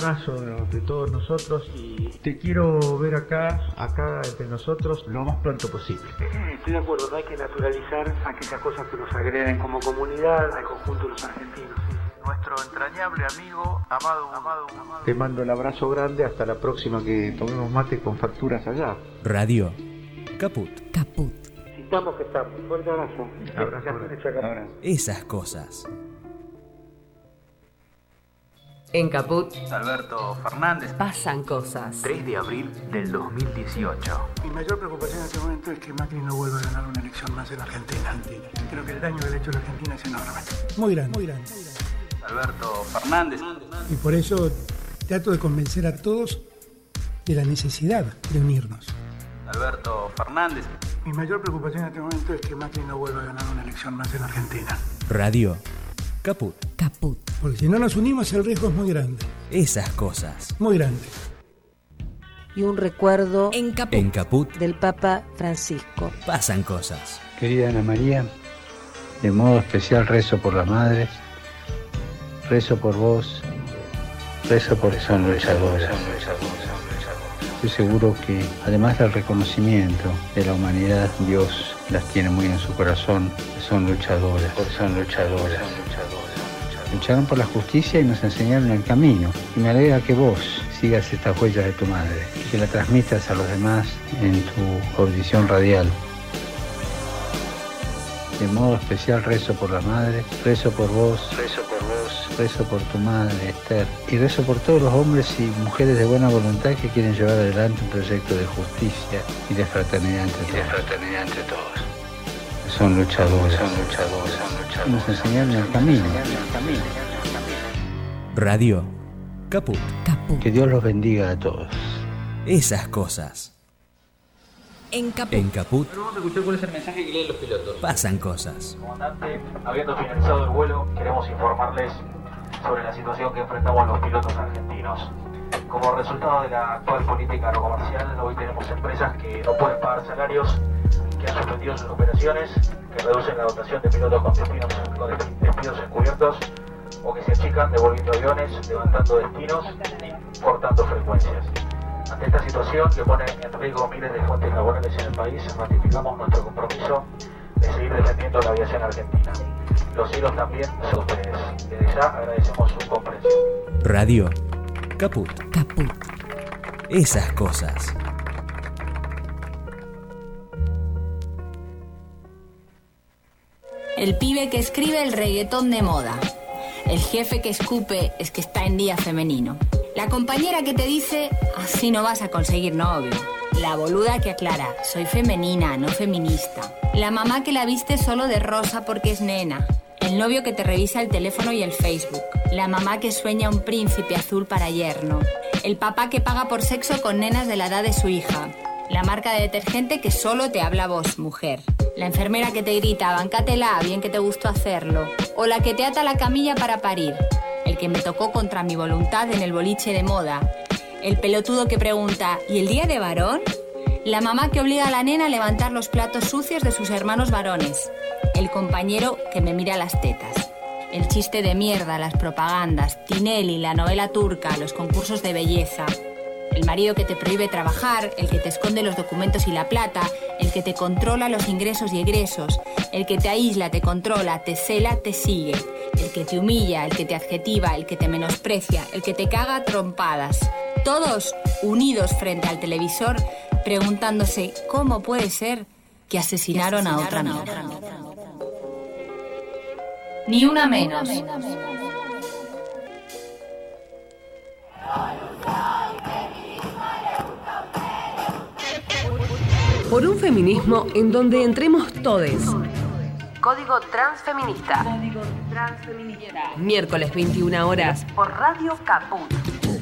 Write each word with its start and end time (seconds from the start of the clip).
abrazo 0.00 0.32
de 0.70 0.80
todos 0.82 1.10
nosotros 1.10 1.68
y 1.74 2.08
te 2.22 2.38
quiero 2.38 2.78
ver 2.98 3.16
acá, 3.16 3.66
acá 3.76 4.20
entre 4.24 4.46
nosotros, 4.46 5.04
lo 5.08 5.24
más 5.24 5.38
pronto 5.38 5.68
posible. 5.68 6.04
Estoy 6.54 6.72
de 6.72 6.78
acuerdo, 6.78 7.10
no 7.10 7.16
hay 7.16 7.24
que 7.24 7.36
naturalizar 7.36 8.14
aquellas 8.24 8.60
cosas 8.60 8.86
que 8.86 8.96
nos 8.96 9.12
agreden 9.12 9.58
como 9.58 9.80
comunidad, 9.80 10.56
al 10.56 10.62
conjunto 10.62 11.02
de 11.02 11.08
los 11.08 11.24
argentinos. 11.24 11.76
Nuestro 12.24 12.54
entrañable 12.62 13.24
amigo, 13.24 13.82
amado, 13.90 14.28
amado, 14.36 14.66
amado. 14.80 15.04
Te 15.04 15.14
mando 15.14 15.42
el 15.42 15.50
abrazo 15.50 15.90
grande, 15.90 16.24
hasta 16.24 16.46
la 16.46 16.54
próxima 16.60 17.02
que 17.02 17.34
tomemos 17.36 17.68
mate 17.68 17.98
con 17.98 18.16
facturas 18.18 18.64
allá. 18.68 18.96
Radio 19.24 19.72
Caput. 20.38 20.70
Caput. 20.92 21.32
Si 21.74 21.82
estamos, 21.82 22.14
que 22.14 22.22
estamos. 22.22 22.52
Fuerte 22.68 22.88
abrazo. 22.88 23.28
Abrazo. 23.56 23.98
Gracias, 23.98 24.22
Chaca. 24.22 24.68
Esas 24.80 25.24
cosas. 25.24 25.88
En 28.90 29.10
Caput 29.10 29.52
Alberto 29.70 30.34
Fernández. 30.42 30.94
pasan 30.94 31.42
cosas. 31.42 31.94
3 32.02 32.24
de 32.24 32.36
abril 32.38 32.70
del 32.90 33.12
2018. 33.12 34.28
Mi 34.44 34.50
mayor 34.50 34.78
preocupación 34.78 35.18
en 35.18 35.24
este 35.26 35.38
momento 35.40 35.72
es 35.72 35.78
que 35.78 35.92
Macri 35.92 36.18
no 36.20 36.34
vuelva 36.34 36.58
a 36.58 36.62
ganar 36.62 36.88
una 36.88 37.00
elección 37.00 37.34
más 37.34 37.50
en 37.50 37.60
Argentina. 37.60 38.16
Creo 38.70 38.86
que 38.86 38.92
el 38.92 39.00
daño 39.02 39.18
que 39.18 39.28
le 39.28 39.34
ha 39.34 39.38
hecho 39.38 39.50
a 39.50 39.52
la 39.52 39.58
Argentina 39.58 39.94
es 39.94 40.04
enorme. 40.06 40.32
Muy 40.78 40.94
grande. 40.94 41.18
Muy 41.18 41.26
grande. 41.26 41.50
Alberto 42.26 42.84
Fernández. 42.84 43.40
Y 43.90 43.96
por 43.96 44.14
eso 44.14 44.50
trato 45.06 45.32
de 45.32 45.38
convencer 45.38 45.86
a 45.86 45.94
todos 45.94 46.40
de 47.26 47.34
la 47.34 47.44
necesidad 47.44 48.06
de 48.30 48.40
unirnos. 48.40 48.86
Alberto 49.48 50.10
Fernández. 50.16 50.64
Mi 51.04 51.12
mayor 51.12 51.42
preocupación 51.42 51.82
en 51.82 51.88
este 51.88 52.00
momento 52.00 52.32
es 52.32 52.40
que 52.40 52.56
Macri 52.56 52.82
no 52.84 52.96
vuelva 52.96 53.20
a 53.20 53.26
ganar 53.26 53.44
una 53.52 53.62
elección 53.64 53.94
más 53.94 54.14
en 54.14 54.22
Argentina. 54.22 54.78
Radio 55.10 55.58
Caput. 56.28 56.54
Caput. 56.76 57.18
Porque 57.40 57.56
si 57.56 57.68
no 57.70 57.78
nos 57.78 57.96
unimos 57.96 58.30
el 58.34 58.44
riesgo 58.44 58.68
es 58.68 58.74
muy 58.74 58.90
grande. 58.90 59.24
Esas 59.50 59.88
cosas. 59.92 60.54
Muy 60.58 60.76
grande. 60.76 61.00
y 62.54 62.64
un 62.64 62.76
recuerdo 62.76 63.48
En 63.54 63.72
Caput. 63.72 63.94
En 63.94 64.10
Caput 64.10 64.52
del 64.58 64.74
Papa 64.74 65.22
Francisco. 65.36 66.12
pasan 66.26 66.64
cosas. 66.64 67.22
Querida 67.40 67.70
Ana 67.70 67.82
María, 67.82 68.26
de 69.22 69.30
modo 69.30 69.60
especial 69.60 70.06
rezo 70.06 70.36
por 70.36 70.52
las 70.52 70.66
madres, 70.66 71.08
rezo 72.50 72.76
por 72.76 72.94
vos, 72.94 73.42
rezo 74.50 74.76
por 74.76 74.92
son 75.00 75.32
luchadoras. 75.32 75.90
Estoy 77.54 77.70
seguro 77.70 78.14
que 78.26 78.44
además 78.66 78.98
del 78.98 79.14
reconocimiento 79.14 80.12
de 80.34 80.44
la 80.44 80.52
humanidad, 80.52 81.08
Dios 81.26 81.74
las 81.88 82.04
tiene 82.12 82.28
muy 82.28 82.44
en 82.44 82.58
su 82.58 82.74
corazón, 82.74 83.32
son 83.66 83.86
luchadoras, 83.86 84.52
son 84.76 84.94
luchadoras. 84.94 85.62
Lucharon 86.92 87.26
por 87.26 87.38
la 87.38 87.44
justicia 87.44 88.00
y 88.00 88.04
nos 88.04 88.22
enseñaron 88.24 88.70
el 88.70 88.82
camino. 88.82 89.30
Y 89.56 89.60
me 89.60 89.70
alegra 89.70 90.00
que 90.00 90.14
vos 90.14 90.38
sigas 90.80 91.12
estas 91.12 91.40
huellas 91.40 91.64
de 91.64 91.72
tu 91.72 91.86
madre 91.86 92.22
y 92.36 92.50
que 92.50 92.58
la 92.58 92.66
transmitas 92.66 93.30
a 93.30 93.34
los 93.34 93.48
demás 93.48 93.86
en 94.22 94.42
tu 94.42 95.02
audición 95.02 95.48
radial. 95.48 95.86
De 98.40 98.46
modo 98.46 98.76
especial 98.76 99.24
rezo 99.24 99.52
por 99.54 99.70
la 99.70 99.80
madre, 99.80 100.24
rezo 100.44 100.70
por 100.70 100.88
vos, 100.90 101.36
rezo 101.36 101.62
por 101.62 101.80
vos, 101.82 102.38
rezo 102.38 102.62
por 102.64 102.80
tu 102.82 102.98
madre, 102.98 103.48
Esther, 103.48 103.86
y 104.08 104.16
rezo 104.16 104.44
por 104.44 104.60
todos 104.60 104.80
los 104.80 104.94
hombres 104.94 105.34
y 105.40 105.42
mujeres 105.64 105.98
de 105.98 106.04
buena 106.04 106.28
voluntad 106.28 106.74
que 106.74 106.88
quieren 106.88 107.14
llevar 107.14 107.32
adelante 107.32 107.82
un 107.82 107.90
proyecto 107.90 108.36
de 108.36 108.46
justicia 108.46 109.22
y 109.50 109.54
de 109.54 109.66
fraternidad 109.66 110.24
entre 110.24 110.44
todos. 110.44 110.66
fraternidad 110.68 111.22
entre 111.22 111.42
todos. 111.42 111.97
Son 112.68 112.96
luchadores, 112.96 113.54
son 113.54 113.68
luchadores, 113.76 114.32
son 114.34 114.62
luchadores. 114.62 114.88
Nos 114.88 115.08
enseñaron 115.08 115.50
el 115.52 115.70
camino. 115.70 116.04
Radio 118.36 118.84
Caput. 119.48 119.78
Caput. 120.04 120.38
Que 120.38 120.50
Dios 120.50 120.68
los 120.68 120.82
bendiga 120.82 121.30
a 121.30 121.38
todos. 121.38 121.68
Esas 122.46 122.88
cosas. 122.88 123.54
En 124.90 125.10
Caput. 125.10 125.32
En 125.34 125.50
Caput 125.50 125.88
Vamos 125.94 126.14
a 126.14 126.18
escuchar 126.18 126.42
cuál 126.44 126.56
es 126.56 126.62
el 126.62 126.72
mensaje 126.72 127.06
que 127.06 127.12
leen 127.12 127.28
los 127.28 127.36
pilotos. 127.36 127.76
pasan 127.76 128.18
cosas. 128.18 128.76
Comandante, 128.80 129.40
habiendo 129.64 129.96
finalizado 129.96 130.44
el 130.44 130.50
vuelo, 130.50 130.86
queremos 130.96 131.28
informarles 131.28 131.92
sobre 132.62 132.84
la 132.84 132.92
situación 132.92 133.32
que 133.34 133.40
enfrentamos 133.40 133.86
los 133.88 133.98
pilotos 134.00 134.36
argentinos. 134.36 135.10
Como 135.68 135.92
resultado 135.92 136.42
de 136.42 136.50
la 136.50 136.74
actual 136.74 137.04
política 137.04 137.52
no 137.52 137.62
comercial, 137.62 138.20
hoy 138.20 138.34
tenemos 138.36 138.70
empresas 138.70 139.16
que 139.18 139.42
no 139.44 139.56
pueden 139.56 139.80
pagar 139.80 140.06
salarios, 140.06 140.58
que 141.18 141.30
han 141.30 141.36
suspendido 141.36 141.76
sus 141.76 141.88
operaciones, 141.90 142.50
que 142.96 143.04
reducen 143.04 143.36
la 143.36 143.44
dotación 143.44 143.82
de 143.82 143.88
pilotos 143.88 144.22
con 144.22 144.34
despidos, 144.34 144.74
con 144.98 145.18
despidos 145.40 145.78
encubiertos 145.80 146.38
o 147.04 147.14
que 147.14 147.22
se 147.22 147.32
achican 147.32 147.72
devolviendo 147.72 148.12
aviones, 148.12 148.68
levantando 148.68 149.16
destinos 149.18 149.66
y 150.36 150.40
cortando 150.40 150.86
frecuencias. 150.86 151.44
Ante 152.10 152.26
esta 152.26 152.38
situación 152.42 152.90
que 152.90 153.04
pone 153.04 153.24
en 153.42 153.60
riesgo 153.60 153.88
miles 153.88 154.12
de 154.12 154.20
fuentes 154.22 154.52
laborales 154.52 154.92
en 154.94 155.06
el 155.06 155.12
país, 155.12 155.56
ratificamos 155.56 156.18
nuestro 156.18 156.44
compromiso 156.44 157.04
de 157.56 157.72
seguir 157.72 157.92
defendiendo 157.92 158.40
la 158.40 158.50
aviación 158.50 158.82
argentina. 158.82 159.32
Los 159.94 160.10
cielos 160.10 160.34
también 160.36 160.64
son 160.90 161.00
ustedes. 161.00 161.36
Desde 161.68 161.94
ya 161.94 162.08
agradecemos 162.08 162.72
su 162.78 162.88
comprensión. 162.88 163.32
Radio 163.84 164.30
Caput. 164.96 165.28
Caput. 165.50 165.90
Esas 166.88 167.32
cosas. 167.32 167.94
El 173.98 174.16
pibe 174.16 174.48
que 174.48 174.60
escribe 174.60 175.02
el 175.02 175.12
reggaetón 175.12 175.72
de 175.72 175.82
moda. 175.82 176.20
El 176.86 177.00
jefe 177.00 177.40
que 177.40 177.48
escupe 177.48 178.12
es 178.20 178.30
que 178.30 178.40
está 178.40 178.64
en 178.64 178.76
día 178.76 178.96
femenino. 178.96 179.58
La 179.96 180.08
compañera 180.08 180.62
que 180.62 180.72
te 180.72 180.84
dice, 180.84 181.30
así 181.56 181.90
no 181.90 182.04
vas 182.04 182.22
a 182.22 182.28
conseguir 182.28 182.76
novio. 182.76 183.10
La 183.60 183.74
boluda 183.74 184.20
que 184.20 184.30
aclara, 184.30 184.72
soy 184.84 185.04
femenina, 185.04 185.76
no 185.76 185.88
feminista. 185.88 186.72
La 186.94 187.10
mamá 187.10 187.42
que 187.42 187.50
la 187.50 187.66
viste 187.66 187.98
solo 187.98 188.28
de 188.28 188.38
rosa 188.38 188.84
porque 188.84 189.10
es 189.10 189.20
nena. 189.20 189.66
El 189.98 190.16
novio 190.16 190.44
que 190.44 190.52
te 190.52 190.62
revisa 190.62 191.02
el 191.02 191.08
teléfono 191.08 191.50
y 191.50 191.64
el 191.64 191.72
Facebook. 191.72 192.22
La 192.52 192.68
mamá 192.68 193.00
que 193.00 193.10
sueña 193.10 193.50
un 193.50 193.64
príncipe 193.64 194.14
azul 194.14 194.46
para 194.46 194.70
yerno. 194.70 195.18
El 195.64 195.76
papá 195.76 196.08
que 196.08 196.20
paga 196.20 196.46
por 196.46 196.62
sexo 196.62 197.02
con 197.02 197.18
nenas 197.18 197.48
de 197.48 197.56
la 197.56 197.66
edad 197.66 197.82
de 197.82 197.92
su 197.92 198.06
hija. 198.06 198.48
La 198.90 199.02
marca 199.02 199.32
de 199.32 199.40
detergente 199.40 200.00
que 200.00 200.12
solo 200.12 200.52
te 200.52 200.60
habla 200.60 200.86
vos, 200.86 201.18
mujer. 201.18 201.58
La 201.98 202.06
enfermera 202.06 202.52
que 202.52 202.62
te 202.62 202.76
grita, 202.76 203.12
bancátela, 203.16 203.76
bien 203.82 204.00
que 204.00 204.08
te 204.08 204.20
gustó 204.20 204.48
hacerlo. 204.48 205.08
O 205.34 205.46
la 205.46 205.58
que 205.58 205.74
te 205.74 205.84
ata 205.84 206.04
la 206.04 206.16
camilla 206.16 206.54
para 206.54 206.78
parir. 206.78 207.16
El 207.64 207.76
que 207.76 207.88
me 207.88 207.98
tocó 207.98 208.30
contra 208.30 208.62
mi 208.62 208.76
voluntad 208.76 209.28
en 209.32 209.42
el 209.42 209.52
boliche 209.52 209.92
de 209.92 210.04
moda. 210.04 210.48
El 211.02 211.18
pelotudo 211.18 211.66
que 211.66 211.76
pregunta, 211.76 212.38
¿y 212.48 212.60
el 212.60 212.68
día 212.68 212.86
de 212.86 213.00
varón? 213.00 213.40
La 214.04 214.20
mamá 214.20 214.48
que 214.52 214.60
obliga 214.60 214.86
a 214.86 214.92
la 214.92 215.02
nena 215.02 215.26
a 215.26 215.28
levantar 215.28 215.72
los 215.72 215.88
platos 215.88 216.26
sucios 216.26 216.62
de 216.62 216.70
sus 216.70 216.88
hermanos 216.90 217.32
varones. 217.32 217.90
El 218.36 218.48
compañero 218.48 219.18
que 219.32 219.40
me 219.40 219.52
mira 219.52 219.76
las 219.76 220.00
tetas. 220.00 220.52
El 220.92 221.08
chiste 221.08 221.42
de 221.42 221.56
mierda, 221.56 221.98
las 221.98 222.14
propagandas, 222.14 223.04
Tinelli, 223.06 223.58
la 223.58 223.74
novela 223.74 224.06
turca, 224.12 224.56
los 224.56 224.72
concursos 224.72 225.20
de 225.20 225.32
belleza. 225.32 225.84
El 226.58 226.66
marido 226.66 226.96
que 226.96 227.04
te 227.04 227.14
prohíbe 227.14 227.46
trabajar, 227.46 228.10
el 228.18 228.28
que 228.28 228.38
te 228.38 228.48
esconde 228.48 228.82
los 228.82 228.96
documentos 228.96 229.46
y 229.46 229.52
la 229.52 229.68
plata, 229.68 230.00
el 230.40 230.50
que 230.50 230.60
te 230.60 230.74
controla 230.74 231.28
los 231.28 231.48
ingresos 231.48 231.92
y 231.92 232.00
egresos, 232.00 232.58
el 232.90 233.06
que 233.06 233.16
te 233.16 233.28
aísla, 233.28 233.70
te 233.70 233.80
controla, 233.80 234.42
te 234.42 234.56
cela, 234.56 234.96
te 234.96 235.12
sigue, 235.12 235.54
el 235.96 236.10
que 236.10 236.24
te 236.24 236.36
humilla, 236.36 236.84
el 236.84 236.96
que 236.96 237.04
te 237.04 237.14
adjetiva, 237.14 237.76
el 237.76 237.86
que 237.86 237.96
te 237.96 238.08
menosprecia, 238.08 238.84
el 238.92 239.02
que 239.02 239.14
te 239.14 239.28
caga 239.28 239.54
a 239.54 239.62
trompadas. 239.62 240.50
Todos 240.84 241.32
unidos 241.62 242.10
frente 242.18 242.48
al 242.48 242.58
televisor 242.58 243.14
preguntándose 243.64 244.52
cómo 244.68 244.98
puede 244.98 245.30
ser 245.30 245.64
que 246.08 246.18
asesinaron 246.18 246.88
a 246.88 246.98
otra 246.98 247.20
amiga. 247.20 247.68
Ni 250.26 250.44
una 250.44 250.66
menos. 250.66 251.08
Por 259.90 260.06
un 260.06 260.18
feminismo 260.18 260.86
en 260.94 261.10
donde 261.10 261.42
entremos 261.42 261.90
todes. 262.02 262.44
Código 263.40 263.80
Transfeminista. 263.90 264.84
Código 264.84 265.22
Transfeminista. 265.48 266.56
Miércoles 266.58 267.14
21 267.14 267.66
horas 267.66 268.04
por 268.14 268.28
Radio 268.28 268.76
Caput. 268.84 269.77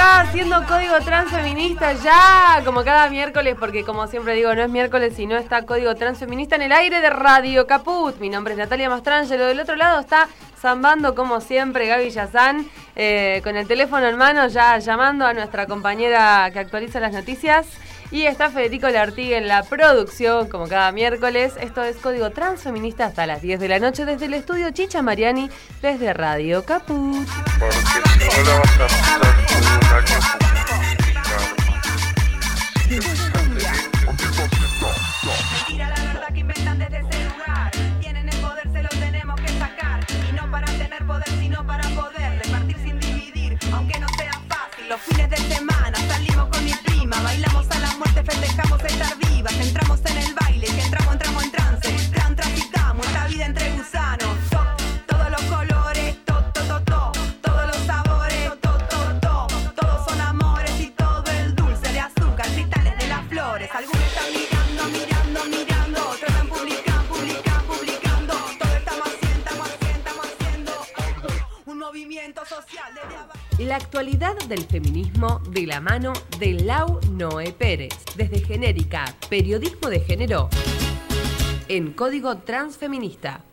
Haciendo 0.00 0.64
código 0.66 1.00
transfeminista 1.00 1.92
ya, 1.92 2.62
como 2.64 2.84
cada 2.84 3.10
miércoles, 3.10 3.56
porque 3.58 3.84
como 3.84 4.06
siempre 4.06 4.34
digo, 4.34 4.54
no 4.54 4.62
es 4.62 4.70
miércoles 4.70 5.14
sino 5.16 5.36
está 5.36 5.66
código 5.66 5.94
transfeminista 5.96 6.54
en 6.54 6.62
el 6.62 6.72
aire 6.72 7.00
de 7.00 7.10
Radio 7.10 7.66
Caput. 7.66 8.16
Mi 8.20 8.28
nombre 8.28 8.54
es 8.54 8.58
Natalia 8.58 8.88
Mastrangelo. 8.88 9.46
Del 9.46 9.58
otro 9.58 9.74
lado 9.74 9.98
está 9.98 10.28
zambando, 10.60 11.14
como 11.16 11.40
siempre, 11.40 11.86
Gaby 11.88 12.10
Yazán, 12.10 12.68
eh, 12.94 13.40
con 13.42 13.56
el 13.56 13.66
teléfono 13.66 14.06
en 14.06 14.16
mano, 14.16 14.46
ya 14.46 14.78
llamando 14.78 15.26
a 15.26 15.34
nuestra 15.34 15.66
compañera 15.66 16.48
que 16.52 16.60
actualiza 16.60 17.00
las 17.00 17.12
noticias. 17.12 17.66
Y 18.10 18.24
está 18.24 18.48
Federico 18.50 18.88
Lartigue 18.88 19.36
en 19.36 19.48
la 19.48 19.62
producción, 19.62 20.48
como 20.48 20.66
cada 20.66 20.92
miércoles. 20.92 21.54
Esto 21.60 21.82
es 21.82 21.96
Código 21.96 22.30
Transfeminista 22.30 23.04
hasta 23.04 23.26
las 23.26 23.42
10 23.42 23.60
de 23.60 23.68
la 23.68 23.78
noche 23.78 24.06
desde 24.06 24.26
el 24.26 24.34
estudio 24.34 24.70
Chicha 24.70 25.02
Mariani, 25.02 25.50
desde 25.82 26.14
Radio 26.14 26.64
Caput. 26.64 27.26
No 35.68 35.76
la 35.76 35.94
verdad 36.12 36.28
que 36.32 36.40
inventan 36.40 36.78
desde 36.78 36.98
ese 37.00 37.24
lugar. 37.24 37.70
Tienen 38.00 38.28
el 38.28 38.36
poder, 38.40 38.72
se 38.72 38.82
lo 38.82 38.88
tenemos 38.88 39.38
que 39.38 39.48
sacar. 39.48 40.00
Y 40.28 40.32
no 40.32 40.50
para 40.50 40.66
tener 40.66 41.06
poder, 41.06 41.28
sino 41.28 41.66
para 41.66 41.86
poder 41.90 42.42
repartir 42.42 42.76
sin 42.78 42.98
dividir, 43.00 43.58
aunque 43.72 44.00
no 44.00 44.08
sea 44.16 44.32
fácil. 44.48 44.88
Los 44.88 45.00
fines 45.02 45.27
del 74.48 74.64
feminismo 74.64 75.40
de 75.50 75.66
la 75.66 75.80
mano 75.80 76.14
de 76.38 76.54
Lau 76.54 77.00
Noé 77.12 77.52
Pérez, 77.52 77.94
desde 78.16 78.40
Genérica, 78.40 79.04
Periodismo 79.28 79.90
de 79.90 80.00
Género, 80.00 80.48
en 81.68 81.92
Código 81.92 82.38
Transfeminista. 82.38 83.44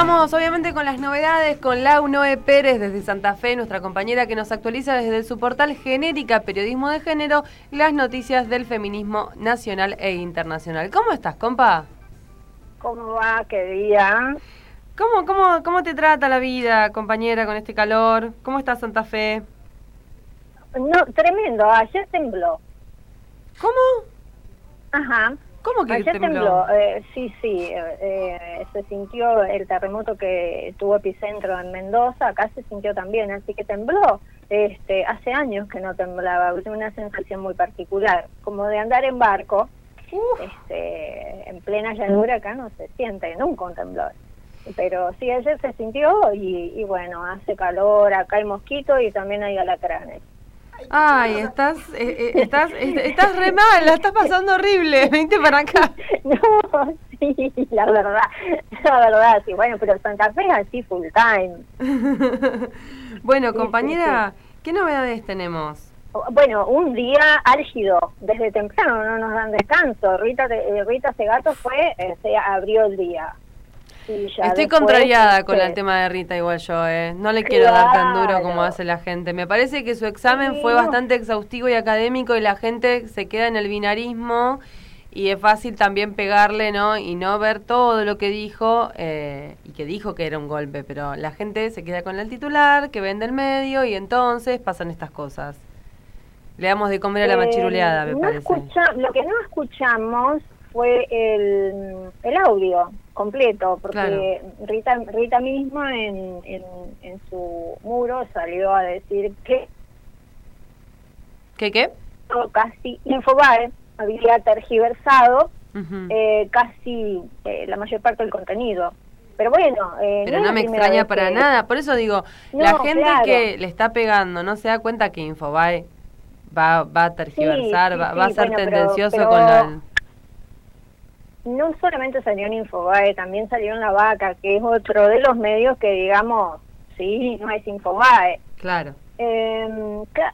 Estamos 0.00 0.32
obviamente 0.32 0.72
con 0.72 0.86
las 0.86 0.98
novedades 0.98 1.58
con 1.58 1.84
Lau 1.84 2.08
Noé 2.08 2.38
Pérez 2.38 2.80
desde 2.80 3.02
Santa 3.02 3.34
Fe, 3.34 3.54
nuestra 3.54 3.82
compañera 3.82 4.26
que 4.26 4.34
nos 4.34 4.50
actualiza 4.50 4.94
desde 4.94 5.24
su 5.24 5.38
portal 5.38 5.76
Genérica 5.76 6.40
Periodismo 6.40 6.88
de 6.88 7.00
Género 7.00 7.44
las 7.70 7.92
noticias 7.92 8.48
del 8.48 8.64
feminismo 8.64 9.28
nacional 9.36 9.96
e 9.98 10.12
internacional. 10.12 10.90
¿Cómo 10.90 11.12
estás, 11.12 11.36
compa? 11.36 11.84
¿Cómo 12.78 13.08
va? 13.08 13.44
¿Qué 13.46 13.62
día? 13.62 14.36
¿Cómo, 14.96 15.26
cómo, 15.26 15.62
¿Cómo 15.62 15.82
te 15.82 15.92
trata 15.92 16.30
la 16.30 16.38
vida, 16.38 16.92
compañera, 16.92 17.44
con 17.44 17.56
este 17.56 17.74
calor? 17.74 18.32
¿Cómo 18.42 18.58
está 18.58 18.76
Santa 18.76 19.04
Fe? 19.04 19.42
No, 20.78 21.04
tremendo. 21.14 21.70
Ayer 21.70 22.08
tembló. 22.10 22.58
¿Cómo? 23.60 24.06
Ajá. 24.92 25.34
¿Cómo 25.62 25.86
que 25.86 25.92
Ayer 25.94 26.12
tembló? 26.18 26.30
tembló. 26.30 26.68
eh, 26.74 27.02
sí, 27.14 27.34
sí. 27.40 27.70
eh, 27.74 28.66
se 28.72 28.82
sintió 28.84 29.42
el 29.42 29.66
terremoto 29.66 30.16
que 30.16 30.74
tuvo 30.78 30.96
epicentro 30.96 31.58
en 31.60 31.72
Mendoza. 31.72 32.28
Acá 32.28 32.50
se 32.54 32.62
sintió 32.64 32.94
también, 32.94 33.30
así 33.30 33.54
que 33.54 33.64
tembló. 33.64 34.22
Este, 34.48 35.04
hace 35.04 35.32
años 35.32 35.68
que 35.68 35.80
no 35.80 35.94
temblaba. 35.94 36.54
Una 36.66 36.90
sensación 36.92 37.40
muy 37.40 37.54
particular, 37.54 38.26
como 38.42 38.66
de 38.66 38.78
andar 38.78 39.04
en 39.04 39.18
barco. 39.18 39.68
Este, 40.40 41.48
en 41.48 41.60
plena 41.60 41.94
llanura 41.94 42.36
acá 42.36 42.54
no 42.54 42.70
se 42.70 42.88
siente 42.96 43.36
nunca 43.36 43.64
un 43.66 43.74
temblor. 43.74 44.12
Pero 44.76 45.12
sí, 45.18 45.30
ayer 45.30 45.58
se 45.60 45.72
sintió 45.74 46.10
y, 46.34 46.72
y 46.76 46.84
bueno, 46.84 47.24
hace 47.24 47.56
calor, 47.56 48.12
acá 48.12 48.36
hay 48.36 48.44
mosquitos 48.44 49.00
y 49.00 49.10
también 49.10 49.42
hay 49.42 49.56
alacranes. 49.56 50.22
Ay, 50.88 51.38
estás, 51.40 51.76
eh, 51.94 52.16
eh, 52.18 52.32
estás, 52.36 52.70
est- 52.72 52.96
estás 52.96 53.36
re 53.36 53.52
mal, 53.52 53.84
la 53.84 53.94
estás 53.94 54.12
pasando 54.12 54.54
horrible. 54.54 55.08
Vente 55.12 55.38
para 55.40 55.58
acá. 55.58 55.92
No, 56.24 56.94
sí, 57.18 57.52
la 57.70 57.86
verdad, 57.86 58.20
la 58.84 58.98
verdad, 59.00 59.42
sí, 59.44 59.52
bueno, 59.54 59.76
pero 59.78 59.98
Santa 59.98 60.32
Fe 60.32 60.46
es 60.46 60.52
así 60.66 60.82
full 60.84 61.06
time. 61.14 61.64
Bueno, 63.22 63.52
compañera, 63.52 64.32
¿qué 64.62 64.72
novedades 64.72 65.24
tenemos? 65.26 65.92
Bueno, 66.32 66.66
un 66.66 66.94
día 66.94 67.40
álgido, 67.44 68.12
desde 68.20 68.50
temprano 68.50 69.04
no 69.04 69.18
nos 69.18 69.32
dan 69.32 69.52
descanso. 69.52 70.16
Rita, 70.18 70.46
eh, 70.46 70.82
Rita 70.86 71.12
Segato 71.12 71.52
fue, 71.54 71.94
eh, 71.98 72.16
se 72.22 72.36
abrió 72.36 72.86
el 72.86 72.96
día. 72.96 73.34
Estoy 74.14 74.64
después, 74.64 74.68
contrariada 74.68 75.44
con 75.44 75.56
este, 75.56 75.66
el 75.68 75.74
tema 75.74 76.02
de 76.02 76.08
Rita 76.08 76.36
igual 76.36 76.58
yo, 76.58 76.86
¿eh? 76.88 77.14
No 77.14 77.32
le 77.32 77.44
quiero 77.44 77.66
dar 77.66 77.92
tan 77.92 78.14
duro 78.14 78.42
como 78.42 78.62
hace 78.62 78.84
la 78.84 78.98
gente. 78.98 79.32
Me 79.32 79.46
parece 79.46 79.84
que 79.84 79.94
su 79.94 80.06
examen 80.06 80.54
Sí, 80.54 80.62
fue 80.62 80.72
no. 80.72 80.78
bastante 80.78 81.14
exhaustivo 81.14 81.68
y 81.68 81.74
académico 81.74 82.36
y 82.36 82.40
la 82.40 82.56
gente 82.56 83.06
se 83.08 83.26
queda 83.26 83.46
en 83.46 83.56
el 83.56 83.68
binarismo 83.68 84.60
y 85.12 85.28
es 85.28 85.40
fácil 85.40 85.76
también 85.76 86.14
pegarle, 86.14 86.70
¿no? 86.72 86.96
Y 86.96 87.14
no 87.14 87.38
ver 87.38 87.60
todo 87.60 88.04
lo 88.04 88.16
que 88.18 88.28
dijo 88.30 88.90
eh, 88.96 89.56
y 89.64 89.70
que 89.72 89.84
dijo 89.84 90.14
que 90.14 90.26
era 90.26 90.38
un 90.38 90.48
golpe, 90.48 90.84
pero 90.84 91.16
la 91.16 91.32
gente 91.32 91.70
se 91.70 91.82
queda 91.84 92.02
con 92.02 92.18
el 92.18 92.28
titular, 92.28 92.90
que 92.90 93.00
vende 93.00 93.26
el 93.26 93.32
medio 93.32 93.84
y 93.84 93.94
entonces 93.94 94.60
pasan 94.60 94.90
estas 94.90 95.10
cosas. 95.10 95.56
Le 96.58 96.68
damos 96.68 96.90
de 96.90 97.00
comer 97.00 97.24
a 97.24 97.26
la 97.28 97.34
Eh, 97.34 97.46
machiruleada, 97.46 98.04
me 98.06 98.12
no 98.12 98.20
parece. 98.20 98.38
escucha- 98.38 98.92
lo 98.96 99.10
que 99.12 99.22
no 99.22 99.30
escuchamos 99.42 100.42
fue 100.72 101.06
el, 101.10 102.10
el 102.22 102.36
audio 102.36 102.90
completo, 103.14 103.78
porque 103.82 104.40
Rita, 104.66 104.96
Rita 105.06 105.40
misma 105.40 105.94
en, 105.96 106.40
en, 106.44 106.62
en 107.02 107.20
su 107.28 107.76
muro 107.82 108.26
salió 108.32 108.74
a 108.74 108.82
decir 108.82 109.32
que 109.44 109.68
¿Qué 111.56 111.70
qué? 111.70 111.90
casi 112.52 112.98
Infobae 113.04 113.70
había 113.98 114.38
tergiversado 114.38 115.50
eh, 116.08 116.48
casi 116.50 117.20
eh, 117.44 117.66
la 117.68 117.76
mayor 117.76 118.00
parte 118.00 118.22
del 118.22 118.32
contenido. 118.32 118.92
Pero 119.36 119.50
bueno, 119.50 119.92
eh, 120.02 120.22
Pero 120.26 120.40
no 120.40 120.52
me 120.52 120.60
extraña 120.60 121.06
para 121.06 121.28
que- 121.28 121.34
nada. 121.34 121.66
Por 121.66 121.76
eso 121.76 121.94
digo, 121.96 122.24
No, 122.52 122.60
la 122.62 122.78
gente 122.78 123.02
claro. 123.02 123.24
que 123.24 123.56
le 123.58 123.66
está 123.66 123.92
pegando 123.92 124.42
no 124.42 124.56
se 124.56 124.68
da 124.68 124.78
cuenta 124.80 125.10
que 125.12 125.20
Infobae 125.22 125.84
va, 126.56 126.84
va 126.84 127.04
a 127.06 127.14
tergiversar, 127.14 127.92
Sí, 127.92 127.98
sí, 127.98 128.00
va, 128.00 128.14
va 128.14 128.24
a 128.26 128.30
ser 128.30 128.48
bueno, 128.48 128.56
pero- 128.56 128.70
tendencioso 128.70 129.16
pero- 129.16 129.28
con 129.28 129.38
la... 129.38 129.80
no 131.44 131.74
solamente 131.80 132.22
salió 132.22 132.46
en 132.46 132.54
Infobae, 132.54 133.14
también 133.14 133.48
salió 133.48 133.74
en 133.74 133.80
La 133.80 133.92
Vaca, 133.92 134.34
que 134.34 134.56
es 134.56 134.62
otro 134.62 135.08
de 135.08 135.20
los 135.20 135.36
medios 135.36 135.78
que, 135.78 135.90
digamos, 135.90 136.60
sí, 136.96 137.36
no 137.40 137.50
es 137.50 137.66
Infobae. 137.66 138.40
Claro. 138.56 138.94
Eh, 139.18 139.68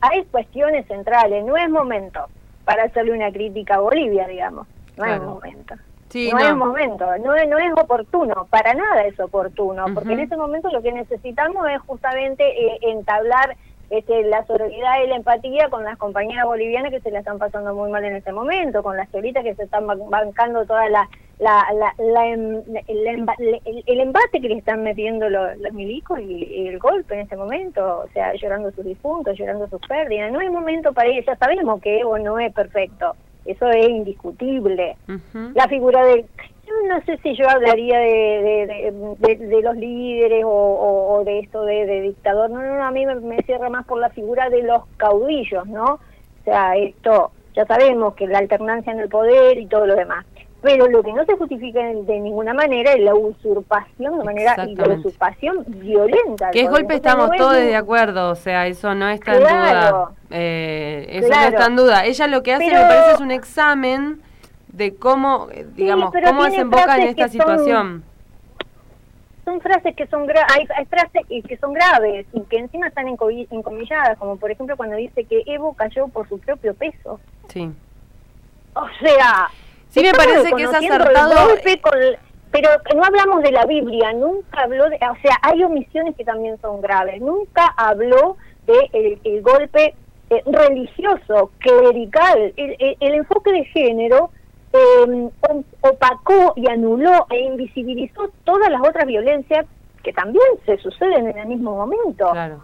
hay 0.01 0.25
cuestiones 0.27 0.87
centrales, 0.87 1.45
no 1.45 1.57
es 1.57 1.69
momento 1.69 2.27
para 2.65 2.85
hacerle 2.85 3.13
una 3.13 3.33
crítica 3.33 3.77
a 3.77 3.81
Bolivia, 3.81 4.27
digamos, 4.27 4.67
no 4.97 5.05
es 5.05 5.21
momento. 5.21 5.75
Sí, 6.09 6.31
no, 6.31 6.39
no. 6.39 6.47
es 6.47 6.57
momento, 6.57 7.07
no 7.19 7.35
es, 7.35 7.49
no 7.49 7.59
es 7.59 7.73
oportuno, 7.73 8.47
para 8.49 8.75
nada 8.75 9.03
es 9.05 9.19
oportuno, 9.19 9.87
porque 9.93 10.13
en 10.13 10.21
este 10.21 10.37
momento 10.37 10.71
lo 10.71 10.83
que 10.83 10.93
necesitamos 10.93 11.69
es 11.69 11.81
justamente 11.81 12.45
eh, 12.45 12.79
entablar 12.83 13.57
este, 13.91 14.25
la 14.25 14.45
sororidad 14.47 15.03
y 15.05 15.09
la 15.09 15.17
empatía 15.17 15.69
con 15.69 15.85
las 15.85 15.97
compañeras 15.97 16.45
bolivianas 16.47 16.91
que 16.91 17.01
se 17.01 17.11
la 17.11 17.21
están 17.21 17.39
pasando 17.39 17.75
muy 17.75 17.91
mal 17.91 18.05
en 18.05 18.17
este 18.17 18.33
momento, 18.33 18.83
con 18.83 18.97
las 18.97 19.11
cholitas 19.13 19.45
que 19.45 19.55
se 19.55 19.65
están 19.65 19.87
ban- 19.87 20.09
bancando 20.11 20.65
toda 20.67 20.89
la, 20.89 21.09
la, 21.39 21.65
la, 21.73 21.95
la 21.99 22.27
em- 22.29 22.63
el, 22.89 23.61
el- 23.87 24.01
embate 24.01 24.41
que 24.41 24.49
le 24.49 24.57
están 24.59 24.83
metiendo 24.83 25.29
los, 25.29 25.57
los 25.59 25.73
milicos 25.73 26.19
y, 26.21 26.45
y 26.45 26.69
el 26.69 26.79
golpe 26.79 27.15
en 27.15 27.21
este 27.21 27.37
momento, 27.37 28.01
o 28.05 28.09
sea, 28.13 28.33
llorando 28.35 28.71
sus 28.73 28.85
difuntos, 28.85 29.39
llorando 29.39 29.69
sus 29.69 29.81
pérdidas. 29.87 30.33
No 30.33 30.41
es 30.41 30.51
momento 30.51 30.93
para 30.93 31.09
ir, 31.11 31.25
ya 31.25 31.37
sabemos 31.37 31.81
que 31.81 32.01
Evo 32.01 32.19
no 32.19 32.39
es 32.41 32.53
perfecto, 32.53 33.15
eso 33.45 33.69
es 33.71 33.89
indiscutible. 33.89 34.97
La 35.55 35.69
figura 35.69 36.05
de, 36.07 36.25
yo 36.67 36.73
no 36.89 37.01
sé 37.05 37.19
si 37.23 37.35
yo 37.37 37.49
hablaría 37.49 37.99
de, 37.99 38.93
de, 39.21 39.37
de, 39.37 39.63
los 39.63 39.77
líderes 39.77 40.45
o, 40.45 40.49
o- 40.49 41.15
o 41.19 41.25
de 41.25 41.39
esto 41.41 41.63
de, 41.65 41.87
de 41.87 42.01
dictador, 42.03 42.51
no, 42.51 42.61
no, 42.63 42.77
no, 42.77 42.85
a 42.85 42.91
mí 42.91 43.07
me, 43.07 43.15
me 43.17 43.43
cierra 43.43 43.69
más 43.71 43.87
por 43.87 43.99
la 44.01 44.11
figura 44.11 44.49
de 44.51 44.63
los 44.63 44.83
caudillos, 44.97 45.67
¿no? 45.67 45.85
O 45.95 46.01
sea, 46.45 46.77
esto, 46.77 47.31
ya 47.55 47.65
sabemos 47.67 48.15
que 48.15 48.27
la 48.27 48.39
alternancia 48.39 48.93
en 48.93 49.01
el 49.01 49.09
poder 49.09 49.59
y 49.59 49.67
todo 49.67 49.87
lo 49.87 49.95
demás. 49.97 50.25
Pero 50.63 50.89
lo 50.89 51.03
que 51.03 51.13
no 51.13 51.25
se 51.25 51.37
justifica 51.37 51.81
de, 51.81 52.19
ninguna 52.19 52.53
manera 52.53 52.93
es 52.95 53.01
la 53.01 53.15
usurpación 53.15 54.19
de 54.19 54.25
manera 54.25 54.57
y 54.67 54.75
la 54.75 54.89
usurpación 54.95 55.65
violenta. 55.69 56.51
Que 56.51 56.63
es 56.63 56.71
golpe 56.71 56.95
estamos 56.97 57.29
no 57.31 57.37
todos 57.37 57.57
de 57.57 57.77
acuerdo, 57.77 58.31
o 58.31 58.35
sea, 58.35 58.67
eso 58.67 58.95
no 58.95 59.09
está 59.09 59.35
en 59.35 59.41
duda. 59.41 60.11
Eh, 60.31 61.07
eso 61.11 61.29
no 61.29 61.41
está 61.43 61.67
en 61.67 61.77
duda. 61.77 62.05
Ella 62.07 62.27
lo 62.27 62.43
que 62.43 62.55
hace, 62.55 62.67
Pero- 62.69 62.81
me 62.83 62.89
parece, 62.89 63.11
es 63.13 63.21
un 63.21 63.31
examen 63.31 64.21
de 64.77 64.95
cómo, 64.97 65.49
eh, 65.53 65.67
digamos, 65.75 66.11
pero 66.13 66.29
cómo 66.29 66.45
desemboca 66.45 66.97
en 66.97 67.03
esta 67.05 67.23
son- 67.29 67.31
situación. 67.31 68.05
son 69.45 69.61
frases 69.61 69.95
que 69.95 70.07
son 70.09 70.27
gra 70.27 70.45
hay, 70.53 70.67
hay 70.77 70.85
frases 70.87 71.23
que 71.29 71.41
que 71.43 71.57
son 71.57 71.73
graves 71.73 72.27
y 72.33 72.41
que 72.43 72.59
encima 72.59 72.89
están 72.89 73.07
encomilladas, 73.09 74.19
como 74.19 74.37
por 74.37 74.51
ejemplo 74.51 74.77
cuando 74.77 74.97
dice 74.97 75.25
que 75.25 75.43
Evo 75.47 75.73
cayó 75.75 76.09
por 76.09 76.29
su 76.29 76.39
propio 76.41 76.75
peso. 76.75 77.21
Sí. 77.49 77.71
O 78.75 78.87
sea, 79.01 79.49
Sí, 79.89 80.03
me 80.03 80.13
parece 80.13 80.53
que 80.53 80.63
es 80.65 80.75
acertado. 80.75 81.35
con- 81.83 81.93
pero 82.51 82.69
no 82.95 83.05
hablamos 83.05 83.43
de 83.43 83.53
la 83.53 83.65
Biblia, 83.67 84.13
nunca 84.13 84.63
habló 84.63 84.89
de, 84.91 84.97
o 84.97 85.17
sea, 85.23 85.39
hay 85.43 85.63
omisiones 85.63 86.15
que 86.17 86.25
también 86.25 86.59
son 86.61 86.81
graves. 86.81 87.21
Nunca 87.21 87.67
habló 87.77 88.37
de 88.67 88.91
el, 88.93 89.21
el 89.25 89.43
golpe 89.43 89.95
eh, 90.29 90.43
religioso, 90.45 91.53
clerical, 91.59 92.53
el, 92.57 92.77
el- 92.81 92.97
el 92.99 93.15
enfoque 93.15 93.53
de 93.53 93.65
género 93.67 94.31
eh, 94.77 95.31
o- 95.49 95.89
opacó 95.89 96.53
y 96.57 96.69
anuló 96.71 97.27
e 97.31 97.41
invisibilizó 97.41 98.31
todas 98.45 98.71
las 98.71 98.81
otras 98.81 99.07
violencias 99.07 99.67
que 100.03 100.13
también 100.13 100.45
se 100.65 100.77
suceden 100.79 101.29
en 101.29 101.39
el 101.39 101.47
mismo 101.49 101.75
momento. 101.77 102.31
Claro. 102.31 102.61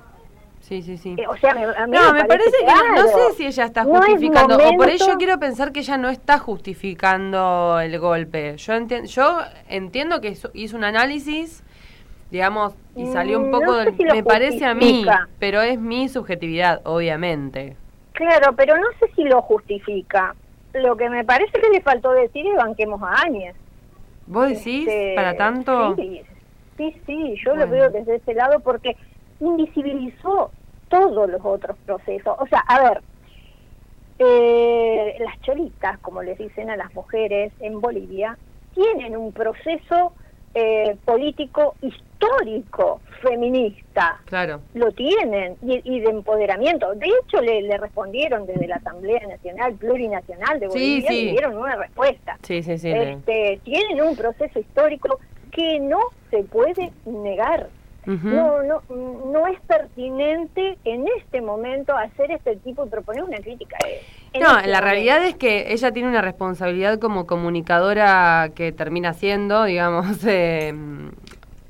Sí, 0.61 0.81
sí, 0.81 0.97
sí. 0.97 1.16
Eh, 1.19 1.26
o 1.26 1.37
sea, 1.38 1.54
me- 1.54 1.64
a 1.64 1.87
mí 1.88 1.97
No, 1.97 2.12
me 2.12 2.25
parece 2.25 2.50
que 2.64 2.73
no, 2.95 3.07
sé 3.09 3.33
si 3.37 3.47
ella 3.47 3.64
está 3.64 3.85
No 3.85 3.97
es 3.97 4.04
justificando, 4.07 4.57
o 4.57 4.76
por 4.76 4.88
ello 4.88 5.14
quiero 5.19 5.38
pensar 5.40 5.73
que 5.73 5.81
ella 5.81 5.99
no 5.99 6.09
está 6.09 6.38
justificando 6.38 7.81
el 7.81 7.99
golpe. 7.99 8.57
Yo, 8.57 8.75
enti- 8.75 9.07
yo 9.07 9.40
entiendo 9.69 10.21
que 10.21 10.37
hizo, 10.54 10.76
un 10.76 10.85
análisis, 10.85 11.64
digamos, 12.31 12.75
y 12.97 13.07
salió 13.07 13.38
un 13.38 13.49
Mm, 13.49 13.50
poco 13.50 13.64
no 13.66 13.75
sé 13.78 13.85
del... 13.90 13.97
si 13.97 14.04
me 14.04 14.23
parece 14.23 14.64
a 14.64 14.75
mí, 14.75 15.04
pero 15.40 15.61
es 15.62 15.81
mi 15.81 16.09
subjetividad, 16.09 16.81
obviamente. 16.85 17.76
Claro, 18.12 18.52
pero 18.54 18.76
no 18.76 18.87
sé 19.00 19.11
si 19.16 19.25
lo 19.25 19.42
justifica. 19.42 20.37
Lo 20.74 20.96
que 20.96 21.08
me 21.10 21.24
parece 21.24 21.52
que 21.60 21.68
le 21.70 21.80
faltó 21.82 22.12
decir 22.12 22.46
es 22.46 22.56
banquemos 22.56 23.02
a 23.02 23.22
Áñez. 23.22 23.54
¿Vos 24.26 24.48
decís 24.48 24.86
Este, 24.88 25.14
para 25.14 25.36
tanto? 25.36 25.94
Sí, 25.96 26.22
sí, 26.76 26.96
sí, 27.06 27.34
yo 27.44 27.50
Bueno. 27.50 27.66
lo 27.66 27.70
veo 27.72 27.90
desde 27.90 28.16
ese 28.16 28.34
lado 28.34 28.60
porque 28.60 28.96
invisibilizó 29.40 30.50
todos 30.88 31.28
los 31.28 31.40
otros 31.44 31.76
procesos. 31.84 32.36
O 32.38 32.46
sea, 32.46 32.60
a 32.60 32.82
ver, 32.82 33.02
eh, 34.18 35.16
las 35.20 35.40
cholitas, 35.42 35.98
como 35.98 36.22
les 36.22 36.38
dicen 36.38 36.70
a 36.70 36.76
las 36.76 36.94
mujeres 36.94 37.52
en 37.60 37.80
Bolivia, 37.80 38.38
tienen 38.74 39.16
un 39.16 39.32
proceso 39.32 40.12
eh, 40.54 40.97
político 41.04 41.75
histórico 41.82 43.00
feminista 43.21 44.21
Claro. 44.26 44.61
lo 44.75 44.90
tienen 44.92 45.56
y, 45.62 45.80
y 45.85 46.00
de 46.00 46.11
empoderamiento. 46.11 46.92
De 46.94 47.06
hecho, 47.06 47.40
le, 47.40 47.62
le 47.62 47.76
respondieron 47.78 48.47
desde 48.47 48.66
la 48.68 48.76
Asamblea 48.76 49.21
Nacional 49.26 49.75
Plurinacional 49.75 50.61
de 50.61 50.66
Sí, 50.71 50.78
Bolivia, 51.00 51.09
sí. 51.11 51.25
le 51.26 51.30
dieron 51.32 51.56
una 51.56 51.76
respuesta. 51.76 52.37
Sí, 52.42 52.62
sí, 52.62 52.78
sí. 52.78 52.90
Este, 52.90 53.61
tienen 53.64 54.00
un 54.02 54.16
proceso 54.16 54.59
histórico 54.59 55.18
que 55.50 55.78
no 55.80 55.99
se 56.30 56.42
puede 56.44 56.92
negar. 57.06 57.68
No, 58.04 58.64
no, 58.64 58.82
no 58.88 59.47
es 59.47 59.61
pertinente 59.61 60.76
en 60.85 61.06
este 61.18 61.40
momento 61.40 61.97
hacer 61.97 62.32
este 62.32 62.56
tipo 62.56 62.85
y 62.85 62.88
proponer 62.88 63.23
una 63.23 63.38
crítica. 63.38 63.76
eh, 63.88 64.00
en 64.32 64.42
No, 64.42 64.48
este 64.58 64.68
la 64.68 64.80
momento. 64.80 64.80
realidad 64.80 65.24
es 65.24 65.36
que 65.36 65.72
ella 65.72 65.92
tiene 65.92 66.08
una 66.08 66.22
responsabilidad 66.22 66.98
como 66.98 67.26
comunicadora 67.26 68.50
que 68.54 68.72
termina 68.72 69.12
siendo, 69.14 69.64
digamos, 69.64 70.06
eh, 70.26 70.74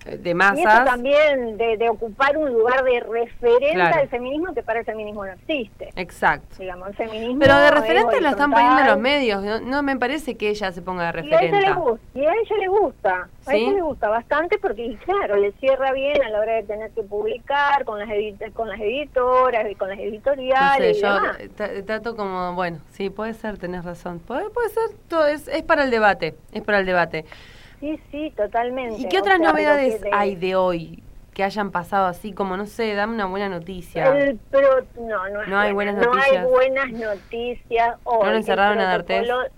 de 0.05 0.17
Y 0.17 0.29
eso 0.31 0.35
masas. 0.37 0.85
también 0.85 1.57
de, 1.57 1.77
de 1.77 1.89
ocupar 1.89 2.37
un 2.37 2.53
lugar 2.53 2.83
de 2.85 3.01
referente 3.01 3.73
Claro. 3.75 4.01
al 4.01 4.09
feminismo 4.09 4.53
que 4.55 4.63
para 4.63 4.81
el 4.81 4.85
feminismo 4.85 5.25
no 5.25 5.33
existe. 5.33 5.91
Exacto. 5.97 6.57
Digamos, 6.59 6.89
el 6.89 6.95
feminismo 6.95 7.39
Pero 7.41 7.57
de 7.59 7.71
referente 7.71 8.21
la 8.21 8.31
están 8.31 8.51
poniendo 8.51 8.83
los 8.85 8.99
medios. 8.99 9.43
No, 9.43 9.61
no 9.61 9.83
me 9.83 9.97
parece 9.97 10.37
que 10.37 10.49
ella 10.51 10.73
se 10.73 10.83
ponga 10.83 11.13
de 11.13 11.21
Y 11.21 11.33
a 11.33 11.41
ella 11.41 11.41
le 11.41 11.51
referente. 11.51 11.81
gusta, 11.81 12.07
y 12.19 12.25
a 12.27 12.33
ella 12.33 12.57
le 12.61 12.69
gusta, 12.69 13.29
a 13.47 13.51
¿Sí? 13.51 13.57
ella 13.57 13.73
le 13.73 13.83
gusta 13.83 14.09
bastante 14.09 14.59
porque 14.59 14.85
y 14.87 14.97
claro, 14.97 15.37
le 15.37 15.53
cierra 15.53 15.93
bien 15.93 16.23
a 16.23 16.31
la 16.31 16.41
hora 16.41 16.55
de 16.55 16.63
tener 16.65 16.91
que 16.91 17.03
publicar 17.03 17.85
con 17.85 17.99
las 17.99 18.09
edit- 18.09 18.53
con 18.53 18.69
las 18.69 18.81
editoras 18.81 19.71
y 19.71 19.75
con 19.75 19.89
las 19.89 19.99
No 19.99 20.05
editoriales 20.05 20.97
sé, 20.97 20.99
y 20.99 21.03
yo 21.03 21.15
demás. 21.15 21.39
tra- 21.57 21.85
trato 21.87 22.17
como, 22.17 22.55
bueno, 22.55 22.79
sí, 22.91 23.11
puede 23.11 23.35
ser, 23.35 23.59
tenés 23.59 23.85
razón. 23.85 24.19
Puede, 24.21 24.51
puede 24.51 24.69
ser, 24.71 24.91
todo 25.09 25.27
es, 25.27 25.49
es 25.49 25.63
para 25.63 25.85
el 25.85 25.91
debate, 25.91 26.35
es 26.53 26.63
para 26.63 26.79
el 26.79 26.87
debate. 26.87 27.25
Sí, 27.83 28.01
sí, 28.13 28.33
totalmente. 28.37 29.03
¿Y 29.03 29.09
qué 29.09 29.17
O 29.19 29.21
otras 29.23 29.39
sea, 29.39 29.49
novedades 29.51 30.01
de- 30.03 30.11
hay 30.13 30.37
de 30.37 30.55
hoy 30.55 31.03
que 31.35 31.43
hayan 31.43 31.73
pasado 31.73 32.07
así, 32.07 32.33
como, 32.33 32.57
no 32.57 32.67
sé, 32.67 32.95
dame 32.95 33.15
una 33.15 33.27
buena 33.27 33.49
noticia? 33.49 34.07
El 34.17 34.37
pro- 34.39 34.85
no, 35.01 35.29
no, 35.31 35.45
No 35.47 35.59
hay 35.59 35.73
buena, 35.73 35.93
buenas 35.93 36.07
No 36.07 36.15
noticias. 36.15 36.37
hay 36.45 36.51
buenas 36.51 36.91
noticias. 36.93 37.97
Hoy. 38.05 38.25
¿No 38.25 38.31
lo 38.31 38.37
encerraron 38.37 38.79
a 38.79 38.95
protocolo- 38.99 39.49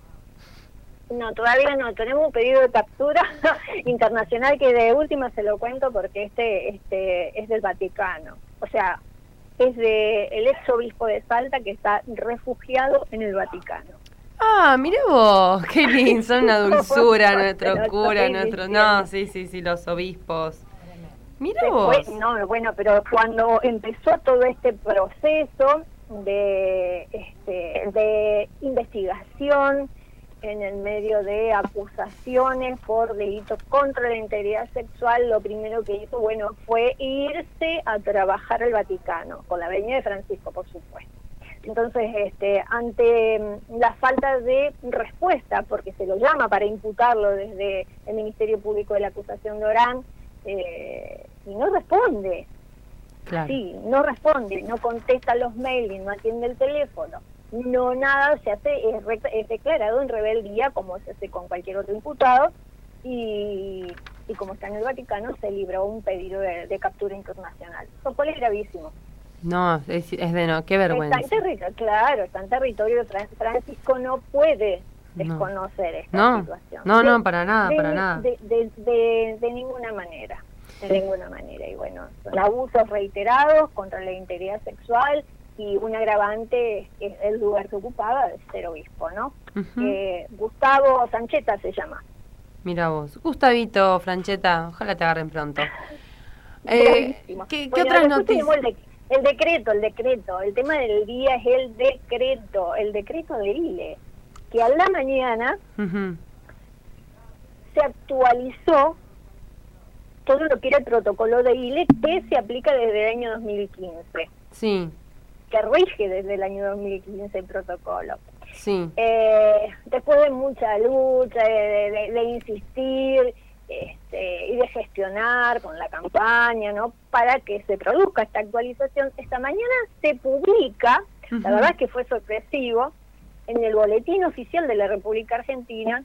No, 1.11 1.35
todavía 1.35 1.77
no. 1.77 1.93
Tenemos 1.93 2.25
un 2.27 2.33
pedido 2.33 2.63
de 2.63 2.71
captura 2.71 3.21
internacional 3.85 4.59
que 4.59 4.73
de 4.73 4.95
última 4.95 5.29
se 5.33 5.43
lo 5.43 5.59
cuento 5.59 5.93
porque 5.93 6.25
este, 6.25 6.71
este 6.71 7.39
es 7.39 7.47
del 7.51 7.61
Vaticano. 7.61 8.37
O 8.61 8.67
sea, 8.69 9.01
es 9.59 9.77
de 9.77 10.29
el 10.29 10.47
ex 10.47 10.67
obispo 10.71 11.05
de 11.07 11.21
Salta 11.29 11.61
que 11.61 11.73
está 11.73 12.01
refugiado 12.07 13.07
en 13.11 13.21
el 13.21 13.35
Vaticano. 13.35 13.91
Ah, 14.47 14.77
mira 14.79 14.99
vos, 15.09 15.65
qué 15.67 15.87
lindo, 15.87 16.23
son 16.23 16.45
una 16.45 16.59
dulzura 16.59 17.35
nuestro 17.35 17.75
cura, 17.89 18.29
nuestro... 18.29 18.69
No, 18.69 19.07
sí, 19.07 19.27
sí, 19.27 19.47
sí, 19.47 19.61
los 19.61 19.87
obispos. 19.89 20.61
Mira 21.39 21.69
vos. 21.71 22.09
no, 22.09 22.47
bueno, 22.47 22.73
pero 22.77 23.03
cuando 23.11 23.61
empezó 23.63 24.19
todo 24.25 24.43
este 24.43 24.73
proceso 24.73 25.83
de, 26.09 27.09
este, 27.13 27.91
de 27.93 28.49
investigación 28.61 29.89
en 30.43 30.63
el 30.63 30.77
medio 30.77 31.23
de 31.23 31.53
acusaciones 31.53 32.79
por 32.81 33.15
delitos 33.17 33.63
contra 33.65 34.09
la 34.09 34.17
integridad 34.17 34.69
sexual, 34.73 35.29
lo 35.29 35.41
primero 35.41 35.83
que 35.83 35.97
hizo, 35.97 36.19
bueno, 36.21 36.51
fue 36.67 36.95
irse 36.99 37.83
a 37.87 37.99
trabajar 37.99 38.63
al 38.63 38.73
Vaticano, 38.73 39.43
con 39.49 39.61
la 39.61 39.69
veña 39.69 39.97
de 39.97 40.03
Francisco, 40.03 40.53
por 40.53 40.67
supuesto. 40.67 41.24
Entonces, 41.65 42.11
este, 42.17 42.63
ante 42.69 43.39
mm, 43.39 43.79
la 43.79 43.95
falta 43.95 44.39
de 44.41 44.75
respuesta, 44.83 45.63
porque 45.63 45.93
se 45.93 46.07
lo 46.07 46.17
llama 46.17 46.49
para 46.49 46.65
imputarlo 46.65 47.31
desde 47.31 47.87
el 48.07 48.15
Ministerio 48.15 48.59
Público 48.59 48.95
de 48.95 49.01
la 49.01 49.09
acusación 49.09 49.59
de 49.59 49.65
Orán, 49.65 50.05
eh, 50.45 51.27
y 51.47 51.55
no 51.55 51.67
responde. 51.71 52.47
Claro. 53.25 53.47
Sí, 53.47 53.75
no 53.85 54.03
responde, 54.03 54.63
no 54.63 54.77
contesta 54.79 55.35
los 55.35 55.57
mails, 55.57 55.99
no 56.03 56.11
atiende 56.11 56.47
el 56.47 56.59
teléfono, 56.59 57.21
no 57.53 57.95
nada, 57.95 58.39
se 58.45 58.51
hace, 58.51 58.71
es, 58.91 59.03
es 59.33 59.49
declarado 59.49 60.03
en 60.03 60.09
rebeldía 60.11 60.71
como 60.71 60.99
se 60.99 61.13
hace 61.13 61.31
con 61.31 61.49
cualquier 61.49 61.79
otro 61.79 61.95
imputado 61.95 62.53
y, 63.03 63.87
y 64.29 64.35
como 64.35 64.53
está 64.53 64.67
en 64.69 64.77
el 64.77 64.85
Vaticano 64.85 65.35
se 65.41 65.51
libró 65.51 65.87
un 65.87 66.03
pedido 66.03 66.41
de, 66.41 66.67
de 66.67 66.79
captura 66.79 67.17
internacional, 67.17 67.87
lo 68.05 68.15
cual 68.15 68.29
es 68.29 68.37
gravísimo. 68.37 68.93
No, 69.45 69.77
es, 69.89 70.13
es 70.13 70.33
de 70.33 70.47
no, 70.47 70.65
qué 70.65 70.79
vergüenza. 70.79 71.21
Está 71.21 71.37
en 71.37 71.43
territorio, 71.43 71.75
claro, 71.77 72.23
está 72.25 72.41
en 72.41 72.49
territorio, 72.49 73.05
Fran- 73.07 73.29
Francisco 73.37 73.99
no 73.99 74.19
puede 74.33 74.83
No. 75.15 75.25
desconocer 75.25 75.95
esta 75.97 76.17
No, 76.17 76.41
situación. 76.41 76.83
no, 76.85 76.99
De- 76.99 77.05
no, 77.05 77.23
para 77.23 77.45
nada, 77.45 77.69
de 77.69 77.77
para 77.77 77.89
ni- 77.91 77.95
nada. 77.95 78.21
De, 78.21 78.39
de, 78.41 78.71
de- 78.77 79.39
de 79.41 79.51
ninguna 79.53 79.93
manera, 79.93 80.43
de 80.81 80.89
ninguna 81.01 81.29
manera. 81.29 81.69
Y 81.69 81.75
bueno, 81.75 82.03
son 82.23 82.39
abusos 82.39 82.89
reiterados 82.89 83.71
contra 83.71 84.01
la 84.01 84.13
integridad 84.13 84.61
sexual 84.63 85.25
y 85.59 85.77
un 85.77 85.95
agravante 85.95 86.89
es 86.99 87.13
el 87.23 87.39
lugar 87.39 87.69
que 87.69 87.77
ocupaba 87.77 88.27
de 88.29 88.39
ser 88.51 88.67
obispo, 88.67 89.11
¿no? 89.13 89.33
Que 89.77 90.27
Gustavo 90.31 91.07
Sancheta 91.11 91.59
se 91.59 91.71
llama. 91.73 92.03
Mira 92.65 92.89
vos. 92.89 93.19
Gustavito, 93.23 94.01
Francheta, 94.01 94.69
ojalá 94.71 94.97
te 94.97 95.05
agarren 95.05 95.29
pronto. 95.31 95.63
Eh. 96.67 97.15
¿Qué, 97.27 97.37
qué 97.49 97.69
Bueno, 97.69 97.85
otras 97.85 98.27
después 98.27 98.63
noticias? 98.63 98.77
El, 99.17 99.23
de- 99.23 99.31
el 99.31 99.37
decreto, 99.37 99.73
el 99.73 99.81
decreto. 99.81 100.41
El 100.41 100.55
tema 100.55 100.75
del 100.79 101.07
día 101.07 101.37
es 101.37 101.47
el 101.47 101.77
decreto, 101.77 102.75
el 102.75 102.93
decreto 102.93 103.35
de 103.39 103.49
ILE, 103.51 103.97
que 104.51 104.63
a 104.63 104.69
la 104.69 104.89
mañana 104.91 105.59
se 107.75 107.81
actualizó 107.81 108.97
todo 110.25 110.39
lo 110.45 110.59
que 110.61 110.69
era 110.69 110.79
el 110.79 110.85
protocolo 110.85 111.43
de 111.43 111.55
ILE 111.55 111.87
que 112.03 112.23
se 112.29 112.37
aplica 112.39 112.73
desde 112.73 113.05
el 113.11 113.19
año 113.19 113.31
2015, 113.33 114.29
Sí, 114.53 114.89
que 115.51 115.59
rige 115.63 116.09
desde 116.09 116.35
el 116.35 116.43
año 116.43 116.65
2015 116.71 117.39
el 117.39 117.45
protocolo. 117.45 118.15
sí. 118.55 118.89
Eh, 118.97 119.69
después 119.87 120.21
de 120.23 120.31
mucha 120.31 120.79
lucha, 120.79 121.43
de, 121.45 121.91
de- 121.91 122.13
de 122.13 122.23
insistir 122.25 123.35
este, 123.69 124.47
y 124.47 124.57
de 124.57 124.69
gestionar 124.69 125.61
con 125.63 125.79
la 125.79 125.89
campaña, 125.89 126.73
¿no? 126.73 126.93
Para 127.11 127.41
que 127.41 127.63
se 127.63 127.79
produzca 127.79 128.23
esta 128.23 128.41
actualización, 128.41 129.11
esta 129.17 129.39
mañana 129.39 129.75
se 130.03 130.15
publica, 130.17 131.03
la 131.31 131.51
verdad 131.51 131.71
es 131.73 131.77
que 131.77 131.89
fue 131.89 132.05
sorpresivo, 132.05 132.93
en 133.47 133.63
el 133.63 133.75
boletín 133.75 134.25
oficial 134.25 134.67
de 134.67 134.75
la 134.75 134.87
República 134.87 135.37
Argentina 135.37 136.03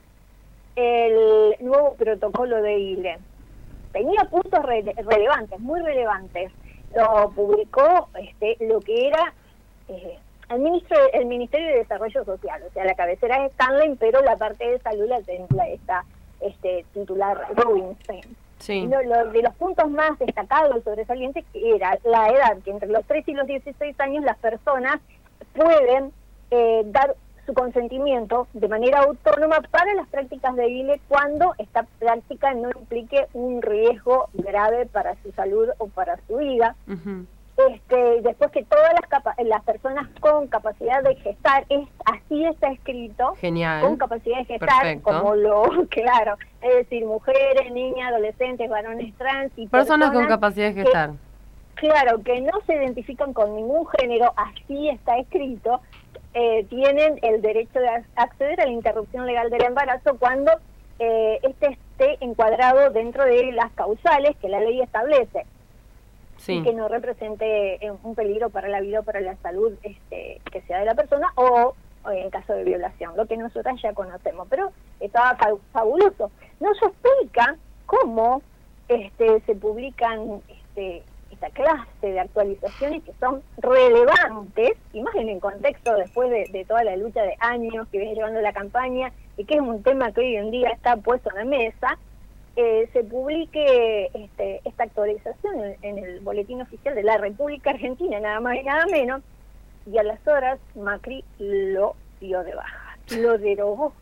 el 0.76 1.56
nuevo 1.60 1.94
protocolo 1.94 2.62
de 2.62 2.78
ILE. 2.78 3.18
Tenía 3.92 4.22
puntos 4.30 4.62
re- 4.64 4.94
relevantes, 4.96 5.58
muy 5.58 5.80
relevantes. 5.80 6.52
Lo 6.94 7.30
publicó 7.30 8.08
este, 8.20 8.56
lo 8.64 8.80
que 8.80 9.08
era 9.08 9.32
eh, 9.88 10.18
el, 10.48 10.60
ministro, 10.60 10.96
el 11.12 11.26
Ministerio 11.26 11.68
de 11.68 11.78
Desarrollo 11.78 12.24
Social, 12.24 12.62
o 12.68 12.72
sea, 12.72 12.84
la 12.84 12.94
cabecera 12.94 13.44
es 13.44 13.52
Stanley, 13.52 13.96
pero 13.98 14.20
la 14.22 14.36
parte 14.36 14.68
de 14.68 14.78
salud 14.80 15.06
la 15.08 15.20
tenía 15.22 15.68
esta 15.68 16.04
este, 16.40 16.84
titular 16.94 17.46
Rubinstein. 17.56 18.22
Sí. 18.58 18.86
Lo- 18.86 19.02
lo- 19.02 19.30
de 19.32 19.42
los 19.42 19.54
puntos 19.54 19.90
más 19.90 20.18
destacados 20.18 20.76
y 20.76 20.82
sobresalientes 20.82 21.44
que 21.52 21.74
era 21.76 21.98
la 22.04 22.28
edad, 22.28 22.58
que 22.62 22.70
entre 22.70 22.88
los 22.88 23.04
3 23.06 23.26
y 23.28 23.32
los 23.34 23.46
16 23.46 23.98
años 24.00 24.22
las 24.24 24.36
personas 24.38 25.00
pueden 25.54 26.12
eh, 26.50 26.82
dar 26.86 27.14
su 27.46 27.54
consentimiento 27.54 28.46
de 28.52 28.68
manera 28.68 29.00
autónoma 29.00 29.60
para 29.70 29.94
las 29.94 30.06
prácticas 30.08 30.54
de 30.56 30.68
ILE 30.68 31.00
cuando 31.08 31.54
esta 31.58 31.84
práctica 31.98 32.52
no 32.54 32.68
implique 32.70 33.26
un 33.32 33.62
riesgo 33.62 34.28
grave 34.34 34.86
para 34.86 35.14
su 35.22 35.32
salud 35.32 35.68
o 35.78 35.88
para 35.88 36.18
su 36.28 36.36
vida. 36.36 36.76
Ujú. 36.86 37.24
Este, 37.68 38.22
después 38.22 38.50
que 38.52 38.64
todas 38.64 38.92
las, 38.92 39.08
capa- 39.10 39.34
las 39.44 39.62
personas 39.64 40.08
con 40.20 40.48
capacidad 40.48 41.02
de 41.02 41.14
gestar, 41.16 41.64
es 41.68 41.86
así 42.06 42.44
está 42.46 42.68
escrito, 42.72 43.34
Genial. 43.40 43.82
con 43.82 43.96
capacidad 43.96 44.38
de 44.38 44.44
gestar, 44.46 44.68
Perfecto. 44.82 45.04
como 45.04 45.34
lo, 45.34 45.62
claro, 45.90 46.36
es 46.62 46.74
decir, 46.76 47.04
mujeres, 47.04 47.70
niñas, 47.72 48.10
adolescentes, 48.10 48.68
varones 48.70 49.14
trans 49.16 49.52
y 49.56 49.66
Personas 49.68 50.10
con 50.12 50.26
capacidad 50.26 50.68
de 50.68 50.74
que- 50.74 50.82
gestar. 50.82 51.10
Claro, 51.74 52.22
que 52.22 52.40
no 52.42 52.52
se 52.66 52.74
identifican 52.74 53.32
con 53.32 53.56
ningún 53.56 53.86
género, 53.98 54.34
así 54.36 54.90
está 54.90 55.16
escrito, 55.18 55.80
eh, 56.34 56.64
tienen 56.68 57.18
el 57.22 57.40
derecho 57.40 57.78
de 57.80 57.88
ac- 57.88 58.04
acceder 58.16 58.60
a 58.60 58.66
la 58.66 58.72
interrupción 58.72 59.26
legal 59.26 59.48
del 59.50 59.64
embarazo 59.64 60.16
cuando 60.18 60.52
eh, 60.98 61.38
este 61.42 61.68
esté 61.68 62.22
encuadrado 62.22 62.90
dentro 62.90 63.24
de 63.24 63.52
las 63.52 63.72
causales 63.72 64.36
que 64.42 64.48
la 64.50 64.60
ley 64.60 64.82
establece 64.82 65.46
Que 66.64 66.72
no 66.72 66.88
represente 66.88 67.84
eh, 67.84 67.92
un 68.02 68.14
peligro 68.14 68.50
para 68.50 68.68
la 68.68 68.80
vida 68.80 69.00
o 69.00 69.02
para 69.02 69.20
la 69.20 69.36
salud 69.36 69.72
este, 69.82 70.40
que 70.50 70.60
sea 70.62 70.78
de 70.80 70.86
la 70.86 70.94
persona 70.94 71.28
o, 71.34 71.74
o 72.04 72.10
en 72.10 72.30
caso 72.30 72.54
de 72.54 72.64
violación, 72.64 73.16
lo 73.16 73.26
que 73.26 73.36
nosotras 73.36 73.80
ya 73.82 73.92
conocemos. 73.92 74.46
Pero 74.48 74.72
estaba 75.00 75.36
fa- 75.36 75.54
fabuloso. 75.72 76.30
No 76.60 76.70
explica 76.72 77.56
cómo 77.86 78.42
este, 78.88 79.40
se 79.40 79.54
publican 79.54 80.40
este, 80.48 81.02
esta 81.30 81.50
clase 81.50 81.86
de 82.06 82.20
actualizaciones 82.20 83.02
que 83.04 83.12
son 83.20 83.42
relevantes, 83.58 84.72
y 84.92 85.00
más 85.02 85.14
en 85.14 85.28
el 85.28 85.40
contexto 85.40 85.94
después 85.96 86.30
de, 86.30 86.46
de 86.50 86.64
toda 86.64 86.84
la 86.84 86.96
lucha 86.96 87.22
de 87.22 87.34
años 87.40 87.86
que 87.90 87.98
viene 87.98 88.14
llevando 88.14 88.40
la 88.40 88.52
campaña 88.52 89.12
y 89.36 89.44
que 89.44 89.54
es 89.54 89.60
un 89.60 89.82
tema 89.82 90.12
que 90.12 90.20
hoy 90.20 90.36
en 90.36 90.50
día 90.50 90.70
está 90.70 90.96
puesto 90.96 91.30
en 91.30 91.36
la 91.36 91.44
mesa, 91.44 91.98
eh, 92.60 92.90
se 92.92 93.02
publique 93.04 94.10
este, 94.14 94.60
esta 94.64 94.84
actualización 94.84 95.64
en, 95.64 95.76
en 95.82 95.98
el 96.04 96.20
boletín 96.20 96.60
oficial 96.60 96.94
de 96.94 97.02
la 97.02 97.16
República 97.16 97.70
Argentina, 97.70 98.20
nada 98.20 98.40
más 98.40 98.56
y 98.56 98.62
nada 98.62 98.86
menos, 98.86 99.22
y 99.90 99.96
a 99.98 100.02
las 100.02 100.26
horas 100.26 100.58
Macri 100.74 101.24
lo 101.38 101.94
dio 102.20 102.42
de 102.42 102.54
baja, 102.54 102.98
lo 103.16 103.38
derogó. 103.38 103.92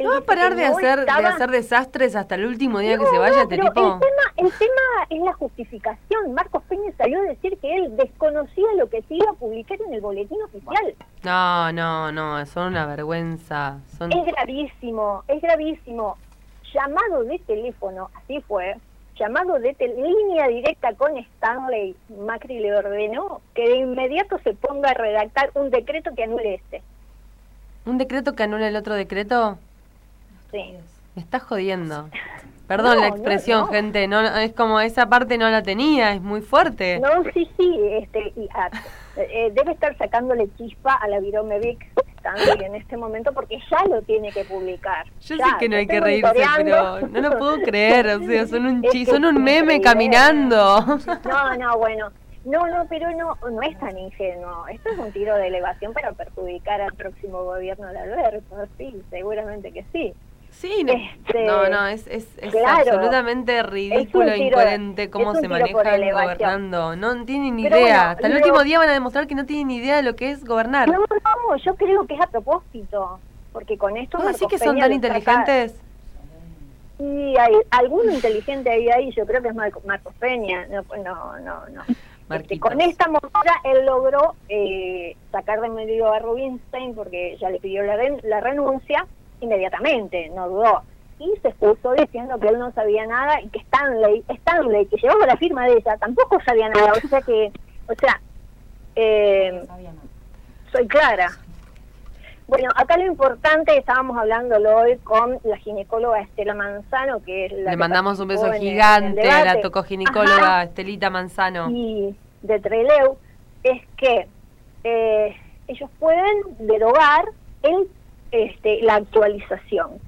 ¿No 0.00 0.10
va 0.10 0.18
a 0.18 0.20
parar 0.20 0.54
de 0.54 0.64
hacer, 0.64 1.04
de 1.04 1.10
hacer 1.10 1.50
desastres 1.50 2.14
hasta 2.14 2.36
el 2.36 2.46
último 2.46 2.78
día 2.78 2.96
que 2.96 3.06
se 3.06 3.18
vaya 3.18 3.36
no, 3.36 3.42
este 3.42 3.56
tipo? 3.56 3.94
El 3.94 3.98
tema, 3.98 4.22
el 4.36 4.52
tema 4.52 5.06
es 5.10 5.20
la 5.20 5.32
justificación. 5.32 6.34
Marcos 6.34 6.62
Peña 6.68 6.92
salió 6.96 7.18
a 7.18 7.22
decir 7.22 7.58
que 7.58 7.74
él 7.74 7.96
desconocía 7.96 8.66
lo 8.76 8.88
que 8.88 9.02
se 9.02 9.16
iba 9.16 9.30
a 9.30 9.34
publicar 9.34 9.76
en 9.84 9.94
el 9.94 10.00
boletín 10.00 10.38
oficial. 10.42 10.94
No, 11.24 11.72
no, 11.72 12.12
no, 12.12 12.46
son 12.46 12.68
una 12.68 12.86
vergüenza. 12.86 13.80
Son... 13.98 14.12
Es 14.12 14.24
gravísimo, 14.24 15.24
es 15.26 15.42
gravísimo. 15.42 16.16
Llamado 16.72 17.24
de 17.24 17.38
teléfono, 17.40 18.10
así 18.14 18.40
fue, 18.42 18.76
llamado 19.18 19.58
de 19.58 19.74
línea 19.96 20.48
directa 20.48 20.92
con 20.94 21.16
Stanley, 21.16 21.96
Macri 22.20 22.60
le 22.60 22.74
ordenó 22.76 23.40
que 23.54 23.68
de 23.68 23.76
inmediato 23.78 24.38
se 24.44 24.54
ponga 24.54 24.90
a 24.90 24.94
redactar 24.94 25.50
un 25.54 25.70
decreto 25.70 26.14
que 26.14 26.24
anule 26.24 26.54
este. 26.54 26.82
¿Un 27.86 27.98
decreto 27.98 28.34
que 28.34 28.42
anula 28.42 28.68
el 28.68 28.76
otro 28.76 28.94
decreto? 28.94 29.58
Sí. 30.50 30.74
Me 31.14 31.22
estás 31.22 31.42
jodiendo. 31.42 32.08
Perdón 32.66 32.96
No, 32.96 33.00
la 33.00 33.08
no, 33.08 33.14
expresión, 33.16 33.60
no. 33.60 33.66
gente. 33.68 34.06
No, 34.08 34.20
es 34.20 34.52
como 34.52 34.78
esa 34.80 35.08
parte 35.08 35.38
no 35.38 35.48
la 35.48 35.62
tenía, 35.62 36.12
es 36.12 36.20
muy 36.20 36.42
fuerte. 36.42 37.00
No, 37.00 37.24
sí, 37.32 37.48
sí, 37.56 37.80
este, 37.92 38.32
y, 38.36 38.46
ah, 38.54 38.68
eh, 39.16 39.50
debe 39.54 39.72
estar 39.72 39.96
sacándole 39.96 40.48
chispa 40.58 40.92
a 40.94 41.08
la 41.08 41.18
Virome 41.18 41.58
Stanley 42.36 42.66
en 42.66 42.74
este 42.74 42.96
momento 42.96 43.32
porque 43.32 43.58
ya 43.70 43.84
lo 43.88 44.02
tiene 44.02 44.30
que 44.32 44.44
publicar. 44.44 45.06
Yo 45.20 45.36
Ya, 45.36 45.44
sé 45.44 45.50
que 45.60 45.68
no 45.68 45.76
hay 45.76 45.86
que 45.86 46.00
reírse, 46.00 46.32
pero 46.56 47.00
no 47.08 47.20
lo 47.20 47.38
puedo 47.38 47.60
creer. 47.62 48.06
O 48.08 48.20
sea, 48.20 48.46
son 48.46 48.66
un, 48.66 48.84
Es 48.84 48.90
chi 48.92 49.04
que 49.04 49.10
son 49.10 49.24
un 49.24 49.42
meme 49.42 49.80
caminando. 49.80 50.80
No, 51.24 51.56
no, 51.56 51.78
bueno. 51.78 52.10
No, 52.44 52.66
no, 52.66 52.86
pero 52.88 53.10
no, 53.10 53.36
no 53.50 53.62
es 53.62 53.78
tan 53.78 53.98
ingenuo. 53.98 54.66
Esto 54.68 54.90
es 54.90 54.98
un 54.98 55.12
tiro 55.12 55.36
de 55.36 55.48
elevación 55.48 55.92
para 55.92 56.12
perjudicar 56.12 56.80
al 56.80 56.94
próximo 56.94 57.44
gobierno 57.44 57.88
de 57.88 57.98
Alberto. 57.98 58.66
Sí, 58.78 59.02
seguramente 59.10 59.70
que 59.72 59.84
sí. 59.92 60.14
Sí, 60.60 60.82
no, 60.82 60.92
Este, 60.92 61.44
no, 61.46 61.68
no, 61.68 61.86
es, 61.86 62.04
es, 62.08 62.26
es 62.38 62.50
claro, 62.50 62.78
absolutamente 62.90 63.62
ridículo 63.62 64.26
e 64.32 64.38
incoherente 64.38 65.08
cómo 65.08 65.32
se 65.36 65.46
manejan 65.48 65.72
gobernando. 66.12 66.96
No 66.96 67.24
tienen 67.24 67.54
ni 67.54 67.62
Pero 67.62 67.76
idea. 67.76 67.86
bueno, 67.96 68.10
Hasta 68.10 68.26
el 68.26 68.34
último 68.36 68.64
día 68.64 68.78
van 68.80 68.88
a 68.88 68.92
demostrar 68.92 69.28
que 69.28 69.36
no 69.36 69.46
tienen 69.46 69.68
ni 69.68 69.76
idea 69.76 69.96
de 69.96 70.02
lo 70.02 70.16
que 70.16 70.32
es 70.32 70.44
gobernar. 70.44 70.88
No, 70.88 70.98
no, 70.98 71.56
yo 71.64 71.76
creo 71.76 72.04
que 72.08 72.14
es 72.14 72.20
a 72.20 72.26
propósito. 72.26 73.20
Porque 73.52 73.78
con 73.78 73.96
esto. 73.96 74.18
¿Vos 74.18 74.26
decís 74.32 74.48
que 74.48 74.58
son 74.58 74.78
tan 74.78 74.92
inteligentes? 74.92 75.76
Y 76.98 77.36
hay 77.38 77.54
alguno 77.70 78.12
inteligente 78.12 78.68
ahí, 78.70 78.88
ahí, 78.88 79.12
yo 79.12 79.24
creo 79.26 79.40
que 79.40 79.48
es 79.48 79.54
Marco- 79.54 79.82
Marcos 79.86 80.12
Peña. 80.18 80.66
No, 80.66 80.82
no, 81.04 81.38
no. 81.38 81.62
no. 81.68 82.34
Este, 82.34 82.58
con 82.58 82.80
esta 82.80 83.08
motora 83.08 83.54
él 83.64 83.86
logró 83.86 84.34
eh, 84.48 85.16
sacar 85.32 85.60
de 85.60 85.68
medio 85.70 86.12
a 86.12 86.18
Rubinstein 86.18 86.94
porque 86.94 87.38
ya 87.40 87.48
le 87.48 87.58
pidió 87.60 87.84
la, 87.84 87.96
ren- 87.96 88.20
la 88.24 88.40
renuncia 88.40 89.06
inmediatamente, 89.40 90.30
no 90.34 90.48
dudó. 90.48 90.82
Y 91.18 91.32
se 91.42 91.48
excusó 91.48 91.92
diciendo 91.94 92.38
que 92.38 92.48
él 92.48 92.58
no 92.58 92.70
sabía 92.72 93.06
nada 93.06 93.40
y 93.40 93.48
que 93.48 93.58
Stanley, 93.60 94.24
Stanley, 94.28 94.86
que 94.86 94.96
llevaba 94.96 95.26
la 95.26 95.36
firma 95.36 95.66
de 95.66 95.74
ella, 95.74 95.96
tampoco 95.96 96.38
sabía 96.44 96.68
nada. 96.68 96.92
O 96.92 97.08
sea 97.08 97.20
que, 97.22 97.52
o 97.88 97.94
sea, 97.98 98.20
eh, 98.94 99.66
soy 100.70 100.86
clara. 100.86 101.30
Bueno, 102.48 102.70
acá 102.74 102.96
lo 102.96 103.04
importante, 103.04 103.76
estábamos 103.76 104.16
hablándolo 104.16 104.74
hoy 104.74 104.96
con 105.04 105.38
la 105.44 105.58
ginecóloga 105.58 106.20
Estela 106.22 106.54
Manzano, 106.54 107.22
que 107.22 107.44
es 107.44 107.52
la 107.52 107.58
Le 107.58 107.70
que 107.70 107.76
mandamos 107.76 108.18
un 108.20 108.28
beso 108.28 108.50
gigante 108.52 109.28
a 109.28 109.44
la 109.44 109.60
tocoginecóloga 109.60 110.60
Ajá. 110.60 110.62
Estelita 110.62 111.10
Manzano. 111.10 111.68
y 111.70 112.16
de 112.40 112.58
Treleu 112.58 113.18
es 113.64 113.82
que 113.98 114.28
eh, 114.84 115.36
ellos 115.66 115.90
pueden 115.98 116.56
derogar 116.60 117.26
el, 117.62 117.88
este, 118.32 118.80
la 118.82 118.96
actualización, 118.96 119.98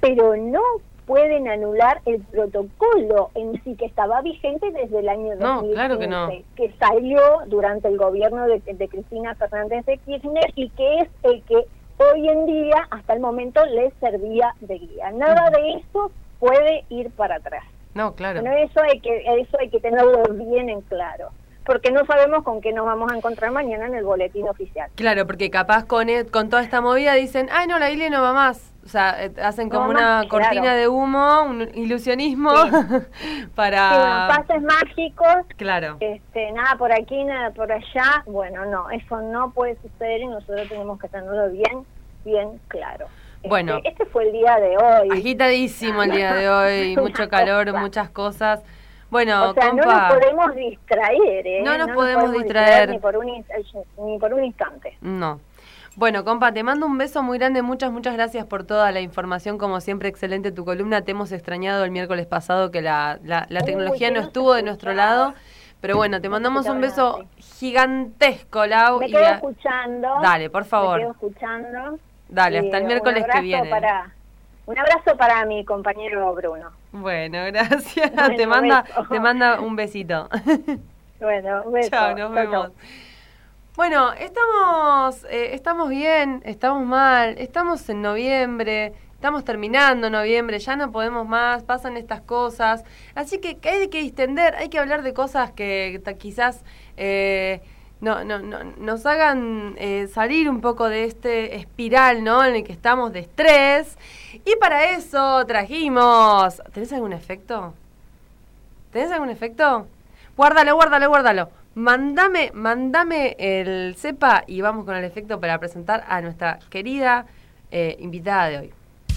pero 0.00 0.36
no 0.36 0.60
pueden 1.06 1.46
anular 1.48 2.00
el 2.04 2.20
protocolo 2.22 3.30
en 3.34 3.62
sí 3.62 3.76
que 3.76 3.86
estaba 3.86 4.20
vigente 4.22 4.70
desde 4.72 4.98
el 4.98 5.08
año 5.08 5.36
2015, 5.36 5.44
No, 5.44 5.72
claro 5.72 5.98
que 5.98 6.06
no. 6.08 6.28
que 6.56 6.72
salió 6.80 7.20
durante 7.46 7.86
el 7.88 7.96
gobierno 7.96 8.46
de, 8.46 8.60
de 8.60 8.88
Cristina 8.88 9.34
Fernández 9.36 9.86
de 9.86 9.98
Kirchner 9.98 10.52
y 10.56 10.68
que 10.70 10.98
es 11.02 11.08
el 11.22 11.42
que 11.44 11.64
hoy 11.98 12.28
en 12.28 12.46
día, 12.46 12.88
hasta 12.90 13.14
el 13.14 13.20
momento, 13.20 13.64
les 13.66 13.94
servía 14.00 14.52
de 14.60 14.78
guía. 14.78 15.12
Nada 15.12 15.48
de 15.50 15.74
eso 15.74 16.10
puede 16.40 16.84
ir 16.90 17.10
para 17.12 17.36
atrás. 17.36 17.64
No, 17.94 18.14
claro. 18.14 18.42
Bueno, 18.42 18.56
eso 18.56 18.80
hay 18.82 19.00
que 19.00 19.24
eso 19.40 19.56
hay 19.58 19.70
que 19.70 19.80
tenerlo 19.80 20.22
bien 20.34 20.68
en 20.68 20.80
claro, 20.82 21.30
porque 21.66 21.90
no 21.90 22.04
sabemos 22.06 22.42
con 22.44 22.60
qué 22.60 22.72
nos 22.72 22.86
vamos 22.86 23.12
a 23.12 23.16
encontrar 23.16 23.50
mañana 23.50 23.86
en 23.86 23.94
el 23.94 24.04
boletín 24.04 24.48
oficial. 24.48 24.88
Claro, 24.94 25.26
porque 25.26 25.50
capaz 25.50 25.84
con, 25.84 26.08
e- 26.08 26.26
con 26.26 26.48
toda 26.48 26.62
esta 26.62 26.80
movida 26.80 27.14
dicen, 27.14 27.48
ay 27.52 27.66
no, 27.66 27.78
la 27.78 27.90
ILE 27.90 28.08
no 28.10 28.22
va 28.22 28.32
más. 28.32 28.72
O 28.84 28.88
sea, 28.88 29.24
eh, 29.24 29.32
hacen 29.42 29.68
como 29.68 29.86
No 29.86 29.90
una 29.90 30.00
más, 30.18 30.26
cortina 30.26 30.60
claro. 30.62 30.78
de 30.78 30.86
humo, 30.88 31.42
un 31.42 31.68
ilusionismo 31.74 32.50
para... 33.54 34.28
Sí, 34.30 34.38
pases 34.38 34.62
mágicos, 34.62 35.36
Claro. 35.56 35.96
este, 36.00 36.52
nada 36.52 36.76
por 36.76 36.92
aquí, 36.92 37.24
nada 37.24 37.50
por 37.50 37.70
allá. 37.72 38.22
Bueno, 38.26 38.64
no, 38.66 38.88
eso 38.90 39.20
no 39.22 39.50
puede 39.50 39.76
suceder 39.82 40.20
y 40.20 40.26
nosotros 40.26 40.68
tenemos 40.68 41.00
que 41.00 41.08
tenerlo 41.08 41.48
bien, 41.50 41.84
bien 42.24 42.60
claro. 42.68 43.06
Este, 43.36 43.48
Bueno. 43.48 43.80
este 43.84 44.04
fue 44.06 44.24
el 44.26 44.32
día 44.32 44.56
de 44.56 44.76
hoy. 44.76 45.08
Agitadísimo 45.18 46.02
el 46.02 46.12
día 46.12 46.34
de 46.34 46.48
hoy, 46.48 46.96
mucho 47.02 47.28
calor, 47.28 47.72
muchas 47.74 48.10
cosas. 48.10 48.62
Bueno, 49.10 49.50
o 49.50 49.54
sea, 49.54 49.72
no 49.72 49.82
compa, 49.82 50.08
nos 50.08 50.18
podemos 50.18 50.54
distraer, 50.56 51.46
¿eh? 51.46 51.62
No 51.64 51.78
nos 51.78 51.90
podemos 51.92 52.32
distraer. 52.32 52.90
ni, 52.90 52.98
por 52.98 53.16
un, 53.16 53.28
in- 53.28 53.44
ni 53.98 54.18
por 54.18 54.34
un 54.34 54.44
instante. 54.44 54.96
no. 55.00 55.40
Bueno, 55.98 56.24
compa, 56.26 56.52
te 56.52 56.62
mando 56.62 56.84
un 56.84 56.98
beso 56.98 57.22
muy 57.22 57.38
grande, 57.38 57.62
muchas, 57.62 57.90
muchas 57.90 58.12
gracias 58.12 58.44
por 58.44 58.64
toda 58.64 58.92
la 58.92 59.00
información, 59.00 59.56
como 59.56 59.80
siempre, 59.80 60.10
excelente 60.10 60.52
tu 60.52 60.62
columna, 60.66 61.00
te 61.00 61.12
hemos 61.12 61.32
extrañado 61.32 61.84
el 61.84 61.90
miércoles 61.90 62.26
pasado 62.26 62.70
que 62.70 62.82
la, 62.82 63.18
la, 63.24 63.46
la 63.48 63.62
tecnología 63.62 64.10
no 64.10 64.20
estuvo 64.20 64.52
de 64.52 64.62
nuestro 64.62 64.92
lado, 64.92 65.32
Pero 65.80 65.96
bueno, 65.96 66.20
te 66.20 66.28
mandamos 66.28 66.66
un 66.66 66.82
beso 66.82 67.24
gigantesco, 67.38 68.66
Lau. 68.66 68.98
Me 68.98 69.06
y 69.08 69.12
quedo 69.12 69.24
escuchando. 69.24 70.08
Dale, 70.22 70.50
por 70.50 70.64
favor. 70.66 70.96
Me 70.98 71.02
quedo 71.04 71.12
escuchando. 71.12 71.98
Dale, 72.28 72.58
hasta 72.58 72.76
el 72.76 72.82
un 72.82 72.88
miércoles 72.88 73.24
que 73.32 73.40
viene. 73.40 73.70
Para, 73.70 74.10
un 74.66 74.78
abrazo 74.78 75.16
para 75.16 75.44
mi 75.44 75.64
compañero 75.64 76.34
Bruno. 76.34 76.70
Bueno, 76.92 77.44
gracias. 77.46 78.12
Bueno, 78.12 78.36
te 78.36 78.46
manda, 78.46 78.82
beso. 78.82 79.06
te 79.08 79.20
manda 79.20 79.60
un 79.60 79.76
besito. 79.76 80.28
Bueno, 81.18 81.62
un 81.64 81.72
beso. 81.72 81.88
Chao, 81.88 82.14
nos 82.14 82.30
vemos. 82.30 82.72
Bueno, 83.74 84.12
estamos, 84.12 85.24
eh, 85.30 85.54
estamos 85.54 85.88
bien, 85.88 86.42
estamos 86.44 86.84
mal, 86.84 87.36
estamos 87.38 87.88
en 87.88 88.02
noviembre, 88.02 88.92
estamos 89.14 89.42
terminando 89.42 90.10
noviembre, 90.10 90.58
ya 90.58 90.76
no 90.76 90.92
podemos 90.92 91.26
más, 91.26 91.62
pasan 91.62 91.96
estas 91.96 92.20
cosas. 92.20 92.84
Así 93.14 93.38
que, 93.38 93.58
hay 93.66 93.88
que 93.88 94.02
distender, 94.02 94.54
hay 94.56 94.68
que 94.68 94.78
hablar 94.78 95.02
de 95.02 95.14
cosas 95.14 95.52
que 95.52 96.02
quizás 96.18 96.64
eh, 96.98 97.62
no, 98.00 98.24
no, 98.24 98.38
no, 98.40 98.62
nos 98.62 99.06
hagan 99.06 99.74
eh, 99.78 100.06
salir 100.08 100.50
un 100.50 100.60
poco 100.60 100.88
de 100.88 101.04
este 101.04 101.56
espiral 101.56 102.24
¿no? 102.24 102.44
en 102.44 102.56
el 102.56 102.64
que 102.64 102.72
estamos 102.72 103.12
de 103.12 103.20
estrés. 103.20 103.96
Y 104.44 104.56
para 104.56 104.90
eso 104.90 105.44
trajimos... 105.46 106.62
¿Tenés 106.72 106.92
algún 106.92 107.12
efecto? 107.12 107.74
¿Tenés 108.92 109.10
algún 109.12 109.30
efecto? 109.30 109.86
Guárdalo, 110.36 110.74
guárdalo, 110.74 111.08
guárdalo. 111.08 111.50
Mándame, 111.74 112.50
mándame 112.54 113.36
el 113.38 113.96
cepa 113.96 114.44
y 114.46 114.60
vamos 114.60 114.84
con 114.84 114.96
el 114.96 115.04
efecto 115.04 115.40
para 115.40 115.58
presentar 115.58 116.04
a 116.08 116.20
nuestra 116.20 116.58
querida 116.70 117.26
eh, 117.70 117.96
invitada 118.00 118.48
de 118.48 118.58
hoy. 118.58 118.72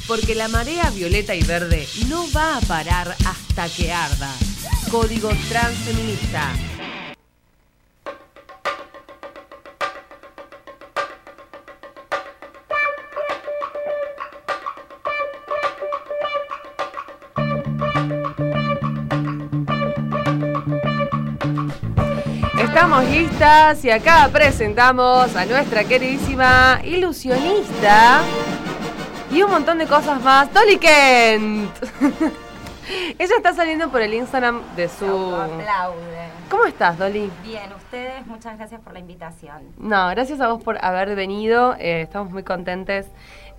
Porque 0.08 0.36
la 0.36 0.48
marea 0.48 0.90
violeta 0.90 1.36
y 1.36 1.44
verde 1.44 1.86
no 2.10 2.26
va 2.36 2.58
a 2.58 2.62
parar 2.62 3.16
hasta 3.26 3.68
que 3.70 3.92
arda. 3.92 4.34
Código 4.92 5.30
Transfeminista. 5.50 6.79
Estamos 22.60 23.06
listas 23.06 23.84
y 23.86 23.90
acá 23.90 24.30
presentamos 24.32 25.36
a 25.36 25.46
nuestra 25.46 25.86
queridísima 25.86 26.80
ilusionista 26.84 28.22
y 29.32 29.42
un 29.42 29.52
montón 29.52 29.78
de 29.78 29.88
cosas 29.88 30.22
más, 30.22 30.54
Dolly 30.54 30.78
Kent. 30.78 31.72
Ella 33.20 33.36
está 33.38 33.54
saliendo 33.54 33.90
por 33.90 34.02
el 34.02 34.14
Instagram 34.14 34.62
de 34.76 34.90
su... 34.90 35.06
Aplaude. 35.06 36.30
¿Cómo 36.50 36.66
estás, 36.66 36.98
Dolly? 36.98 37.32
Bien, 37.44 37.72
ustedes, 37.74 38.26
muchas 38.26 38.58
gracias 38.58 38.82
por 38.82 38.94
la 38.94 39.00
invitación. 39.00 39.62
No, 39.78 40.10
gracias 40.10 40.42
a 40.42 40.48
vos 40.48 40.62
por 40.64 40.84
haber 40.84 41.16
venido. 41.16 41.76
eh, 41.80 42.02
estamos 42.02 42.32
muy 42.32 42.44
contentes 42.44 43.06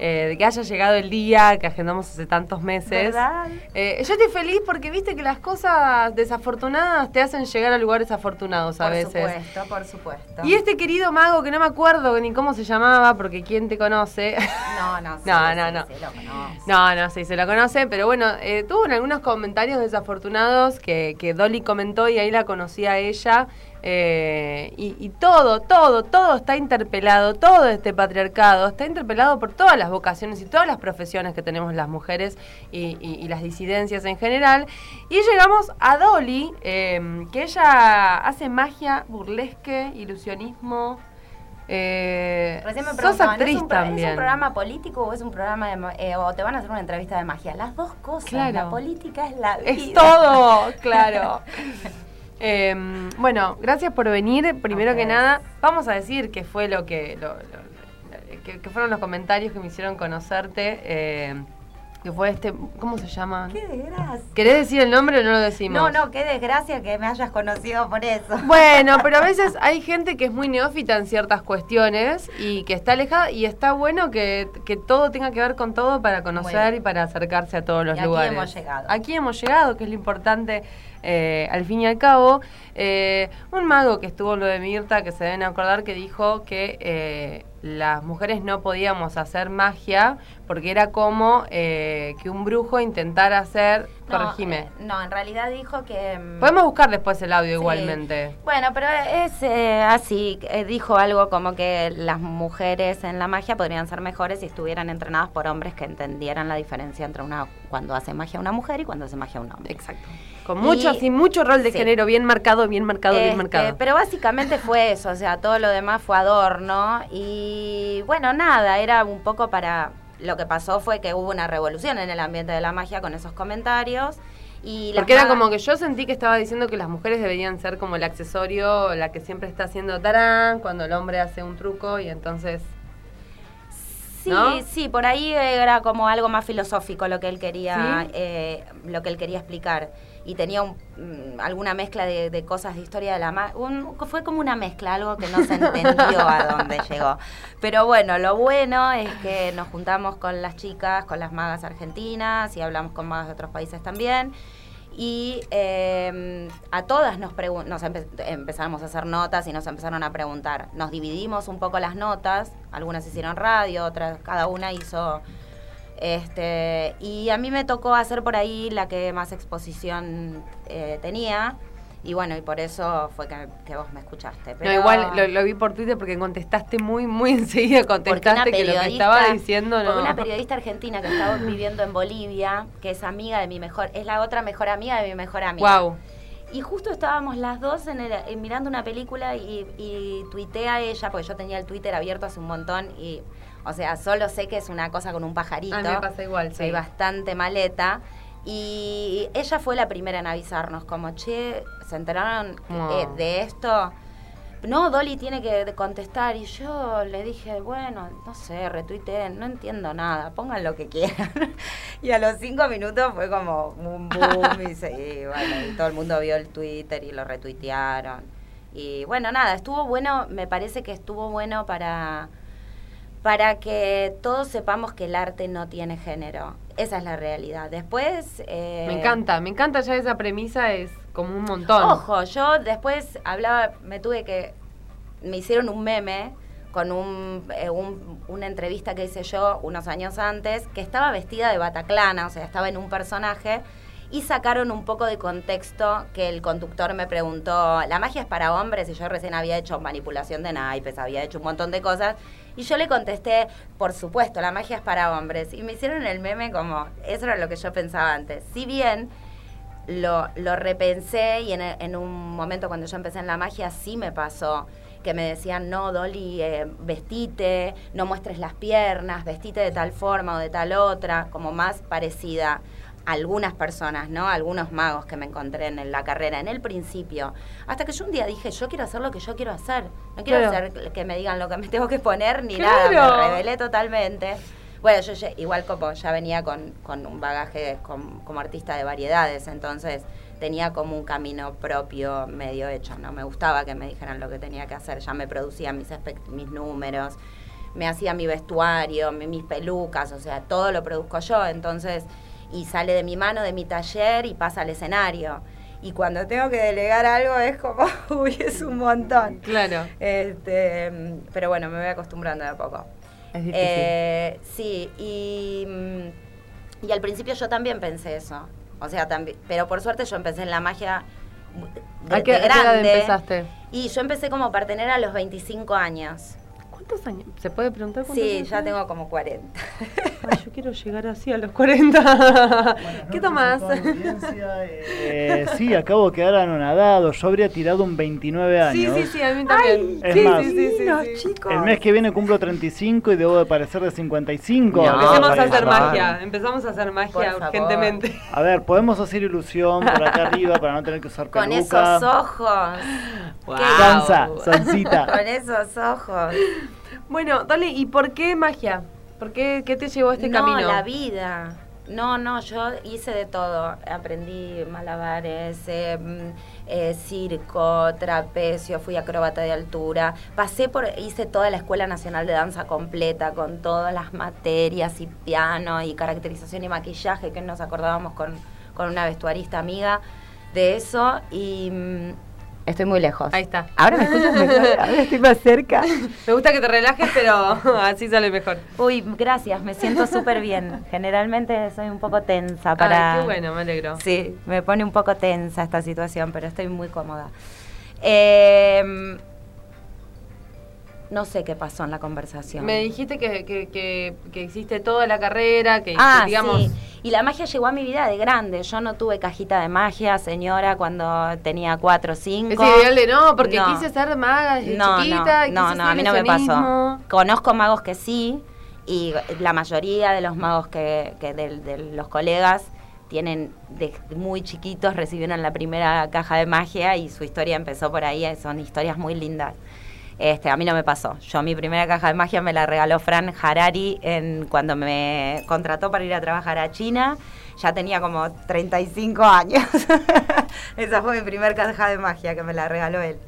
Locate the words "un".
43.62-43.68, 44.10-44.16, 45.20-45.30, 83.52-83.64, 92.30-92.44, 109.40-109.52, 119.04-119.20, 131.44-131.56, 140.62-140.76, 161.48-161.58, 192.40-192.46, 195.24-195.34, 213.78-214.08, 231.36-231.44, 235.68-235.82, 236.92-237.46, 237.68-238.22, 242.76-242.88, 244.70-244.84, 251.38-251.44, 261.96-262.36, 278.04-278.10, 287.06-287.20, 290.96-291.04, 308.62-308.78, 337.84-337.96, 391.88-391.98, 394.84-394.92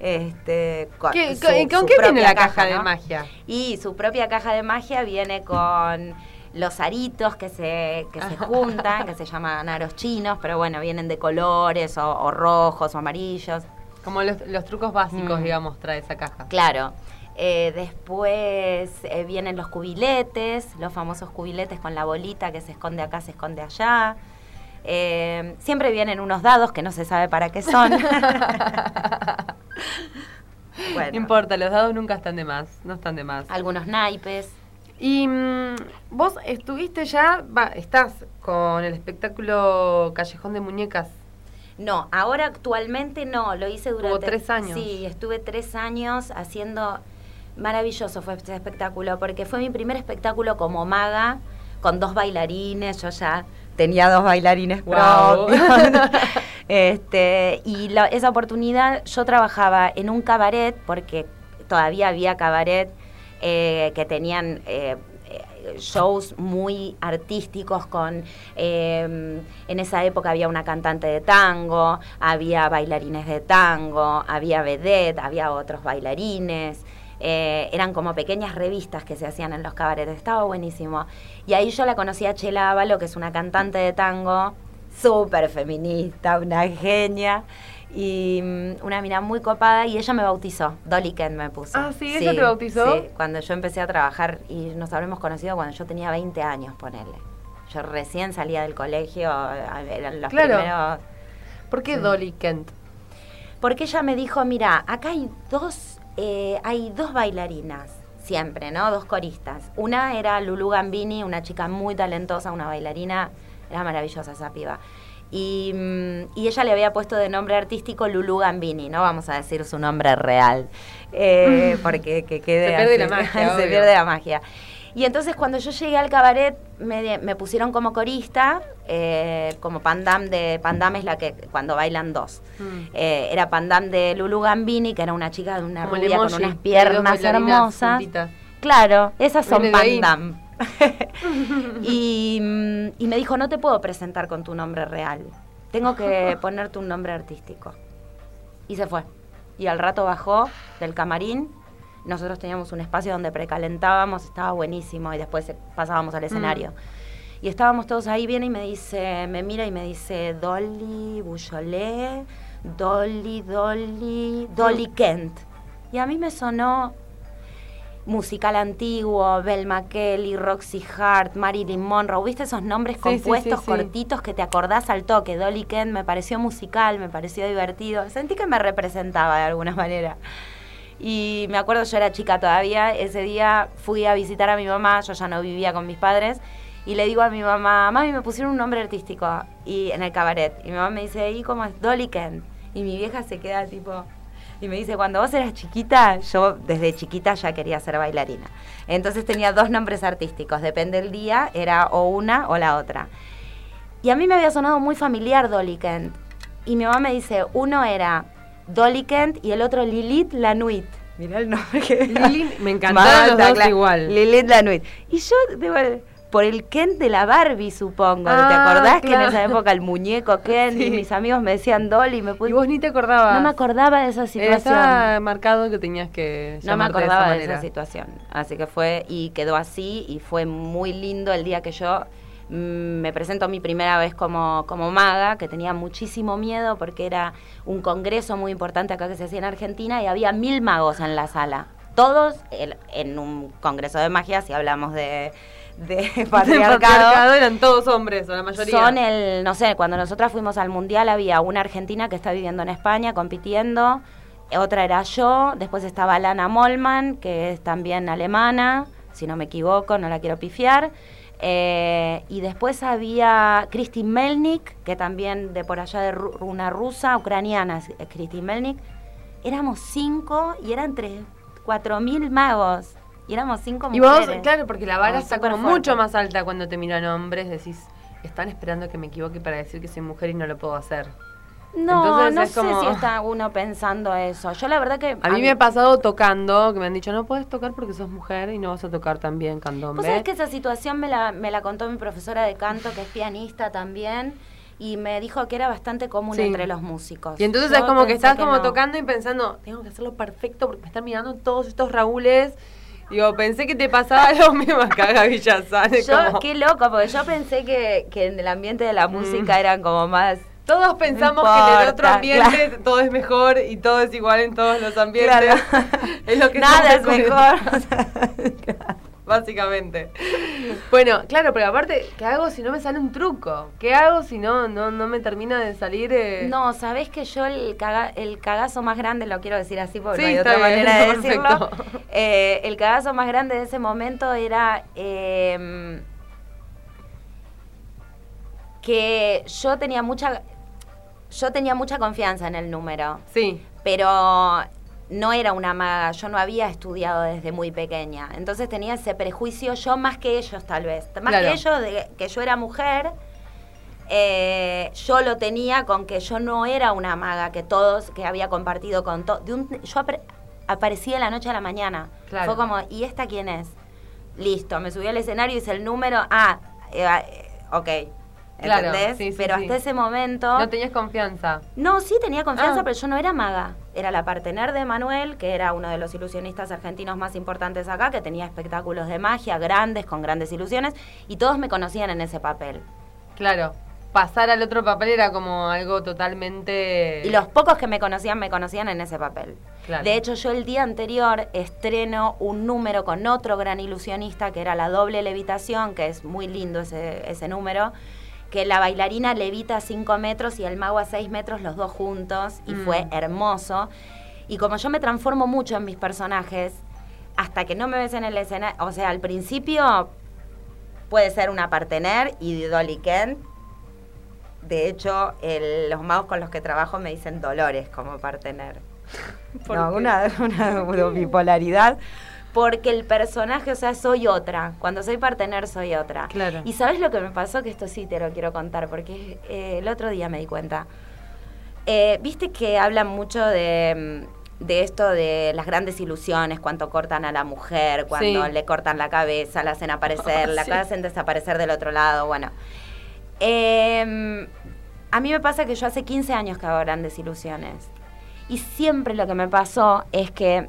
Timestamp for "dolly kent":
90.84-91.36, 102.00-102.70, 164.54-165.40, 175.36-175.92, 191.80-192.44, 205.50-206.14, 208.68-209.44, 412.64-413.38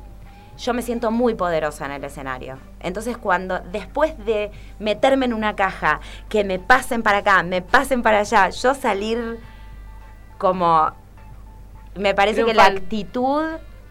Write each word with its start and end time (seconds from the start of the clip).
yo 0.57 0.73
me 0.73 0.81
siento 0.81 1.11
muy 1.11 1.35
poderosa 1.35 1.85
en 1.85 1.91
el 1.93 2.03
escenario. 2.03 2.57
Entonces 2.79 3.17
cuando 3.17 3.59
después 3.59 4.17
de 4.25 4.51
meterme 4.79 5.25
en 5.25 5.33
una 5.33 5.55
caja, 5.55 5.99
que 6.29 6.43
me 6.43 6.59
pasen 6.59 7.03
para 7.03 7.19
acá, 7.19 7.43
me 7.43 7.61
pasen 7.61 8.03
para 8.03 8.19
allá, 8.19 8.49
yo 8.49 8.73
salir 8.73 9.39
como... 10.37 10.91
Me 11.95 12.15
parece 12.15 12.43
que 12.43 12.53
la 12.53 12.65
actitud 12.65 13.43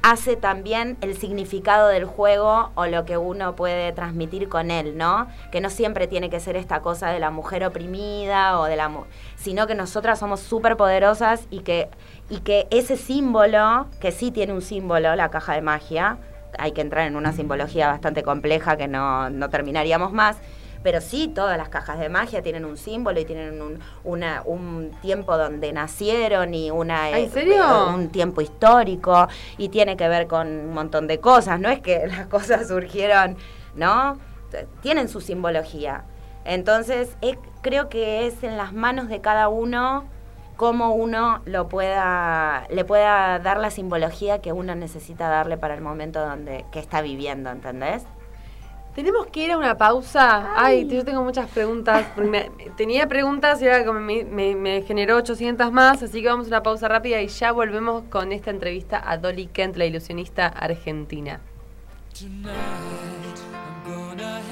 hace 0.02 0.34
también 0.34 0.98
el 1.00 1.16
significado 1.16 1.86
del 1.86 2.04
juego 2.04 2.72
o 2.74 2.86
lo 2.86 3.04
que 3.04 3.16
uno 3.16 3.54
puede 3.54 3.92
transmitir 3.92 4.48
con 4.48 4.72
él, 4.72 4.98
¿no? 4.98 5.28
Que 5.52 5.60
no 5.60 5.70
siempre 5.70 6.08
tiene 6.08 6.28
que 6.28 6.40
ser 6.40 6.56
esta 6.56 6.80
cosa 6.80 7.10
de 7.10 7.20
la 7.20 7.30
mujer 7.30 7.64
oprimida 7.64 8.58
o 8.58 8.64
de 8.64 8.74
la 8.74 8.88
mu- 8.88 9.04
sino 9.36 9.68
que 9.68 9.76
nosotras 9.76 10.18
somos 10.18 10.40
súper 10.40 10.76
poderosas 10.76 11.46
y 11.50 11.60
que 11.60 11.88
y 12.28 12.40
que 12.40 12.66
ese 12.70 12.96
símbolo, 12.96 13.86
que 14.00 14.10
sí 14.10 14.32
tiene 14.32 14.52
un 14.52 14.62
símbolo, 14.62 15.14
la 15.14 15.30
caja 15.30 15.52
de 15.54 15.62
magia, 15.62 16.18
hay 16.58 16.72
que 16.72 16.80
entrar 16.80 17.06
en 17.06 17.16
una 17.16 17.32
simbología 17.32 17.88
bastante 17.88 18.22
compleja 18.22 18.76
que 18.76 18.88
no, 18.88 19.30
no 19.30 19.48
terminaríamos 19.50 20.12
más, 20.12 20.36
pero 20.82 21.00
sí 21.00 21.28
todas 21.28 21.56
las 21.56 21.68
cajas 21.68 21.98
de 22.00 22.08
magia 22.08 22.42
tienen 22.42 22.64
un 22.64 22.76
símbolo 22.76 23.20
y 23.20 23.24
tienen 23.24 23.60
un, 23.62 23.78
una- 24.04 24.42
un 24.44 24.90
tiempo 25.00 25.36
donde 25.38 25.72
nacieron 25.72 26.54
y 26.54 26.70
una 26.70 27.04
¿Ah, 27.04 27.18
en 27.18 27.26
eh, 27.26 27.30
serio? 27.30 27.86
un 27.94 28.08
tiempo 28.08 28.40
histórico 28.40 29.28
y 29.58 29.68
tiene 29.68 29.96
que 29.96 30.08
ver 30.08 30.26
con 30.26 30.48
un 30.48 30.74
montón 30.74 31.06
de 31.06 31.20
cosas, 31.20 31.60
no 31.60 31.68
es 31.68 31.80
que 31.80 32.06
las 32.08 32.26
cosas 32.26 32.68
surgieron, 32.68 33.36
¿no? 33.76 34.18
Tienen 34.82 35.08
su 35.08 35.20
simbología. 35.20 36.04
Entonces, 36.44 37.16
eh, 37.22 37.38
creo 37.62 37.88
que 37.88 38.26
es 38.26 38.42
en 38.42 38.56
las 38.56 38.72
manos 38.72 39.08
de 39.08 39.20
cada 39.20 39.48
uno 39.48 40.04
cómo 40.62 40.94
uno 40.94 41.42
lo 41.44 41.66
pueda 41.68 42.68
le 42.70 42.84
pueda 42.84 43.40
dar 43.40 43.58
la 43.58 43.68
simbología 43.70 44.40
que 44.40 44.52
uno 44.52 44.76
necesita 44.76 45.28
darle 45.28 45.56
para 45.56 45.74
el 45.74 45.80
momento 45.80 46.24
donde 46.24 46.64
que 46.70 46.78
está 46.78 47.00
viviendo, 47.02 47.50
¿entendés? 47.50 48.04
Tenemos 48.94 49.26
que 49.26 49.40
ir 49.40 49.50
a 49.50 49.58
una 49.58 49.76
pausa. 49.76 50.52
Ay, 50.54 50.86
yo 50.86 51.04
tengo 51.04 51.24
muchas 51.24 51.48
preguntas. 51.50 52.06
me- 52.16 52.48
tenía 52.76 53.08
preguntas 53.08 53.60
y 53.60 53.66
ahora 53.68 53.84
como 53.84 53.98
me, 53.98 54.22
me- 54.22 54.54
me 54.54 54.82
generó 54.82 55.16
800 55.16 55.72
más, 55.72 56.00
así 56.04 56.22
que 56.22 56.28
vamos 56.28 56.46
a 56.46 56.50
una 56.50 56.62
pausa 56.62 56.86
rápida 56.86 57.20
y 57.20 57.26
ya 57.26 57.50
volvemos 57.50 58.04
con 58.04 58.30
esta 58.30 58.50
entrevista 58.50 59.02
a 59.04 59.16
Dolly 59.18 59.46
Kent, 59.48 59.74
la 59.76 59.86
ilusionista 59.86 60.46
argentina. 60.46 61.40
Tonight 62.16 62.52
I'm 63.52 63.92
gonna 64.16 64.51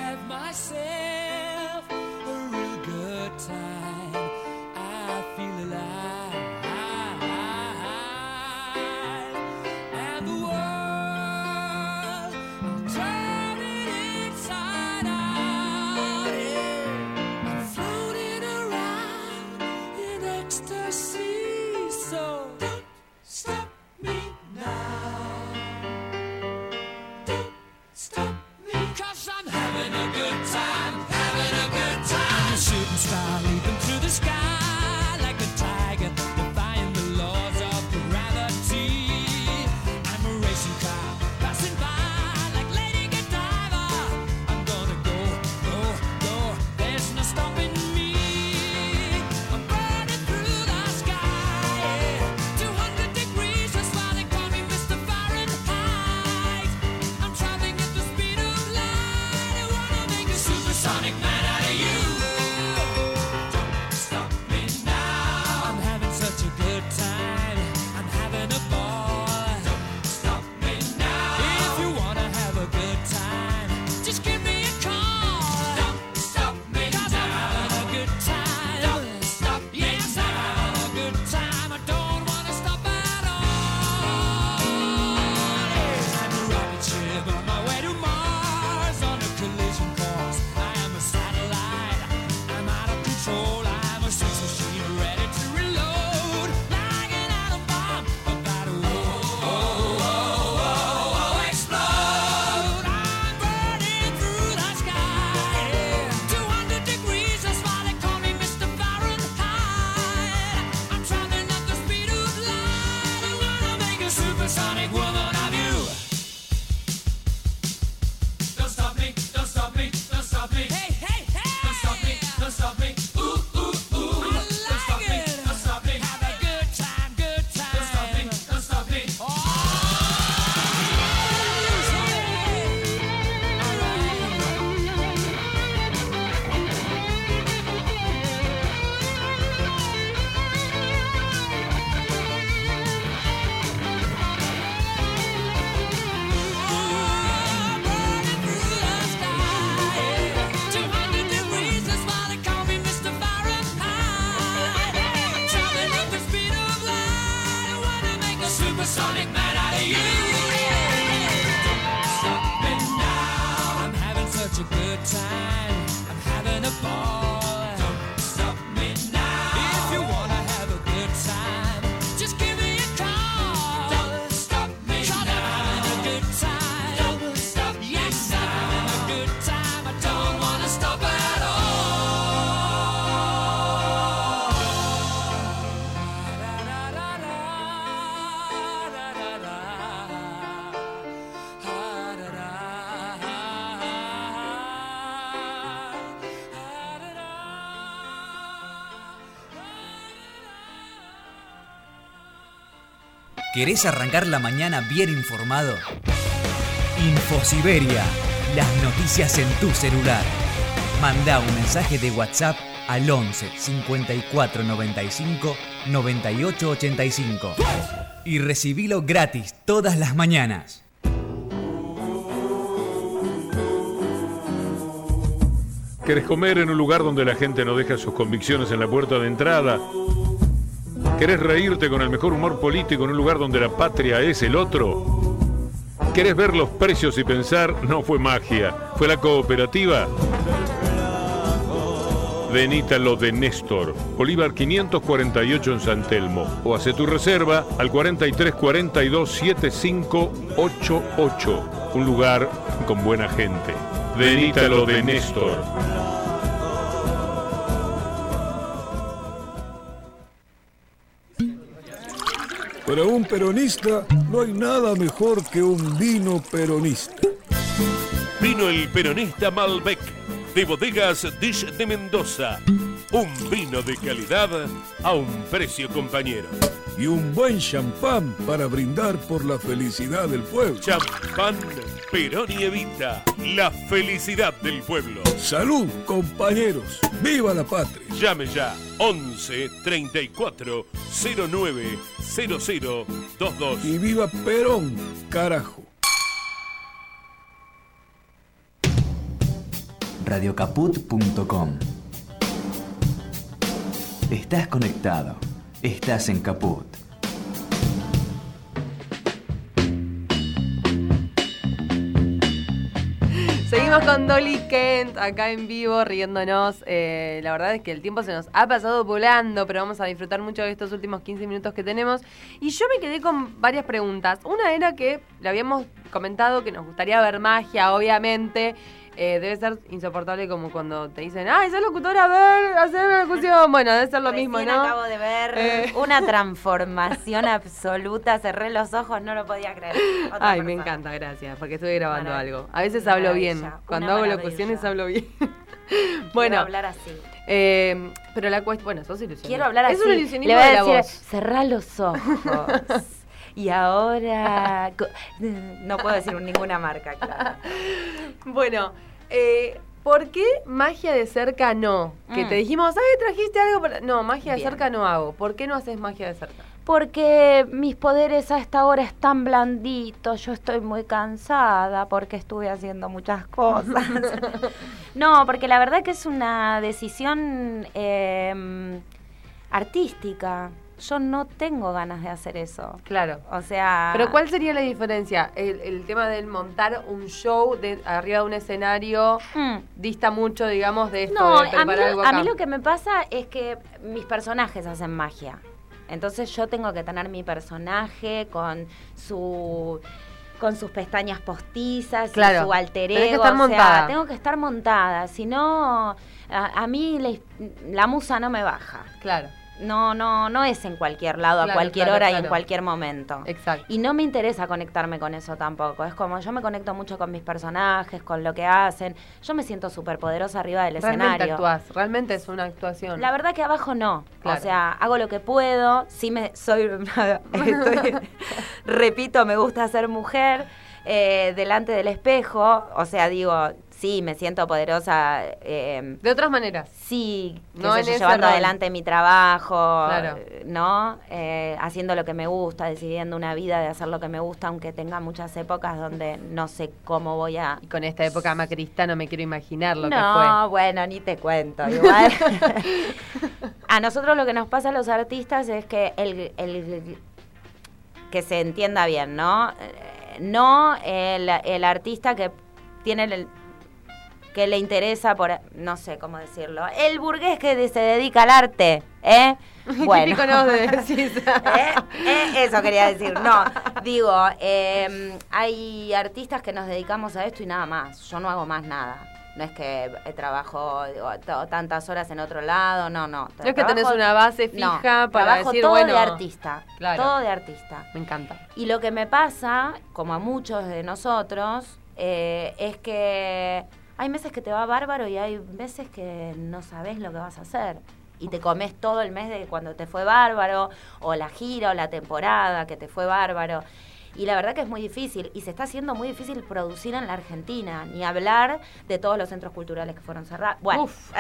¿Querés 203.61 203.85
arrancar 203.85 204.27
la 204.27 204.39
mañana 204.39 204.81
bien 204.81 205.11
informado? 205.11 205.77
Infosiberia, 206.99 208.03
las 208.57 208.83
noticias 208.83 209.37
en 209.37 209.47
tu 209.61 209.69
celular. 209.73 210.25
Manda 211.03 211.41
un 211.41 211.55
mensaje 211.57 211.99
de 211.99 212.11
WhatsApp 212.11 212.57
al 212.89 213.11
11 213.11 213.51
54 213.59 214.63
95 214.63 215.57
98 215.89 216.71
85 216.71 217.55
y 218.25 218.39
recibilo 218.39 219.03
gratis 219.03 219.55
todas 219.67 219.99
las 219.99 220.17
mañanas. 220.17 220.83
¿Querés 226.07 226.25
comer 226.25 226.57
en 226.57 226.71
un 226.71 226.79
lugar 226.79 227.03
donde 227.03 227.27
la 227.27 227.35
gente 227.35 227.67
no 227.67 227.77
deja 227.77 227.99
sus 227.99 228.15
convicciones 228.15 228.71
en 228.71 228.81
la 228.81 228.89
puerta 228.89 229.19
de 229.19 229.27
entrada? 229.27 229.79
¿Querés 231.21 231.39
reírte 231.39 231.89
con 231.91 232.01
el 232.01 232.09
mejor 232.09 232.33
humor 232.33 232.59
político 232.61 233.05
en 233.05 233.11
un 233.11 233.19
lugar 233.19 233.39
donde 233.39 233.61
la 233.61 233.69
patria 233.69 234.23
es 234.23 234.43
el 234.43 234.57
otro? 234.57 235.05
¿Querés 236.15 236.35
ver 236.35 236.57
los 236.57 236.71
precios 236.71 237.19
y 237.19 237.25
pensar, 237.25 237.85
no 237.85 238.01
fue 238.01 238.19
magia, 238.19 238.75
fue 238.97 239.07
la 239.07 239.19
cooperativa? 239.19 240.09
Venita 242.51 242.99
lo 242.99 243.17
de 243.17 243.33
Néstor, 243.33 243.95
Bolívar 244.17 244.55
548 244.55 245.73
en 245.75 245.81
San 245.81 246.05
Telmo. 246.05 246.47
O 246.65 246.75
hace 246.75 246.95
tu 246.95 247.05
reserva 247.05 247.67
al 247.77 247.91
4342 247.91 249.31
7588. 249.31 251.65
Un 251.93 252.07
lugar 252.07 252.49
con 252.87 253.05
buena 253.05 253.29
gente. 253.29 253.75
Venita 254.17 254.69
lo 254.69 254.87
de 254.87 255.03
Néstor. 255.03 255.59
Para 262.91 263.05
un 263.05 263.23
peronista 263.25 264.05
no 264.33 264.41
hay 264.41 264.53
nada 264.53 264.97
mejor 264.97 265.49
que 265.49 265.63
un 265.63 265.97
vino 265.97 266.43
peronista. 266.51 267.15
Vino 268.41 268.69
el 268.69 268.89
peronista 268.89 269.49
Malbec 269.53 270.01
de 270.57 270.65
bodegas 270.65 271.25
Dish 271.39 271.67
de 271.67 271.87
Mendoza. 271.87 272.59
Un 273.13 273.29
vino 273.49 273.81
de 273.81 273.97
calidad 273.97 274.51
a 275.05 275.15
un 275.15 275.45
precio 275.49 275.89
compañero. 275.89 276.49
Y 276.99 277.07
un 277.07 277.33
buen 277.33 277.61
champán 277.61 278.35
para 278.45 278.67
brindar 278.67 279.17
por 279.21 279.45
la 279.45 279.57
felicidad 279.57 280.29
del 280.29 280.43
pueblo. 280.43 280.81
Champán 280.81 281.57
Perón 282.11 282.51
y 282.51 282.65
Evita. 282.65 283.23
La 283.55 283.71
felicidad 283.71 284.53
del 284.63 284.83
pueblo. 284.83 285.23
Salud, 285.39 285.87
compañeros. 286.07 286.99
¡Viva 287.23 287.55
la 287.55 287.63
patria! 287.63 288.03
Llame 288.19 288.47
ya 288.47 288.75
11 288.99 289.71
34 289.85 290.87
09 291.49 292.20
00 292.31 293.05
22. 293.39 293.85
Y 293.85 293.99
viva 293.99 294.29
Perón, 294.29 294.95
carajo. 295.29 295.85
radiocaput.com 300.25 301.79
Estás 304.31 304.69
conectado. 304.69 305.37
Estás 305.83 306.29
en 306.29 306.41
Caput. 306.41 307.00
Con 314.07 314.27
Dolly 314.27 314.59
Kent 314.69 315.19
acá 315.19 315.51
en 315.51 315.69
vivo, 315.69 316.05
riéndonos. 316.05 316.83
Eh, 316.87 317.41
la 317.43 317.53
verdad 317.53 317.75
es 317.75 317.83
que 317.83 317.93
el 317.93 318.01
tiempo 318.01 318.23
se 318.23 318.33
nos 318.33 318.49
ha 318.53 318.67
pasado 318.67 319.05
volando, 319.05 319.67
pero 319.67 319.81
vamos 319.81 320.01
a 320.01 320.07
disfrutar 320.07 320.41
mucho 320.41 320.63
de 320.63 320.71
estos 320.71 320.93
últimos 320.93 321.21
15 321.21 321.47
minutos 321.47 321.75
que 321.75 321.85
tenemos. 321.85 322.23
Y 322.61 322.71
yo 322.71 322.87
me 322.93 323.01
quedé 323.01 323.21
con 323.21 323.61
varias 323.61 323.85
preguntas. 323.85 324.41
Una 324.45 324.73
era 324.73 324.97
que 324.97 325.21
le 325.41 325.49
habíamos 325.49 325.87
comentado 326.11 326.65
que 326.65 326.73
nos 326.73 326.87
gustaría 326.87 327.21
ver 327.21 327.41
magia, 327.41 327.95
obviamente. 327.95 328.75
Eh, 329.17 329.39
debe 329.41 329.57
ser 329.57 329.79
insoportable 329.91 330.49
como 330.49 330.71
cuando 330.71 331.11
te 331.11 331.21
dicen, 331.21 331.47
¡ay, 331.49 331.71
sos 331.71 331.81
locutora! 331.83 332.25
A 332.25 332.29
ver, 332.29 332.79
hacer 332.79 333.05
una 333.07 333.25
locución. 333.25 333.71
Bueno, 333.71 333.93
debe 333.93 334.11
ser 334.11 334.23
lo 334.23 334.33
mismo, 334.33 334.61
¿no? 334.61 334.83
acabo 334.83 335.03
de 335.03 335.19
ver 335.19 335.55
Eh. 335.59 335.93
una 335.97 336.23
transformación 336.23 337.45
absoluta. 337.47 338.39
Cerré 338.39 338.71
los 338.71 338.95
ojos, 338.95 339.21
no 339.21 339.35
lo 339.35 339.45
podía 339.47 339.75
creer. 339.75 339.97
Otra 340.33 340.39
Ay, 340.51 340.63
me 340.63 340.73
encanta, 340.73 341.13
gracias, 341.13 341.59
porque 341.59 341.75
estoy 341.75 341.95
grabando 341.97 342.31
Maravilla. 342.31 342.57
algo. 342.59 342.71
A 342.73 342.83
veces 342.83 343.03
Una 343.03 343.13
hablo 343.13 343.35
bien. 343.35 343.61
Cuando 343.85 344.07
una 344.07 344.15
hago 344.15 344.21
maravilla. 344.23 344.43
locuciones 344.45 344.85
hablo 344.85 345.07
bien. 345.07 345.27
Quiero 345.39 345.53
bueno, 346.35 346.59
hablar 346.61 346.87
así. 346.87 347.11
eh, 347.49 348.13
pero 348.35 348.49
la 348.49 348.63
cuestión, 348.63 348.85
bueno, 348.85 349.05
sos 349.05 349.19
ilusionista. 349.21 349.49
Quiero 349.49 349.65
hablar 349.65 349.85
así. 349.87 349.95
Es 349.97 350.01
un 350.07 350.13
ilusionismo 350.13 350.49
Le 350.49 350.55
voy 350.55 350.63
a 350.63 350.67
de 350.69 350.75
la 350.75 350.83
voz. 350.85 351.07
cerrá 351.09 351.65
los 351.65 352.01
ojos. 352.01 352.21
y 353.55 353.69
ahora... 353.71 354.93
No 355.41 355.97
puedo 355.97 356.15
decir 356.15 356.35
ninguna 356.41 356.79
marca, 356.79 357.15
claro. 357.15 357.57
Bueno, 358.47 358.93
eh, 359.29 359.81
¿por 360.03 360.29
qué 360.29 360.45
magia 360.67 361.13
de 361.13 361.27
cerca 361.27 361.75
no? 361.75 362.15
Que 362.35 362.45
Mm. 362.45 362.49
te 362.49 362.55
dijimos, 362.57 362.95
ay, 362.97 363.19
trajiste 363.19 363.59
algo 363.61 363.81
para... 363.83 364.01
No, 364.01 364.23
magia 364.23 364.55
de 364.55 364.61
cerca 364.63 364.89
no 364.91 365.07
hago. 365.07 365.33
¿Por 365.33 365.55
qué 365.57 365.67
no 365.67 365.75
haces 365.75 365.99
magia 365.99 366.29
de 366.29 366.35
cerca? 366.35 366.65
Porque 366.85 367.67
mis 367.71 367.95
poderes 367.95 368.51
a 368.51 368.59
esta 368.59 368.85
hora 368.87 369.03
están 369.03 369.45
blanditos, 369.45 370.45
yo 370.45 370.53
estoy 370.53 370.81
muy 370.81 371.05
cansada 371.05 372.09
porque 372.09 372.37
estuve 372.37 372.69
haciendo 372.71 373.09
muchas 373.09 373.47
cosas. 373.47 374.05
no, 375.15 375.45
porque 375.47 375.69
la 375.69 375.79
verdad 375.79 376.03
que 376.03 376.13
es 376.13 376.27
una 376.27 376.81
decisión 376.81 377.87
eh, 377.95 379.01
artística. 379.71 380.71
Yo 381.01 381.19
no 381.19 381.47
tengo 381.47 381.93
ganas 381.93 382.23
de 382.23 382.29
hacer 382.29 382.57
eso. 382.57 383.01
Claro. 383.05 383.41
O 383.51 383.63
sea... 383.63 384.11
Pero 384.13 384.31
¿cuál 384.31 384.49
sería 384.49 384.73
la 384.75 384.81
diferencia? 384.83 385.51
El, 385.55 385.81
el 385.81 386.05
tema 386.05 386.29
del 386.29 386.47
montar 386.47 387.05
un 387.09 387.27
show 387.29 387.77
de 387.77 388.01
arriba 388.05 388.39
de 388.41 388.45
un 388.45 388.53
escenario 388.53 389.39
dista 389.97 390.31
mucho, 390.31 390.67
digamos, 390.67 391.11
de 391.11 391.25
esto 391.25 391.41
Mm. 391.41 391.43
No, 391.43 391.63
de 391.63 391.69
a 391.69 391.71
mí, 391.71 391.71
preparar 391.71 391.99
lo, 391.99 392.05
algo 392.05 392.25
a 392.25 392.33
mí 392.33 392.45
lo 392.45 392.57
que 392.57 392.67
me 392.67 392.81
pasa 392.81 393.23
es 393.31 393.47
que 393.47 393.79
mis 394.03 394.25
personajes 394.25 394.87
hacen 394.87 395.11
magia. 395.11 395.59
Entonces 396.09 396.55
yo 396.55 396.67
tengo 396.67 396.93
que 396.93 397.03
tener 397.05 397.29
mi 397.29 397.43
personaje 397.43 398.49
con 398.51 398.87
su 399.17 400.01
con 400.59 400.77
sus 400.77 400.91
pestañas 400.91 401.41
postizas, 401.41 402.29
y 402.31 402.35
Claro, 402.35 402.65
su 402.65 402.73
alter 402.75 403.09
tenés 403.09 403.29
que 403.29 403.35
ego, 403.35 403.45
estar 403.45 403.55
o 403.55 403.57
sea, 403.57 403.67
montada. 403.69 404.07
tengo 404.07 404.27
que 404.27 404.35
estar 404.35 404.57
montada, 404.59 405.27
si 405.27 405.47
no 405.47 406.11
a, 406.51 406.83
a 406.83 406.87
mí 406.87 407.19
la, 407.19 407.31
la 407.91 408.07
musa 408.07 408.39
no 408.39 408.51
me 408.51 408.63
baja. 408.63 409.05
Claro. 409.23 409.49
No, 409.81 410.15
no, 410.15 410.49
no 410.49 410.63
es 410.65 410.85
en 410.85 410.97
cualquier 410.97 411.39
lado, 411.39 411.59
Claro, 411.65 411.73
a 411.73 411.75
cualquier 411.75 412.07
claro, 412.09 412.17
hora 412.27 412.31
y 412.31 412.35
en 412.43 412.47
cualquier 412.49 412.83
momento. 412.83 413.43
Exacto. 413.47 413.85
Y 413.89 413.99
no 413.99 414.15
me 414.15 414.23
interesa 414.23 414.67
conectarme 414.67 415.19
con 415.19 415.35
eso 415.35 415.57
tampoco. 415.57 416.05
Es 416.05 416.15
como 416.15 416.39
yo 416.41 416.53
me 416.53 416.63
conecto 416.63 416.95
mucho 416.95 417.19
con 417.19 417.31
mis 417.31 417.43
personajes, 417.43 418.23
con 418.23 418.45
lo 418.45 418.55
que 418.55 418.67
hacen. 418.67 419.17
Yo 419.43 419.55
me 419.55 419.63
siento 419.63 419.91
súper 419.91 420.19
poderosa 420.19 420.61
arriba 420.61 420.85
del 420.85 421.01
Realmente 421.01 421.27
escenario. 421.27 421.55
actuás, 421.55 421.89
realmente 421.95 422.35
es 422.35 422.49
una 422.49 422.65
actuación. 422.65 423.21
La 423.21 423.33
verdad 423.33 423.55
que 423.55 423.63
abajo 423.63 423.95
no. 423.95 424.25
Claro. 424.43 424.59
O 424.59 424.63
sea, 424.63 424.93
hago 424.93 425.19
lo 425.19 425.29
que 425.29 425.41
puedo. 425.41 426.05
Sí 426.09 426.31
me 426.31 426.51
soy 426.55 426.83
estoy- 427.53 428.19
repito, 428.85 429.47
me 429.47 429.57
gusta 429.57 429.87
ser 429.89 430.09
mujer 430.09 430.67
eh, 431.05 431.53
delante 431.57 431.93
del 431.93 432.09
espejo. 432.09 432.87
O 432.95 433.05
sea, 433.05 433.29
digo, 433.29 433.71
sí, 434.01 434.23
me 434.23 434.35
siento 434.35 434.67
poderosa. 434.67 435.43
eh, 435.61 436.17
de 436.23 436.31
otras 436.31 436.51
maneras. 436.51 436.89
Sí, 436.95 437.61
No 437.75 437.93
sé 437.95 438.05
yo, 438.05 438.13
llevando 438.19 438.47
rol. 438.47 438.53
adelante 438.55 438.89
mi 438.91 439.03
trabajo, 439.03 440.07
Claro. 440.09 440.39
¿no? 440.65 441.19
Eh, 441.31 441.77
haciendo 441.81 442.15
lo 442.15 442.25
que 442.25 442.33
me 442.35 442.47
gusta, 442.47 442.87
decidiendo 442.87 443.37
una 443.37 443.55
vida 443.55 443.79
de 443.81 443.89
hacer 443.89 444.09
lo 444.09 444.19
que 444.19 444.29
me 444.29 444.41
gusta, 444.41 444.69
aunque 444.69 444.93
tenga 444.93 445.21
muchas 445.21 445.55
épocas 445.57 445.99
donde 445.99 446.39
no 446.39 446.67
sé 446.69 446.91
cómo 447.05 447.37
voy 447.37 447.59
a... 447.59 447.79
Y 447.83 447.87
con 447.89 448.03
esta 448.05 448.25
época 448.25 448.55
macrista 448.55 449.07
no 449.07 449.17
me 449.17 449.29
quiero 449.29 449.43
imaginar 449.43 449.97
lo 449.97 450.09
no, 450.09 450.17
que 450.17 450.23
fue. 450.63 450.69
bueno, 450.69 451.07
ni 451.07 451.21
te 451.21 451.37
cuento. 451.37 451.87
Igual. 451.89 452.33
a 453.89 454.01
nosotros 454.01 454.37
lo 454.37 454.47
que 454.47 454.53
nos 454.53 454.69
pasa 454.69 454.89
a 454.89 454.93
los 454.93 455.09
artistas 455.09 455.69
es 455.69 455.85
que 455.85 456.13
el, 456.17 456.53
el- 456.57 457.19
que 458.31 458.43
se 458.43 458.61
entienda 458.61 459.07
bien, 459.07 459.35
¿no? 459.37 459.71
Eh, 459.71 460.39
No 460.41 460.97
el, 461.05 461.49
el 461.65 461.85
artista 461.85 462.35
que 462.37 462.51
tiene 463.03 463.25
el, 463.25 463.49
que 464.55 464.67
le 464.67 464.79
interesa 464.79 465.35
por, 465.35 465.61
no 465.75 465.97
sé 465.97 466.19
cómo 466.19 466.39
decirlo, 466.39 466.87
el 466.97 467.19
burgués 467.19 467.59
que 467.59 467.89
se 467.89 468.01
dedica 468.01 468.43
al 468.43 468.51
arte, 468.51 469.03
¿eh? 469.23 469.57
Bueno. 470.05 470.37
¿Eh? 471.09 471.95
¿Eh? 472.25 472.65
Eso 472.65 472.83
quería 472.83 473.07
decir. 473.07 473.35
No, 473.41 473.65
digo, 474.03 474.33
eh, 474.61 475.37
hay 475.51 476.13
artistas 476.15 476.63
que 476.63 476.73
nos 476.73 476.87
dedicamos 476.87 477.37
a 477.37 477.45
esto 477.45 477.63
y 477.63 477.67
nada 477.67 477.87
más. 477.87 478.21
Yo 478.29 478.41
no 478.41 478.49
hago 478.49 478.67
más 478.67 478.85
nada. 478.85 479.27
No 479.57 479.65
es 479.65 479.73
que 479.73 480.13
trabajo 480.37 481.05
digo, 481.13 481.29
tantas 481.69 482.09
horas 482.09 482.31
en 482.31 482.39
otro 482.39 482.61
lado, 482.61 483.11
no, 483.11 483.27
no. 483.27 483.49
No 483.59 483.65
es 483.65 483.75
que 483.75 483.85
tenés 483.85 484.05
una 484.09 484.33
base 484.33 484.71
No, 484.75 484.99
fija 484.99 485.29
para 485.29 485.45
trabajo 485.45 485.71
decir, 485.71 485.83
todo 485.83 485.91
bueno, 485.91 486.13
de 486.13 486.19
artista. 486.19 486.85
claro. 486.99 487.23
Todo 487.23 487.39
de 487.41 487.49
artista. 487.49 488.07
Me 488.15 488.21
encanta. 488.21 488.57
Y 488.77 488.87
lo 488.87 489.01
que 489.01 489.11
me 489.11 489.27
pasa, 489.27 489.95
como 490.13 490.35
a 490.35 490.39
muchos 490.39 490.87
de 490.87 491.03
nosotros, 491.03 491.99
eh, 492.17 492.75
es 492.79 492.97
que 492.99 493.85
hay 494.21 494.29
meses 494.29 494.53
que 494.53 494.61
te 494.61 494.71
va 494.71 494.85
bárbaro 494.85 495.27
y 495.29 495.39
hay 495.39 495.59
meses 495.59 496.07
que 496.11 496.53
no 496.59 496.83
sabes 496.83 497.19
lo 497.19 497.31
que 497.31 497.39
vas 497.39 497.57
a 497.57 497.63
hacer. 497.63 497.97
Y 498.39 498.49
te 498.49 498.61
comes 498.61 498.95
todo 498.95 499.23
el 499.23 499.33
mes 499.33 499.49
de 499.49 499.65
cuando 499.65 499.97
te 499.97 500.07
fue 500.07 500.25
bárbaro, 500.25 500.91
o 501.21 501.35
la 501.35 501.49
gira, 501.49 501.93
o 501.93 501.95
la 501.95 502.11
temporada 502.11 502.87
que 502.87 502.99
te 502.99 503.09
fue 503.09 503.25
bárbaro. 503.25 503.83
Y 504.37 504.45
la 504.45 504.57
verdad 504.57 504.75
que 504.75 504.83
es 504.83 504.89
muy 504.89 505.01
difícil, 505.01 505.51
y 505.55 505.63
se 505.63 505.71
está 505.71 505.85
haciendo 505.85 506.15
muy 506.15 506.29
difícil 506.29 506.63
producir 506.63 507.15
en 507.15 507.27
la 507.27 507.33
Argentina, 507.33 508.05
ni 508.05 508.23
hablar 508.23 508.81
de 509.09 509.19
todos 509.19 509.39
los 509.39 509.49
centros 509.49 509.73
culturales 509.73 510.15
que 510.15 510.21
fueron 510.21 510.45
cerrados. 510.45 510.83
Bueno, 510.83 511.05
Uf. 511.05 511.33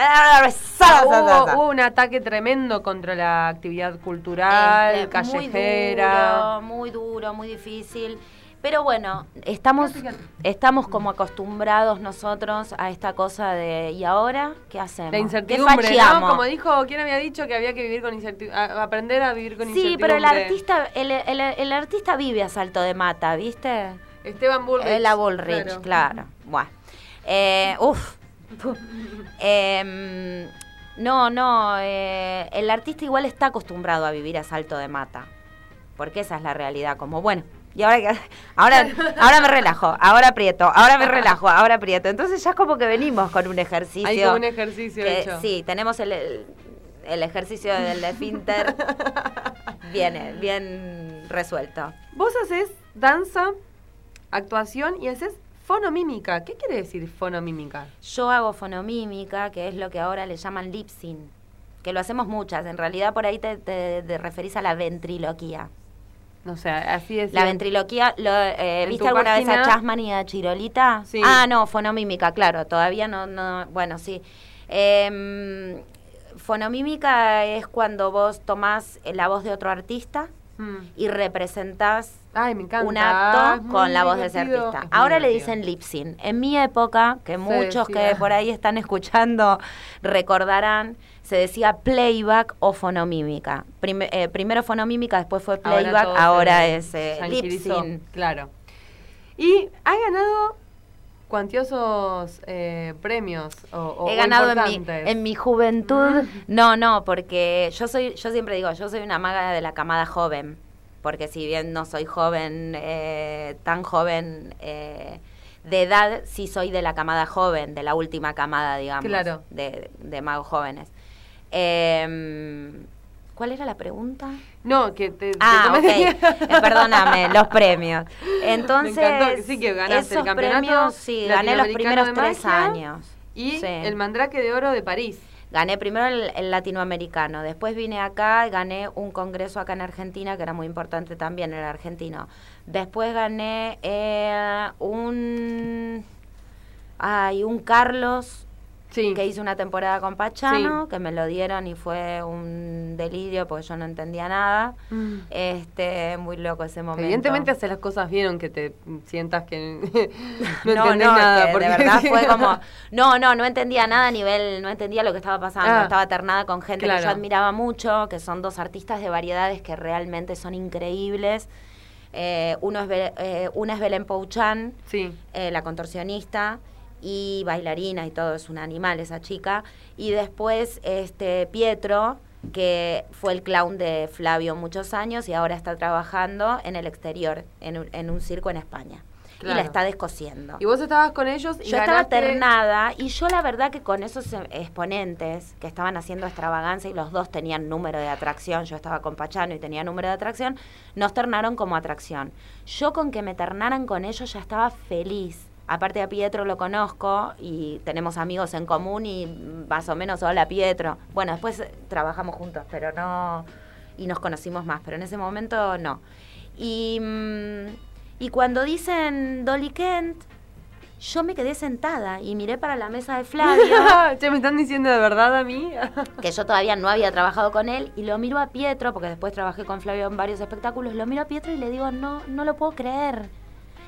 hubo, 1.05 1.55
hubo 1.55 1.69
un 1.69 1.81
ataque 1.81 2.23
tremendo 2.23 2.83
contra 2.83 3.15
la 3.15 3.49
actividad 3.49 4.01
cultural, 4.01 4.95
Este, 4.95 5.09
callejera. 5.11 6.61
Muy 6.63 6.63
duro, 6.63 6.63
muy 6.63 6.91
duro, 6.91 7.35
muy 7.35 7.49
difícil. 7.49 8.19
Pero 8.63 8.83
bueno, 8.83 9.27
estamos, 9.47 9.91
estamos 10.43 10.87
como 10.87 11.09
acostumbrados 11.09 11.99
nosotros 12.01 12.75
a 12.77 12.91
esta 12.91 13.15
cosa 13.15 13.53
de 13.53 13.93
¿y 13.93 14.05
ahora 14.05 14.53
qué 14.69 14.79
hacemos? 14.79 15.13
La 15.13 15.17
¿Qué 15.17 15.23
incertidumbre, 15.23 15.97
¿no? 15.97 16.21
Como 16.21 16.45
dijo, 16.45 16.85
¿quién 16.87 17.01
había 17.01 17.17
dicho 17.17 17.47
que 17.47 17.55
había 17.55 17.73
que 17.73 17.83
vivir 17.83 18.03
con 18.03 18.13
incertidumbre? 18.13 18.61
Aprender 18.61 19.23
a 19.23 19.33
vivir 19.33 19.57
con 19.57 19.67
Sí, 19.69 19.71
incertidumbre. 19.95 20.07
pero 20.07 20.19
el 20.19 20.25
artista, 20.27 20.85
el, 20.95 21.11
el- 21.11 21.41
el 21.41 21.73
artista 21.73 22.17
vive 22.17 22.43
a 22.43 22.51
salto 22.51 22.83
de 22.83 22.93
mata, 22.93 23.35
¿viste? 23.37 23.93
Esteban 24.25 24.67
Bullrich. 24.67 24.89
Eh, 24.89 25.01
la 25.01 25.15
Bullrich, 25.15 25.65
Claro. 25.81 25.81
claro. 25.81 26.25
Bueno. 26.45 26.69
Eh, 27.25 27.77
uf. 27.81 28.17
Em, 29.39 30.49
no, 30.99 31.31
no. 31.31 31.79
eh, 31.79 32.49
el 32.53 32.69
artista 32.71 33.05
igual 33.07 33.25
está 33.25 33.47
acostumbrado 33.47 34.05
a 34.05 34.11
vivir 34.11 34.37
a 34.37 34.45
salto 34.45 34.77
de 34.77 34.89
mata. 34.89 35.27
Porque 35.97 36.21
esa 36.21 36.37
es 36.37 36.43
la 36.43 36.53
realidad. 36.55 36.97
Como, 36.99 37.23
bueno, 37.23 37.43
y 37.75 37.83
ahora, 37.83 37.99
que- 38.01 38.19
ahora, 38.57 38.89
ahora 39.21 39.41
me 39.41 39.49
relajo, 39.49 39.97
ahora 40.01 40.29
aprieto, 40.29 40.65
ahora 40.75 40.99
me 40.99 41.07
relajo, 41.07 41.49
ahora 41.49 41.75
aprieto. 41.77 42.09
Entonces 42.09 42.43
ya 42.43 42.51
es 42.51 42.57
como 42.57 42.79
que 42.79 42.87
venimos 42.87 43.31
con 43.31 43.47
un 43.47 43.59
ejercicio. 43.59 44.09
Hay 44.09 44.21
como 44.23 44.37
un 44.37 44.45
ejercicio 44.45 45.05
que- 45.05 45.21
hecho. 45.21 45.41
Sí, 45.41 45.63
tenemos 45.67 45.99
el, 46.01 46.13
el, 46.13 46.47
el 47.07 47.23
ejercicio 47.23 47.73
del 47.75 48.03
esfínter 48.05 48.75
bien, 49.93 50.39
bien 50.41 51.25
resuelto. 51.29 51.93
Vos 52.15 52.33
haces 52.45 52.69
danza, 52.95 53.51
actuación 54.31 55.01
y 55.01 55.09
haces 55.09 55.33
fonomímica. 55.65 56.45
¿Qué 56.45 56.55
quiere 56.55 56.77
decir 56.77 57.09
fonomímica? 57.09 57.87
Yo 58.03 58.31
hago 58.31 58.53
fonomímica, 58.53 59.51
que 59.51 59.69
es 59.69 59.75
lo 59.75 59.91
que 59.91 60.01
ahora 60.01 60.27
le 60.27 60.37
llaman 60.37 60.73
lip 60.73 60.89
sync, 60.89 61.21
que 61.83 61.93
lo 61.93 62.01
hacemos 62.01 62.27
muchas. 62.27 62.67
En 62.67 62.77
realidad 62.77 63.15
por 63.15 63.27
ahí 63.27 63.39
te, 63.39 63.57
te- 63.57 64.03
te 64.03 64.19
referís 64.19 64.57
a 64.57 64.63
la 64.63 64.75
ventriloquía. 64.75 65.69
No 66.45 66.57
sé, 66.57 66.71
así 66.71 67.21
es. 67.21 67.33
La 67.35 67.45
ventriloquía, 67.45 68.15
lo, 68.17 68.31
eh, 68.35 68.87
¿viste 68.89 69.07
alguna 69.07 69.35
vez 69.37 69.47
a 69.47 69.53
página- 69.53 69.65
Chasman 69.65 70.01
y 70.01 70.13
a 70.13 70.25
Chirolita? 70.25 71.03
Sí. 71.05 71.21
Ah, 71.25 71.47
no, 71.47 71.67
fonomímica, 71.67 72.33
claro, 72.33 72.67
todavía 72.67 73.09
no, 73.09 73.27
no 73.27 73.67
bueno, 73.67 73.99
sí. 73.99 74.23
Em, 74.69 75.83
fonomímica 76.37 77.45
es 77.45 77.67
cuando 77.67 78.11
vos 78.11 78.41
tomás 78.41 78.99
eh, 79.05 79.13
la 79.15 79.29
voz 79.29 79.45
de 79.45 79.51
otro 79.53 79.71
artista 79.71 80.29
y 80.95 81.09
representás 81.09 82.19
Ay, 82.35 82.55
me 82.55 82.65
encanta. 82.65 82.87
un 82.87 82.99
acto 82.99 83.63
muy 83.63 83.73
con 83.73 83.93
la 83.95 84.05
voz 84.05 84.19
de 84.19 84.27
ese 84.27 84.41
artista. 84.41 84.81
Es 84.83 84.89
Ahora 84.91 85.19
le 85.19 85.31
dicen 85.31 85.65
lip 85.65 85.81
sync. 85.81 86.19
En 86.23 86.39
mi 86.39 86.55
época, 86.59 87.17
que 87.25 87.39
muchos 87.39 87.89
que 87.89 88.15
por 88.19 88.35
ahí 88.35 88.51
están 88.51 88.77
escuchando 88.85 89.59
recordarán, 90.03 90.99
se 91.31 91.37
decía 91.37 91.77
playback 91.77 92.57
o 92.59 92.73
fonomímica. 92.73 93.65
Eh, 93.83 94.29
primero 94.29 94.65
fonomímica, 94.65 95.19
después 95.19 95.45
fue 95.45 95.59
playback, 95.59 96.09
ahora, 96.19 96.67
es 96.67 96.93
eh, 96.93 97.21
lip 97.29 97.49
sync. 97.61 98.03
Claro. 98.11 98.51
Y 99.37 99.69
ha 99.85 99.97
ganado 99.97 100.57
cuantiosos 101.29 102.41
eh, 102.49 102.95
premios 103.01 103.55
o, 103.73 103.79
o- 103.79 104.11
He 104.11 104.17
ganado 104.17 104.51
en 104.51 104.83
mi, 104.83 104.85
en 104.89 105.23
mi 105.23 105.35
juventud. 105.37 106.25
No, 106.49 106.77
no, 106.77 107.05
porque 107.05 107.71
yo 107.73 107.87
soy, 107.87 108.17
yo 108.17 108.33
siempre 108.33 108.57
digo, 108.57 108.73
yo 108.73 108.89
soy 108.89 108.99
una 109.01 109.21
maga 109.21 109.53
de 109.53 109.61
la 109.61 109.73
camada 109.73 110.07
joven. 110.07 110.59
Porque 111.01 111.29
si 111.29 111.47
bien 111.47 111.73
no 111.73 111.85
soy 111.85 112.05
joven, 112.07 112.75
eh, 112.77 113.57
tan 113.63 113.85
joven 113.85 114.55
eh, 114.61 115.21
de 115.63 115.83
edad, 115.83 116.23
sí 116.25 116.49
soy 116.49 116.73
de 116.73 116.83
la 116.83 116.95
camada 116.95 117.25
joven, 117.25 117.75
de 117.77 117.85
la 117.85 117.95
última 117.95 118.35
camada, 118.35 118.77
digamos, 118.79 119.07
Claro. 119.07 119.43
de, 119.51 119.91
de 120.01 120.23
magos 120.23 120.49
jóvenes. 120.49 120.91
Em, 121.51 122.87
¿Cuál 123.35 123.53
era 123.53 123.65
la 123.65 123.77
pregunta? 123.77 124.29
No, 124.65 124.93
que 124.95 125.11
te... 125.11 125.31
te 125.33 125.39
Ah, 125.41 125.63
tomaste- 125.69 126.17
Eh, 126.43 126.61
perdóname, 126.61 127.29
los 127.31 127.49
premios. 127.49 128.05
Entonces, 128.43 128.97
Me 128.97 129.17
encantó 129.17 129.43
sí 129.43 129.59
que 129.59 129.73
ganaste 129.73 130.15
el 130.19 130.25
campeonato 130.25 130.61
premios, 130.67 130.95
sí, 130.95 131.27
gané 131.27 131.57
los 131.57 131.69
primeros 131.69 132.07
de 132.09 132.13
tres 132.13 132.45
magia 132.45 132.65
años. 132.67 133.07
Y 133.35 133.53
Sí. 133.53 133.67
el 133.67 133.97
Mandrake 133.97 134.43
de 134.43 134.53
Oro 134.53 134.71
de 134.73 134.83
París. 134.83 135.19
Gané 135.53 135.79
primero 135.79 136.07
el, 136.07 136.31
el 136.37 136.51
latinoamericano, 136.53 137.43
después 137.43 137.75
vine 137.75 137.99
acá 137.99 138.47
y 138.47 138.51
gané 138.51 138.89
un 138.95 139.11
congreso 139.11 139.59
acá 139.59 139.73
en 139.73 139.81
Argentina, 139.81 140.37
que 140.37 140.43
era 140.45 140.53
muy 140.53 140.67
importante 140.67 141.17
también, 141.17 141.53
el 141.53 141.65
argentino. 141.65 142.29
Después 142.67 143.13
gané 143.15 143.79
eh, 143.83 144.69
un... 144.79 146.05
Ay, 146.99 147.43
un 147.43 147.59
Carlos, 147.61 148.47
que 148.91 149.27
hizo 149.27 149.41
una 149.41 149.57
temporada 149.57 150.01
con 150.01 150.17
Pachano, 150.17 150.89
que 150.89 150.99
me 150.99 151.13
lo 151.13 151.27
dieron 151.27 151.67
y 151.67 151.75
fue 151.75 152.23
un 152.23 152.97
delirio 152.97 153.47
porque 153.47 153.65
yo 153.67 153.77
no 153.77 153.85
entendía 153.85 154.29
nada. 154.29 154.75
Este, 155.31 156.17
muy 156.19 156.37
loco 156.37 156.65
ese 156.65 156.83
momento. 156.83 157.03
Evidentemente 157.05 157.51
haces 157.53 157.71
las 157.71 157.79
cosas 157.79 158.11
bien 158.11 158.27
aunque 158.27 158.49
te 158.51 158.75
sientas 159.07 159.45
que 159.45 159.79
no, 160.65 160.75
no, 160.75 160.83
entendés 160.85 161.07
no, 161.09 161.17
nada. 161.17 161.47
que 161.47 161.53
porque- 161.53 161.69
de 161.69 161.77
verdad 161.77 162.01
fue 162.09 162.27
como, 162.27 162.59
no, 162.91 163.19
no, 163.19 163.35
no 163.35 163.45
entendía 163.45 163.87
nada 163.87 164.09
a 164.09 164.11
nivel, 164.11 164.61
no 164.63 164.69
entendía 164.69 165.03
lo 165.03 165.13
que 165.13 165.19
estaba 165.19 165.39
pasando, 165.39 165.71
Ah, 165.71 165.83
estaba 165.85 166.07
ternada 166.09 166.45
con 166.47 166.61
gente 166.63 166.87
que 166.87 167.03
yo 167.03 167.09
admiraba 167.09 167.53
mucho, 167.53 168.09
que 168.09 168.19
son 168.19 168.43
dos 168.43 168.59
artistas 168.59 169.01
de 169.01 169.09
variedades 169.09 169.63
que 169.63 169.77
realmente 169.77 170.35
son 170.37 170.55
increíbles. 170.55 171.49
Eh, 172.13 172.57
uno 172.61 172.81
es 172.81 172.89
eh, 172.91 173.51
una 173.55 173.75
es 173.75 173.81
Belén 173.81 174.05
Pouchan, 174.05 174.73
eh, 174.93 175.51
la 175.53 175.63
contorsionista, 175.63 176.59
y 177.03 177.43
bailarina 177.45 178.07
y 178.07 178.11
todo, 178.11 178.35
es 178.35 178.49
un 178.49 178.59
animal 178.59 179.01
esa 179.01 179.21
chica. 179.21 179.65
Y 179.97 180.11
después 180.11 180.81
este 180.83 181.47
Pietro, 181.47 182.19
que 182.53 183.05
fue 183.11 183.33
el 183.33 183.43
clown 183.43 183.79
de 183.79 184.09
Flavio 184.13 184.57
muchos 184.57 184.95
años 184.95 185.29
y 185.29 185.35
ahora 185.35 185.55
está 185.55 185.77
trabajando 185.77 186.59
en 186.65 186.77
el 186.77 186.87
exterior, 186.87 187.45
en 187.61 187.79
un, 187.79 187.89
en 187.93 188.11
un 188.11 188.21
circo 188.21 188.51
en 188.51 188.57
España. 188.57 189.05
Y 189.43 189.47
la 189.47 189.63
está 189.63 189.85
descosiendo. 189.85 190.57
Y 190.59 190.67
vos 190.67 190.81
estabas 190.81 191.13
con 191.13 191.27
ellos 191.27 191.57
y 191.63 191.71
Yo 191.71 191.79
estaba 191.79 192.09
ternada 192.09 192.93
y 192.97 193.09
yo 193.09 193.29
la 193.29 193.41
verdad 193.43 193.71
que 193.71 193.81
con 193.81 194.03
esos 194.03 194.33
eh, 194.33 194.47
exponentes 194.51 195.55
que 195.61 195.67
estaban 195.67 195.97
haciendo 195.97 196.27
extravaganza 196.27 196.89
y 196.89 196.93
los 196.93 197.11
dos 197.11 197.31
tenían 197.31 197.69
número 197.69 197.99
de 197.99 198.09
atracción, 198.09 198.65
yo 198.65 198.77
estaba 198.77 199.01
con 199.01 199.17
Pachano 199.17 199.55
y 199.55 199.59
tenía 199.59 199.83
número 199.83 200.09
de 200.09 200.15
atracción, 200.15 200.59
nos 200.95 201.15
ternaron 201.15 201.57
como 201.57 201.77
atracción. 201.77 202.33
Yo 202.67 202.93
con 202.93 203.11
que 203.11 203.23
me 203.23 203.35
ternaran 203.35 203.87
con 203.87 204.05
ellos 204.05 204.31
ya 204.33 204.41
estaba 204.41 204.71
feliz. 204.71 205.50
Aparte 205.73 206.03
a 206.03 206.09
Pietro 206.09 206.45
lo 206.45 206.57
conozco 206.57 207.33
y 207.39 207.81
tenemos 207.85 208.17
amigos 208.17 208.55
en 208.55 208.67
común 208.67 209.07
y 209.07 209.27
más 209.69 209.89
o 209.89 209.95
menos, 209.95 210.21
hola 210.21 210.49
Pietro. 210.49 210.99
Bueno, 211.13 211.31
después 211.31 211.61
eh, 211.61 211.71
trabajamos 211.87 212.35
juntos, 212.35 212.65
pero 212.73 212.91
no... 212.91 213.45
Y 213.97 214.09
nos 214.09 214.19
conocimos 214.19 214.65
más, 214.65 214.81
pero 214.85 214.97
en 214.97 215.05
ese 215.05 215.17
momento 215.17 215.79
no. 215.79 216.01
Y, 216.57 216.99
mm, 217.01 217.67
y 218.19 218.31
cuando 218.31 218.65
dicen 218.65 219.45
Dolly 219.45 219.71
Kent, 219.71 220.21
yo 220.99 221.23
me 221.23 221.37
quedé 221.37 221.55
sentada 221.55 222.21
y 222.21 222.35
miré 222.35 222.59
para 222.59 222.75
la 222.75 222.89
mesa 222.89 223.19
de 223.19 223.23
Flavio, 223.23 223.63
che, 224.19 224.29
me 224.29 224.39
están 224.39 224.57
diciendo 224.57 224.91
de 224.91 224.99
verdad 224.99 225.37
a 225.37 225.45
mí. 225.45 225.71
que 226.21 226.33
yo 226.33 226.47
todavía 226.47 226.75
no 226.75 226.89
había 226.89 227.13
trabajado 227.13 227.53
con 227.53 227.69
él, 227.69 227.93
y 227.95 228.03
lo 228.03 228.19
miro 228.19 228.41
a 228.41 228.49
Pietro, 228.49 228.93
porque 228.93 229.11
después 229.11 229.33
trabajé 229.33 229.65
con 229.65 229.81
Flavio 229.81 230.09
en 230.09 230.17
varios 230.17 230.41
espectáculos, 230.41 230.95
lo 230.95 231.07
miro 231.07 231.23
a 231.23 231.27
Pietro 231.27 231.53
y 231.53 231.59
le 231.59 231.71
digo, 231.71 231.93
no, 231.93 232.23
no 232.27 232.45
lo 232.45 232.57
puedo 232.57 232.73
creer. 232.73 233.31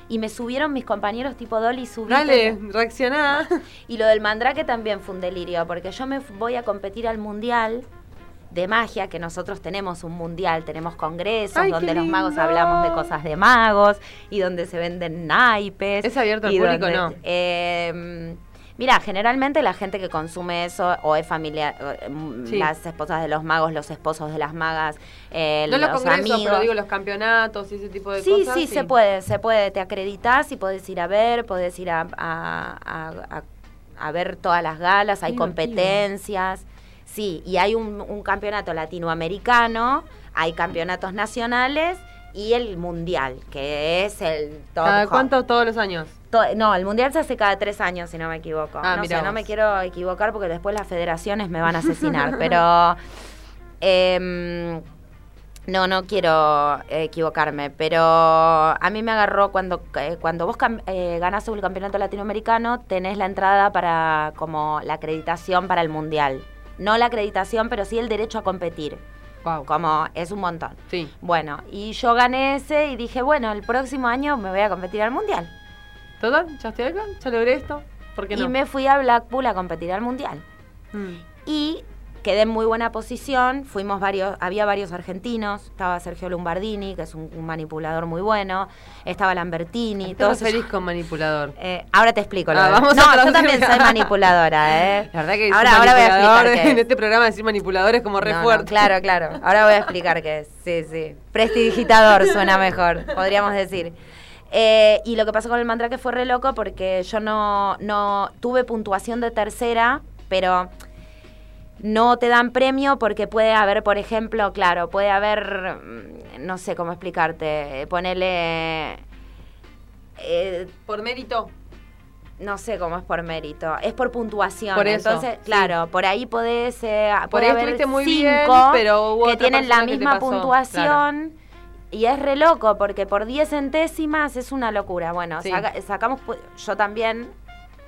Y 0.09 0.19
me 0.19 0.29
subieron 0.29 0.73
mis 0.73 0.85
compañeros 0.85 1.35
tipo 1.35 1.59
Dolly, 1.59 1.85
subí. 1.85 2.09
Dale, 2.09 2.57
reaccioná. 2.71 3.47
Y 3.87 3.97
lo 3.97 4.05
del 4.05 4.21
mandrake 4.21 4.63
también 4.63 4.99
fue 4.99 5.15
un 5.15 5.21
delirio, 5.21 5.65
porque 5.65 5.91
yo 5.91 6.05
me 6.05 6.19
voy 6.37 6.55
a 6.55 6.63
competir 6.63 7.07
al 7.07 7.17
mundial 7.17 7.83
de 8.51 8.67
magia, 8.67 9.07
que 9.09 9.17
nosotros 9.17 9.61
tenemos 9.61 10.03
un 10.03 10.11
mundial, 10.11 10.63
tenemos 10.63 10.95
congresos 10.95 11.57
Ay, 11.57 11.71
donde 11.71 11.95
los 11.95 12.05
magos 12.05 12.37
hablamos 12.37 12.83
de 12.87 12.93
cosas 12.93 13.23
de 13.23 13.35
magos 13.35 13.97
y 14.29 14.39
donde 14.41 14.67
se 14.67 14.77
venden 14.77 15.25
naipes. 15.25 16.05
¿Es 16.05 16.15
abierto 16.17 16.47
al 16.47 16.53
público 16.53 16.85
o 16.85 16.89
donde- 16.91 16.97
no? 16.97 17.13
eh, 17.23 18.35
Mira, 18.77 18.99
generalmente 18.99 19.61
la 19.61 19.73
gente 19.73 19.99
que 19.99 20.09
consume 20.09 20.65
eso 20.65 20.95
o 21.03 21.15
es 21.15 21.27
mm, 21.29 22.47
Sí. 22.47 22.57
las 22.57 22.83
esposas 22.85 23.21
de 23.21 23.27
los 23.27 23.43
magos, 23.43 23.71
los 23.71 23.91
esposos 23.91 24.31
de 24.31 24.39
las 24.39 24.53
magas, 24.55 24.95
eh, 25.29 25.67
No 25.69 25.77
los 25.77 25.89
congresos, 25.89 26.19
amigos. 26.21 26.41
pero 26.43 26.59
digo 26.59 26.73
los 26.73 26.85
campeonatos 26.87 27.71
y 27.71 27.75
ese 27.75 27.89
tipo 27.89 28.11
de 28.11 28.23
Sí, 28.23 28.31
cosas. 28.31 28.53
sí, 28.55 28.65
se 28.67 28.83
puede, 28.83 29.21
se 29.21 29.37
puede. 29.37 29.69
Te 29.69 29.79
acreditas 29.79 30.51
y 30.51 30.55
podés 30.55 30.89
ir 30.89 30.99
a 31.01 31.07
ver, 31.07 31.45
podés 31.45 31.77
ir 31.77 31.91
a, 31.91 32.01
a- 32.17 32.77
a- 32.83 33.37
a- 33.37 33.43
a 33.99 34.11
ver 34.11 34.37
todas 34.37 34.63
las 34.63 34.79
galas, 34.79 35.21
hay 35.21 35.35
competencias. 35.35 36.65
Sí, 37.05 37.43
y 37.45 37.57
hay 37.57 37.75
un, 37.75 38.01
un 38.01 38.23
campeonato 38.23 38.73
latinoamericano, 38.73 40.03
hay 40.33 40.53
campeonatos 40.53 41.13
nacionales 41.13 41.99
y 42.33 42.53
el 42.53 42.75
mundial, 42.77 43.35
que 43.51 44.03
es 44.05 44.19
el 44.23 44.57
top. 44.73 44.85
¿Cada 44.85 45.07
cuánto 45.07 45.43
todos 45.45 45.63
los 45.63 45.77
años? 45.77 46.07
No, 46.55 46.75
el 46.75 46.85
mundial 46.85 47.13
se 47.13 47.19
hace 47.19 47.37
cada 47.37 47.57
tres 47.57 47.81
años, 47.81 48.09
si 48.09 48.17
no 48.17 48.29
me 48.29 48.37
equivoco. 48.37 48.79
Ah, 48.81 48.97
no 48.97 49.05
sé, 49.05 49.21
no 49.21 49.33
me 49.33 49.43
quiero 49.43 49.81
equivocar 49.81 50.33
porque 50.33 50.47
después 50.47 50.75
las 50.75 50.87
federaciones 50.87 51.49
me 51.49 51.61
van 51.61 51.75
a 51.75 51.79
asesinar, 51.79 52.37
pero 52.39 52.95
em, 53.81 54.81
no, 55.65 55.87
no 55.87 56.05
quiero 56.05 56.79
eh, 56.89 57.03
equivocarme, 57.03 57.69
pero 57.69 58.01
a 58.01 58.89
mí 58.91 59.03
me 59.03 59.11
agarró 59.11 59.51
cuando 59.51 59.81
eh, 59.95 60.17
cuando 60.19 60.45
vos 60.45 60.57
eh, 60.87 61.17
ganás 61.19 61.47
el 61.47 61.61
campeonato 61.61 61.97
latinoamericano, 61.97 62.81
tenés 62.81 63.17
la 63.17 63.25
entrada 63.25 63.71
para 63.71 64.33
como 64.35 64.81
la 64.83 64.95
acreditación 64.95 65.67
para 65.67 65.81
el 65.81 65.89
mundial. 65.89 66.41
No 66.79 66.97
la 66.97 67.05
acreditación, 67.05 67.69
pero 67.69 67.85
sí 67.85 67.99
el 67.99 68.09
derecho 68.09 68.39
a 68.39 68.43
competir. 68.43 68.97
Como 69.43 70.07
es 70.15 70.31
un 70.31 70.39
montón. 70.39 70.71
Sí. 70.89 71.11
Bueno, 71.21 71.57
y 71.69 71.91
yo 71.91 72.13
gané 72.13 72.55
ese 72.55 72.87
y 72.87 72.95
dije, 72.95 73.21
bueno, 73.21 73.51
el 73.51 73.61
próximo 73.61 74.07
año 74.07 74.37
me 74.37 74.49
voy 74.49 74.61
a 74.61 74.69
competir 74.69 75.01
al 75.01 75.11
mundial. 75.11 75.49
¿Total? 76.23 76.57
¿Ya 76.57 76.69
estoy 76.69 76.85
acá? 76.85 77.01
¿Ya 77.19 77.29
logré 77.31 77.53
esto? 77.55 77.83
¿Por 78.15 78.29
qué 78.29 78.37
no? 78.37 78.45
Y 78.45 78.47
me 78.47 78.65
fui 78.65 78.87
a 78.87 78.97
Blackpool 78.99 79.45
a 79.45 79.53
competir 79.53 79.91
al 79.91 79.99
mundial. 79.99 80.41
Mm. 80.93 81.15
Y 81.45 81.83
quedé 82.23 82.43
en 82.43 82.47
muy 82.47 82.65
buena 82.65 82.93
posición. 82.93 83.65
Fuimos 83.65 83.99
varios, 83.99 84.37
había 84.39 84.65
varios 84.65 84.93
argentinos. 84.93 85.65
Estaba 85.65 85.99
Sergio 85.99 86.29
Lombardini, 86.29 86.95
que 86.95 87.01
es 87.01 87.13
un, 87.13 87.29
un 87.35 87.45
manipulador 87.45 88.05
muy 88.05 88.21
bueno. 88.21 88.69
Estaba 89.03 89.35
Lambertini. 89.35 90.05
¿Qué 90.05 90.15
te 90.15 90.23
todos 90.23 90.39
referís 90.39 90.61
esos- 90.61 90.71
con 90.71 90.85
manipulador? 90.85 91.51
Eh, 91.59 91.85
ahora 91.91 92.13
te 92.13 92.21
explico. 92.21 92.51
Ah, 92.51 92.67
de- 92.67 92.71
vamos 92.71 92.97
a 92.97 93.15
no, 93.17 93.25
yo 93.25 93.33
también 93.33 93.59
soy 93.61 93.79
manipuladora, 93.79 94.99
¿eh? 95.01 95.09
La 95.11 95.23
verdad 95.23 95.33
que 95.33 95.51
ahora, 95.53 95.75
ahora 95.77 95.91
voy 95.91 96.01
a 96.03 96.05
explicar 96.07 96.45
qué 96.53 96.61
en 96.71 96.77
es. 96.77 96.83
este 96.83 96.95
programa 96.95 97.25
decir 97.25 97.43
manipulador 97.43 97.95
es 97.95 98.01
como 98.01 98.21
re 98.21 98.31
No, 98.31 98.37
no, 98.37 98.43
fuerte. 98.43 98.63
claro, 98.63 99.01
claro. 99.01 99.41
Ahora 99.43 99.65
voy 99.65 99.73
a 99.73 99.77
explicar 99.79 100.21
qué 100.21 100.39
es. 100.39 100.47
Sí, 100.63 100.85
sí. 100.89 101.17
Prestidigitador 101.33 102.25
suena 102.27 102.57
mejor, 102.57 103.03
podríamos 103.13 103.51
decir. 103.51 103.91
Eh, 104.55 105.01
y 105.03 105.15
lo 105.15 105.25
que 105.25 105.31
pasó 105.31 105.49
con 105.49 105.57
el 105.59 105.65
mandrake 105.65 105.97
fue 105.97 106.11
re 106.11 106.25
loco 106.25 106.53
porque 106.53 107.01
yo 107.03 107.19
no, 107.19 107.75
no 107.79 108.29
tuve 108.39 108.63
puntuación 108.63 109.19
de 109.19 109.31
tercera, 109.31 110.01
pero 110.29 110.69
no 111.79 112.17
te 112.17 112.27
dan 112.27 112.51
premio 112.51 112.99
porque 112.99 113.25
puede 113.27 113.51
haber, 113.51 113.81
por 113.81 113.97
ejemplo, 113.97 114.53
claro, 114.53 114.89
puede 114.91 115.09
haber, 115.09 115.77
mm, 115.83 116.45
no 116.45 116.59
sé 116.59 116.75
cómo 116.75 116.91
explicarte, 116.91 117.87
ponerle... 117.87 118.99
eh, 120.19 120.67
Por 120.85 121.01
mérito. 121.01 121.49
no 122.39 122.57
sé 122.59 122.77
cómo 122.77 122.97
es 122.97 123.03
por 123.03 123.23
mérito, 123.23 123.75
es 123.81 123.93
por 123.93 124.11
puntuación. 124.11 124.75
Por 124.75 124.87
eso, 124.87 125.09
Entonces, 125.09 125.35
sí. 125.35 125.45
claro, 125.45 125.87
por 125.87 126.05
ahí 126.05 126.25
podés, 126.27 126.77
eh, 126.83 127.11
Por 127.21 127.29
puede 127.31 127.45
ahí 127.47 127.51
haber 127.51 127.87
muy 127.87 128.05
cinco 128.05 128.21
bien, 128.21 128.45
pero 128.71 129.13
hubo 129.15 129.25
que 129.25 129.37
tienen 129.37 129.67
la 129.67 129.83
misma 129.83 130.19
puntuación. 130.19 131.33
Y 131.93 132.05
es 132.07 132.17
re 132.19 132.35
loco, 132.35 132.77
porque 132.77 133.05
por 133.05 133.25
10 133.25 133.49
centésimas 133.49 134.35
es 134.35 134.51
una 134.51 134.71
locura. 134.71 135.11
Bueno, 135.13 135.41
Sí. 135.43 135.51
saca- 135.51 135.79
sacamos, 135.81 136.19
yo 136.57 136.75
también, 136.75 137.29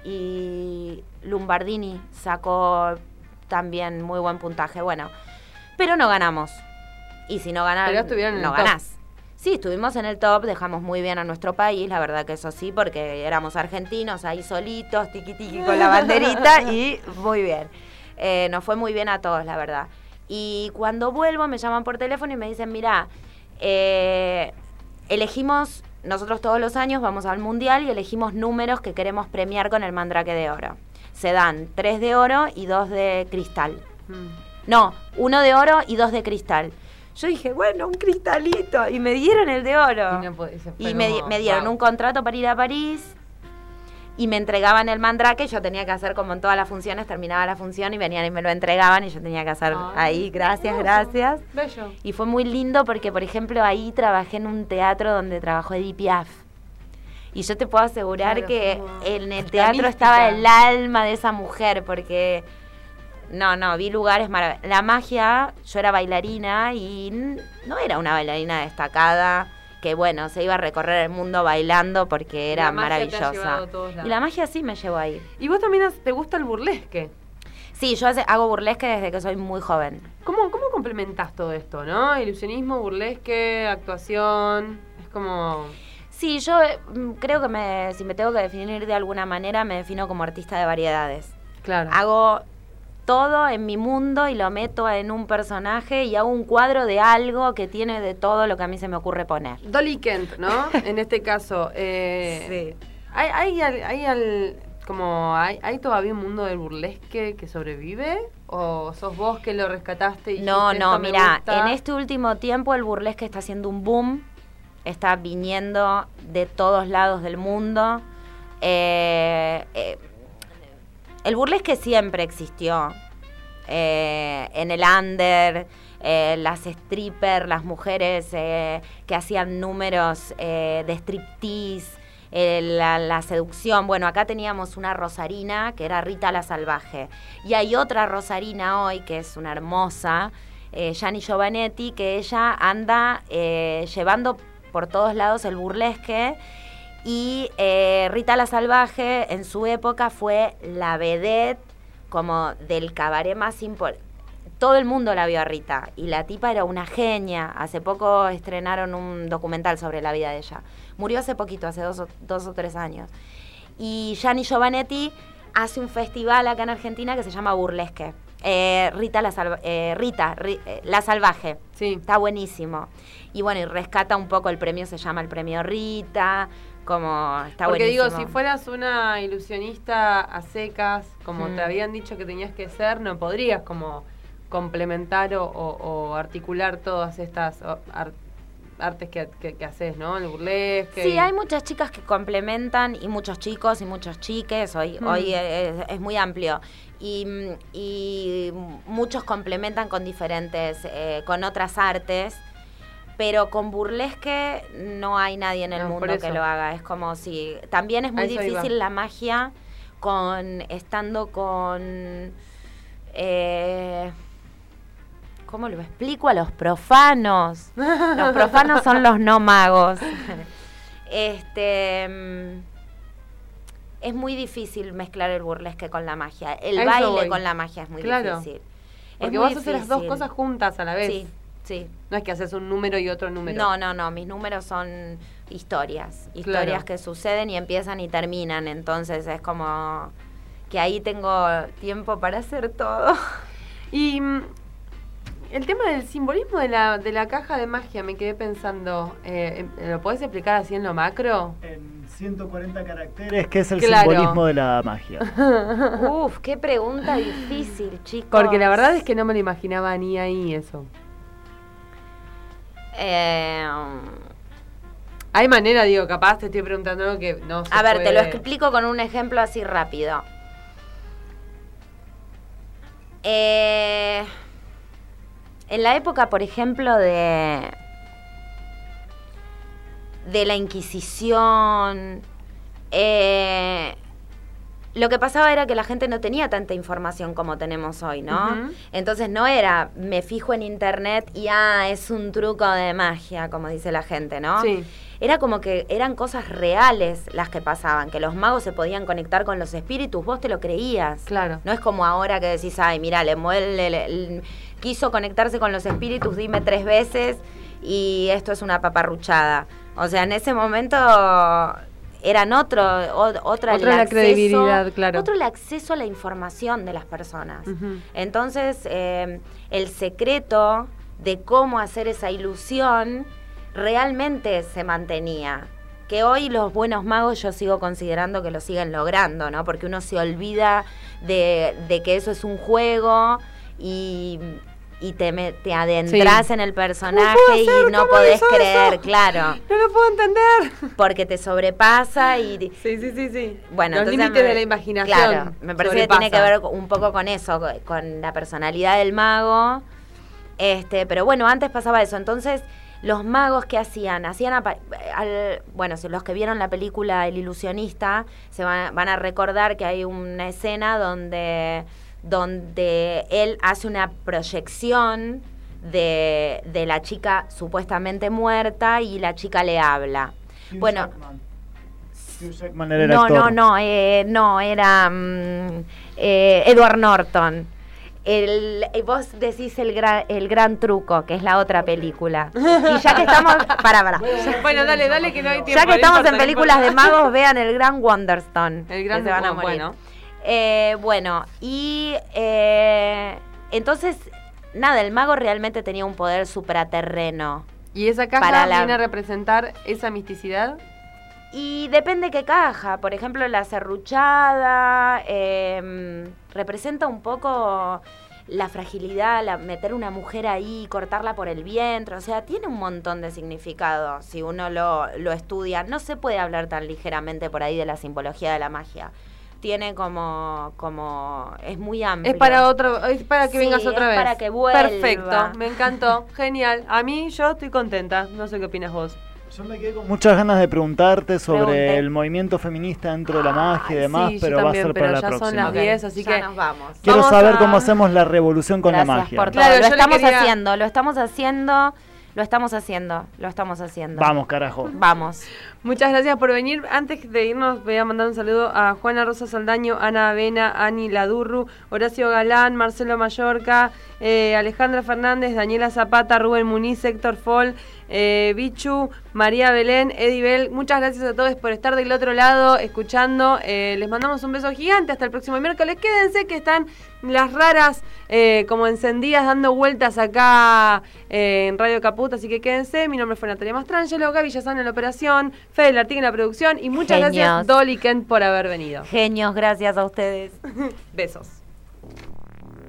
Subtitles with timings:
[0.03, 2.95] y Lombardini sacó
[3.47, 4.81] también muy buen puntaje.
[4.81, 5.09] Bueno,
[5.77, 6.51] pero no ganamos.
[7.27, 8.57] Y si no ganas, Pero estuvieron en no top.
[8.57, 8.91] ganás.
[9.35, 12.51] Sí, estuvimos en el top, dejamos muy bien a nuestro país, la verdad que eso
[12.51, 17.67] sí, porque éramos argentinos ahí solitos, tiqui tiqui con la banderita y muy bien.
[18.17, 19.87] Eh, nos fue muy bien a todos, la verdad.
[20.27, 23.07] Y cuando vuelvo me llaman por teléfono y me dicen, mira,
[23.59, 24.53] eh,
[25.09, 29.83] elegimos, nosotros todos los años vamos al mundial y elegimos números que queremos premiar con
[29.83, 30.77] el mandrake de oro.
[31.13, 33.79] Se dan tres de oro y dos de cristal.
[34.07, 34.69] Mm.
[34.69, 36.71] No, uno de oro y dos de cristal.
[37.15, 38.89] Yo dije, bueno, un cristalito.
[38.89, 40.19] Y me dieron el de oro.
[40.77, 41.71] Y, no me, como, me dieron wow.
[41.71, 43.15] un contrato para ir a París
[44.17, 45.47] y me entregaban el mandrake.
[45.47, 48.31] Yo tenía que hacer como en todas las funciones, terminaba la función y venían y
[48.31, 51.41] me lo entregaban y yo tenía que hacer ahí, gracias, gracias.
[51.53, 51.91] Bello.
[52.03, 55.95] Y fue muy lindo porque, por ejemplo, ahí trabajé en un teatro donde trabajó Edith
[55.97, 56.27] Piaf.
[57.33, 59.89] Y yo te puedo asegurar Claro, que en el teatro mística.
[59.89, 62.43] estaba el alma de esa mujer porque...
[63.29, 64.69] No, no, vi lugares maravillosos.
[64.69, 67.09] La magia, yo era bailarina y
[67.65, 69.47] no era una bailarina destacada
[69.85, 73.67] que, bueno, se iba a recorrer el mundo bailando porque era maravillosa.
[74.03, 75.21] Y la magia sí me llevó ahí.
[75.39, 77.11] ¿Y vos también te gusta el burlesque?
[77.73, 80.01] Sí, yo hace- hago burlesque desde que soy muy joven.
[80.23, 82.19] ¿Cómo, ¿Cómo complementás todo esto, no?
[82.19, 84.79] Ilusionismo, burlesque, actuación.
[85.03, 85.67] Es como.
[86.09, 86.57] Sí, yo
[86.95, 90.23] mm, creo que me, si me tengo que definir de alguna manera, me defino como
[90.23, 91.29] artista de variedades.
[91.61, 91.91] Claro.
[91.93, 92.41] Hago
[93.05, 96.99] todo en mi mundo y lo meto en un personaje y hago un cuadro de
[96.99, 99.59] algo que tiene de todo lo que a mí se me ocurre poner.
[99.69, 100.49] Dolly Kent, ¿no?
[100.85, 101.71] en este caso.
[101.75, 102.75] Eh,
[103.13, 104.55] ¿Hay, hay, al- hay al-
[104.87, 108.17] como hay, hay todavía un mundo del burlesque que sobrevive?
[108.47, 111.59] ¿O sos vos que lo rescataste y No, no, "Esto me mira, gusta"?
[111.61, 114.23] en este último tiempo el burlesque está haciendo un boom,
[114.83, 118.01] está viniendo de todos lados del mundo.
[118.61, 119.97] Eh, eh,
[121.25, 122.93] el burlesque siempre existió.
[123.67, 125.65] Eh, en el under,
[125.99, 131.97] eh, las strippers, las mujeres eh, que hacían números de striptease,
[132.31, 133.87] la, la seducción.
[133.87, 137.09] Bueno, acá teníamos una rosarina que era Rita la Salvaje.
[137.43, 140.31] Y hay otra rosarina hoy que es una hermosa,
[140.71, 144.37] Gianni Giovanetti, que ella anda llevando
[144.71, 146.37] por todos lados el burlesque.
[147.05, 151.59] Y eh, Rita la Salvaje en su época fue la vedette
[152.09, 154.03] como del cabaret más importante.
[154.57, 157.45] Todo el mundo la vio a Rita y la tipa era una genia.
[157.57, 160.63] Hace poco estrenaron un documental sobre la vida de ella.
[160.97, 163.11] Murió hace poquito, hace dos o, dos o tres años.
[163.77, 165.11] Y Gianni Giovanetti
[165.53, 168.13] hace un festival acá en Argentina que se llama Burlesque.
[168.43, 171.57] Eh, Rita, la, Salva- eh, Rita Ri- eh, la Salvaje.
[171.73, 171.97] Sí.
[171.99, 172.87] Está buenísimo.
[173.33, 176.47] Y bueno, y rescata un poco el premio, se llama el premio Rita.
[176.85, 181.55] Como está Porque digo, si fueras una ilusionista a secas, como Mm.
[181.55, 184.03] te habían dicho que tenías que ser, no podrías como
[184.49, 185.77] complementar o, o-
[186.09, 188.13] o articular todas estas ar-
[188.77, 190.17] artes que, que, que haces, ¿no?
[190.17, 191.01] El burlesque.
[191.03, 194.75] Sí, y- hay muchas chicas que complementan y muchos chicos y muchos chiques.
[194.75, 195.07] Hoy, Mm.
[195.07, 196.61] hoy es, es muy amplio.
[196.99, 198.51] Y, mm, y
[198.85, 202.37] muchos complementan con diferentes, eh, con otras artes.
[203.17, 206.73] Pero con burlesque no hay nadie en el No, mundo que lo haga.
[206.73, 207.55] Es como si.
[207.69, 208.43] También es A muy eso iba.
[208.43, 209.51] difícil la magia
[209.99, 210.61] con.
[210.69, 212.33] estando con.
[213.13, 214.11] eh,
[215.45, 217.71] ¿Cómo lo explico a los profanos?
[217.75, 219.99] Los profanos son los no magos.
[221.09, 222.07] Este.
[222.09, 222.63] mm,
[224.01, 226.53] Es muy difícil mezclar el burlesque con la magia.
[226.53, 227.27] El A baile voy.
[227.29, 228.39] con la magia es muy Claro.
[228.39, 228.61] difícil.
[229.17, 231.07] Porque es vos muy haces las dos cosas juntas a la vez.
[231.11, 231.27] Sí,
[231.65, 231.87] sí.
[232.09, 233.57] No es que haces un número y otro número.
[233.57, 234.09] No, no, no.
[234.11, 235.17] Mis números son
[235.49, 236.29] historias.
[236.33, 236.85] Historias Claro.
[236.85, 238.67] que suceden y empiezan y terminan.
[238.69, 240.11] Entonces es como
[240.69, 241.45] que ahí tengo
[241.81, 243.13] tiempo para hacer todo.
[243.91, 244.41] Y mm,
[245.51, 249.65] el tema del simbolismo de la, de la caja de magia, me quedé pensando, eh,
[249.87, 251.53] ¿lo podés explicar así en lo macro?
[251.61, 254.09] En 140 caracteres, ¿qué es el Claro.
[254.09, 255.19] simbolismo de la magia?
[256.09, 258.29] Uf, qué pregunta difícil, chicos.
[258.31, 260.85] Porque la verdad es que no me lo imaginaba ni ahí eso.
[262.97, 263.67] Eh,
[265.33, 268.21] Hay manera, digo, capaz te estoy preguntando algo que no se a ver, te lo
[268.21, 270.23] explico con un ejemplo así rápido.
[273.23, 274.23] Eh,
[275.67, 277.69] en la época, por ejemplo, de
[280.31, 282.21] de la Inquisición,
[282.91, 283.95] eh,
[284.95, 288.71] lo que pasaba era que la gente no tenía tanta información como tenemos hoy, ¿no?
[288.91, 293.67] Entonces no era, me fijo en internet y ah, es un truco de magia, como
[293.67, 294.61] dice la gente, ¿no?
[294.61, 294.83] Sí.
[295.19, 299.45] Era como que eran cosas reales las que pasaban, que los magos se podían conectar
[299.45, 301.21] con los espíritus, vos te lo creías.
[301.25, 301.59] Claro.
[301.63, 304.41] No es como ahora que decís, ay, mira, le muele, le- le-
[304.81, 307.37] quiso conectarse con los espíritus, dime tres veces
[307.81, 309.67] y esto es una paparruchada.
[309.95, 310.97] O sea, en ese momento
[312.25, 315.19] eran otro, o- otra el Otra la acceso- credibilidad, claro.
[315.19, 317.65] Otro el acceso a la información de las personas.
[318.13, 320.87] Entonces, eh, el secreto
[321.19, 323.25] de cómo hacer esa ilusión
[323.73, 325.67] realmente se mantenía.
[326.07, 329.63] Que hoy los buenos magos yo sigo considerando que lo siguen logrando, ¿no?
[329.65, 330.85] Porque uno se olvida
[331.21, 333.39] de, de que eso es un juego
[333.79, 334.39] y,
[335.01, 336.53] y te, me- te adentras Sí.
[336.53, 339.01] en el personaje y no ¿Cómo podés creer, eso?
[339.01, 339.59] claro.
[339.69, 340.91] No lo puedo entender.
[340.95, 342.71] Porque te sobrepasa y...
[342.81, 343.59] Sí, sí, sí, sí.
[343.71, 345.17] Bueno, Los límites de la imaginación.
[345.17, 348.97] Claro, me parece que tiene que ver un poco con eso, co- con la personalidad
[348.97, 349.81] del mago.
[350.57, 352.15] Este, pero bueno, antes pasaba eso.
[352.15, 352.61] Entonces,
[353.01, 358.25] los magos que hacían, hacían al- bueno, si los que vieron la película El ilusionista
[358.49, 361.83] se van, van a recordar que hay una escena donde
[362.25, 365.41] donde él hace una proyección
[365.91, 370.33] de, de la chica supuestamente muerta y la chica le habla.
[370.71, 371.09] Bueno,
[372.41, 375.83] Hugh Jackman era el no, no, no, eh, no, era mm,
[376.17, 377.67] eh, Edward Norton.
[378.23, 382.49] El, eh, vos decís el gran, el gran truco, que es la otra película.
[382.55, 384.19] Y ya que estamos, para, para.
[384.63, 385.79] Bueno, dale, dale, que no hay tiempo.
[385.79, 388.85] Ya que estamos en películas de magos, vean el gran Wonderstone.
[388.89, 389.81] El gran que se van a bueno, morir.
[389.81, 389.95] bueno.
[390.47, 393.37] Eh, bueno, y eh,
[393.71, 394.17] entonces,
[394.75, 397.65] nada, el mago realmente tenía un poder supraterreno.
[397.95, 400.77] ¿Y esa caja Para la- viene a representar esa misticidad?
[401.51, 402.97] Y depende qué caja.
[402.97, 408.01] Por ejemplo, la serruchada em, representa un poco
[408.47, 412.17] la fragilidad, la, meter una mujer ahí, cortarla por el vientre.
[412.17, 415.83] O sea, tiene un montón de significado si uno lo, lo estudia.
[415.83, 419.11] No se puede hablar tan ligeramente por ahí de la simbología de la magia.
[419.61, 422.31] Tiene como, como es muy amplio.
[422.33, 424.17] Es para otro, es para que Sí, vengas otra es vez.
[424.17, 424.81] para que vuelva.
[424.81, 426.83] Perfecto, me encantó, genial.
[426.87, 428.27] A mí yo estoy contenta.
[428.35, 429.17] No sé qué opinas vos.
[429.55, 431.97] Yo me quedé con muchas ganas de preguntarte sobre Pregunte.
[431.97, 434.93] el movimiento feminista dentro de la magia y demás, sí, pero va a ser pero
[434.93, 435.63] para la ya son próxima.
[435.63, 436.87] las 10, así Ya que nos vamos.
[437.01, 439.37] Quiero Vamos saber a- cómo hacemos la revolución con la magia.
[439.37, 439.61] por todo.
[439.63, 441.93] Claro, lo estamos quería- haciendo, lo estamos haciendo,
[442.35, 444.19] lo estamos haciendo, lo estamos haciendo.
[444.19, 444.89] Vamos, carajo.
[444.93, 445.43] Vamos.
[445.83, 446.83] Muchas gracias por venir.
[446.91, 451.09] Antes de irnos, voy a mandar un saludo a Juana Rosa Saldaño, Ana Avena, Ani
[451.09, 457.73] Ladurru, Horacio Galán, Marcelo Mallorca, eh, Alejandra Fernández, Daniela Zapata, Rubén Muniz, Héctor Fol,
[458.09, 460.69] eh, Bichu, María Belén, Edibel.
[460.69, 463.59] Muchas gracias a todos por estar del otro lado escuchando.
[463.63, 465.11] Eh, les mandamos un beso gigante.
[465.11, 465.97] Hasta el próximo miércoles.
[466.01, 466.87] Quédense que están
[467.21, 472.33] las raras eh, como encendidas dando vueltas acá eh, en Radio Caput.
[472.33, 473.07] Así que quédense.
[473.07, 476.89] Mi nombre fue Natalia Mastrangelo, Gaby Yazán en la operación, Fede en la producción y
[476.89, 477.35] muchas Genios.
[477.35, 479.03] gracias Dolly Kent por haber venido.
[479.05, 480.51] Genios, gracias a ustedes.
[481.13, 481.64] Besos.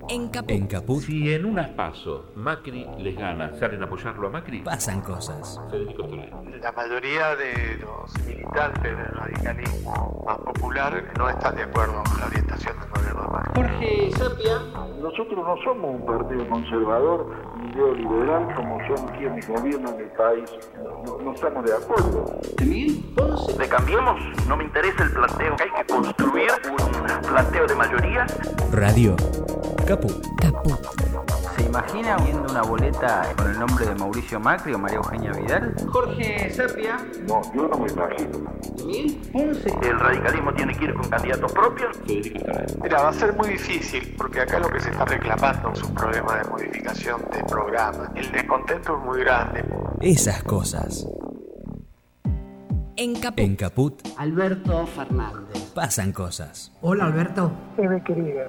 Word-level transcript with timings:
En 0.09 0.29
Caput. 0.29 0.51
En 0.51 0.67
Caput 0.67 1.01
Si 1.03 1.33
en 1.35 1.45
unas 1.45 1.69
pasos 1.71 2.23
Macri 2.37 2.87
les 2.99 3.17
gana, 3.17 3.53
¿salen 3.59 3.83
a 3.83 3.87
apoyarlo 3.87 4.29
a 4.29 4.31
Macri? 4.31 4.61
pasan 4.61 5.01
cosas. 5.01 5.61
Federico. 5.71 6.07
La 6.63 6.73
mayoría 6.73 7.35
de 7.37 7.79
los 7.81 8.27
militantes 8.27 8.83
del 8.83 9.07
radicalismo 9.07 10.25
más 10.27 10.39
popular 10.39 11.03
no 11.19 11.29
están 11.29 11.57
de 11.57 11.63
acuerdo 11.65 12.03
con 12.05 12.21
la 12.21 12.27
orientación 12.27 12.77
del 12.81 12.91
gobierno 12.91 13.23
de 13.23 13.29
Macri. 13.29 13.63
Jorge 13.63 14.11
Sapia, 14.13 14.59
nosotros 15.01 15.39
no 15.45 15.57
somos 15.65 16.01
un 16.01 16.07
partido 16.07 16.49
conservador 16.49 17.27
ni 17.59 17.75
neoliberal 17.75 18.55
como 18.55 18.79
son 18.87 19.09
quienes 19.17 19.49
gobiernan 19.49 19.95
el 19.99 20.11
país. 20.13 20.51
No, 21.05 21.19
no 21.19 21.33
estamos 21.33 21.65
de 21.65 21.75
acuerdo. 21.75 22.41
¿De 23.59 23.69
cambiemos? 23.69 24.21
No 24.47 24.57
me 24.57 24.65
interesa 24.65 25.05
el 25.05 25.11
planteo. 25.13 25.57
Hay 25.59 25.85
que 25.85 25.93
construir 25.93 26.51
un 26.71 27.21
planteo 27.23 27.67
de 27.67 27.75
mayoría. 27.75 28.27
Radio 28.73 29.17
Caput. 29.87 29.96
¿Se 31.57 31.63
imagina 31.63 32.17
viendo 32.19 32.51
una 32.51 32.63
boleta 32.63 33.33
con 33.37 33.51
el 33.51 33.59
nombre 33.59 33.87
de 33.87 33.95
Mauricio 33.95 34.39
Macri 34.41 34.75
o 34.75 34.79
María 34.79 34.97
Eugenia 34.99 35.33
Vidal? 35.33 35.75
Jorge 35.91 36.51
Sapia. 36.51 36.97
No, 37.27 37.43
yo 37.55 37.69
no 37.69 37.79
me 37.79 37.91
imagino. 37.91 38.57
El 39.83 40.01
radicalismo 40.01 40.53
tiene 40.55 40.75
que 40.75 40.85
ir 40.85 40.95
con 40.95 41.09
candidatos 41.09 41.53
propios. 41.53 41.97
Mira, 42.83 43.03
va 43.03 43.09
a 43.09 43.13
ser 43.13 43.35
muy 43.35 43.49
difícil 43.51 44.15
porque 44.17 44.41
acá 44.41 44.59
lo 44.59 44.69
que 44.69 44.81
se 44.81 44.91
está 44.91 45.05
reclamando 45.05 45.73
es 45.73 45.83
un 45.83 45.95
problema 45.95 46.37
de 46.37 46.45
modificación 46.51 47.23
de 47.33 47.43
programa. 47.45 48.11
El 48.15 48.31
descontento 48.33 48.97
es 48.99 49.05
muy 49.05 49.21
grande. 49.21 49.65
Esas 50.01 50.43
cosas. 50.43 51.07
En 52.99 53.15
Caput. 53.15 53.39
En 53.41 53.57
Caput 53.57 54.03
Alberto 54.17 54.87
Fernández. 54.87 55.71
pasan 55.75 56.13
cosas. 56.13 56.73
Hola 56.81 57.05
Alberto. 57.05 57.53
Eve 57.77 58.03
querida, 58.05 58.49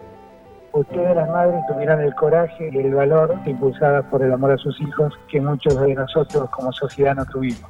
ustedes 0.74 1.16
las 1.16 1.30
madres 1.30 1.62
tuvieran 1.68 2.02
el 2.02 2.14
coraje 2.16 2.70
y 2.72 2.78
el 2.78 2.94
valor 2.94 3.36
impulsadas 3.46 4.06
por 4.06 4.22
el 4.22 4.32
amor 4.32 4.52
a 4.52 4.58
sus 4.58 4.80
hijos 4.82 5.14
que 5.30 5.42
muchos 5.42 5.80
de 5.82 5.96
nosotros 5.96 6.50
como 6.52 6.72
sociedad 6.72 7.16
no 7.16 7.26
tuvimos. 7.26 7.70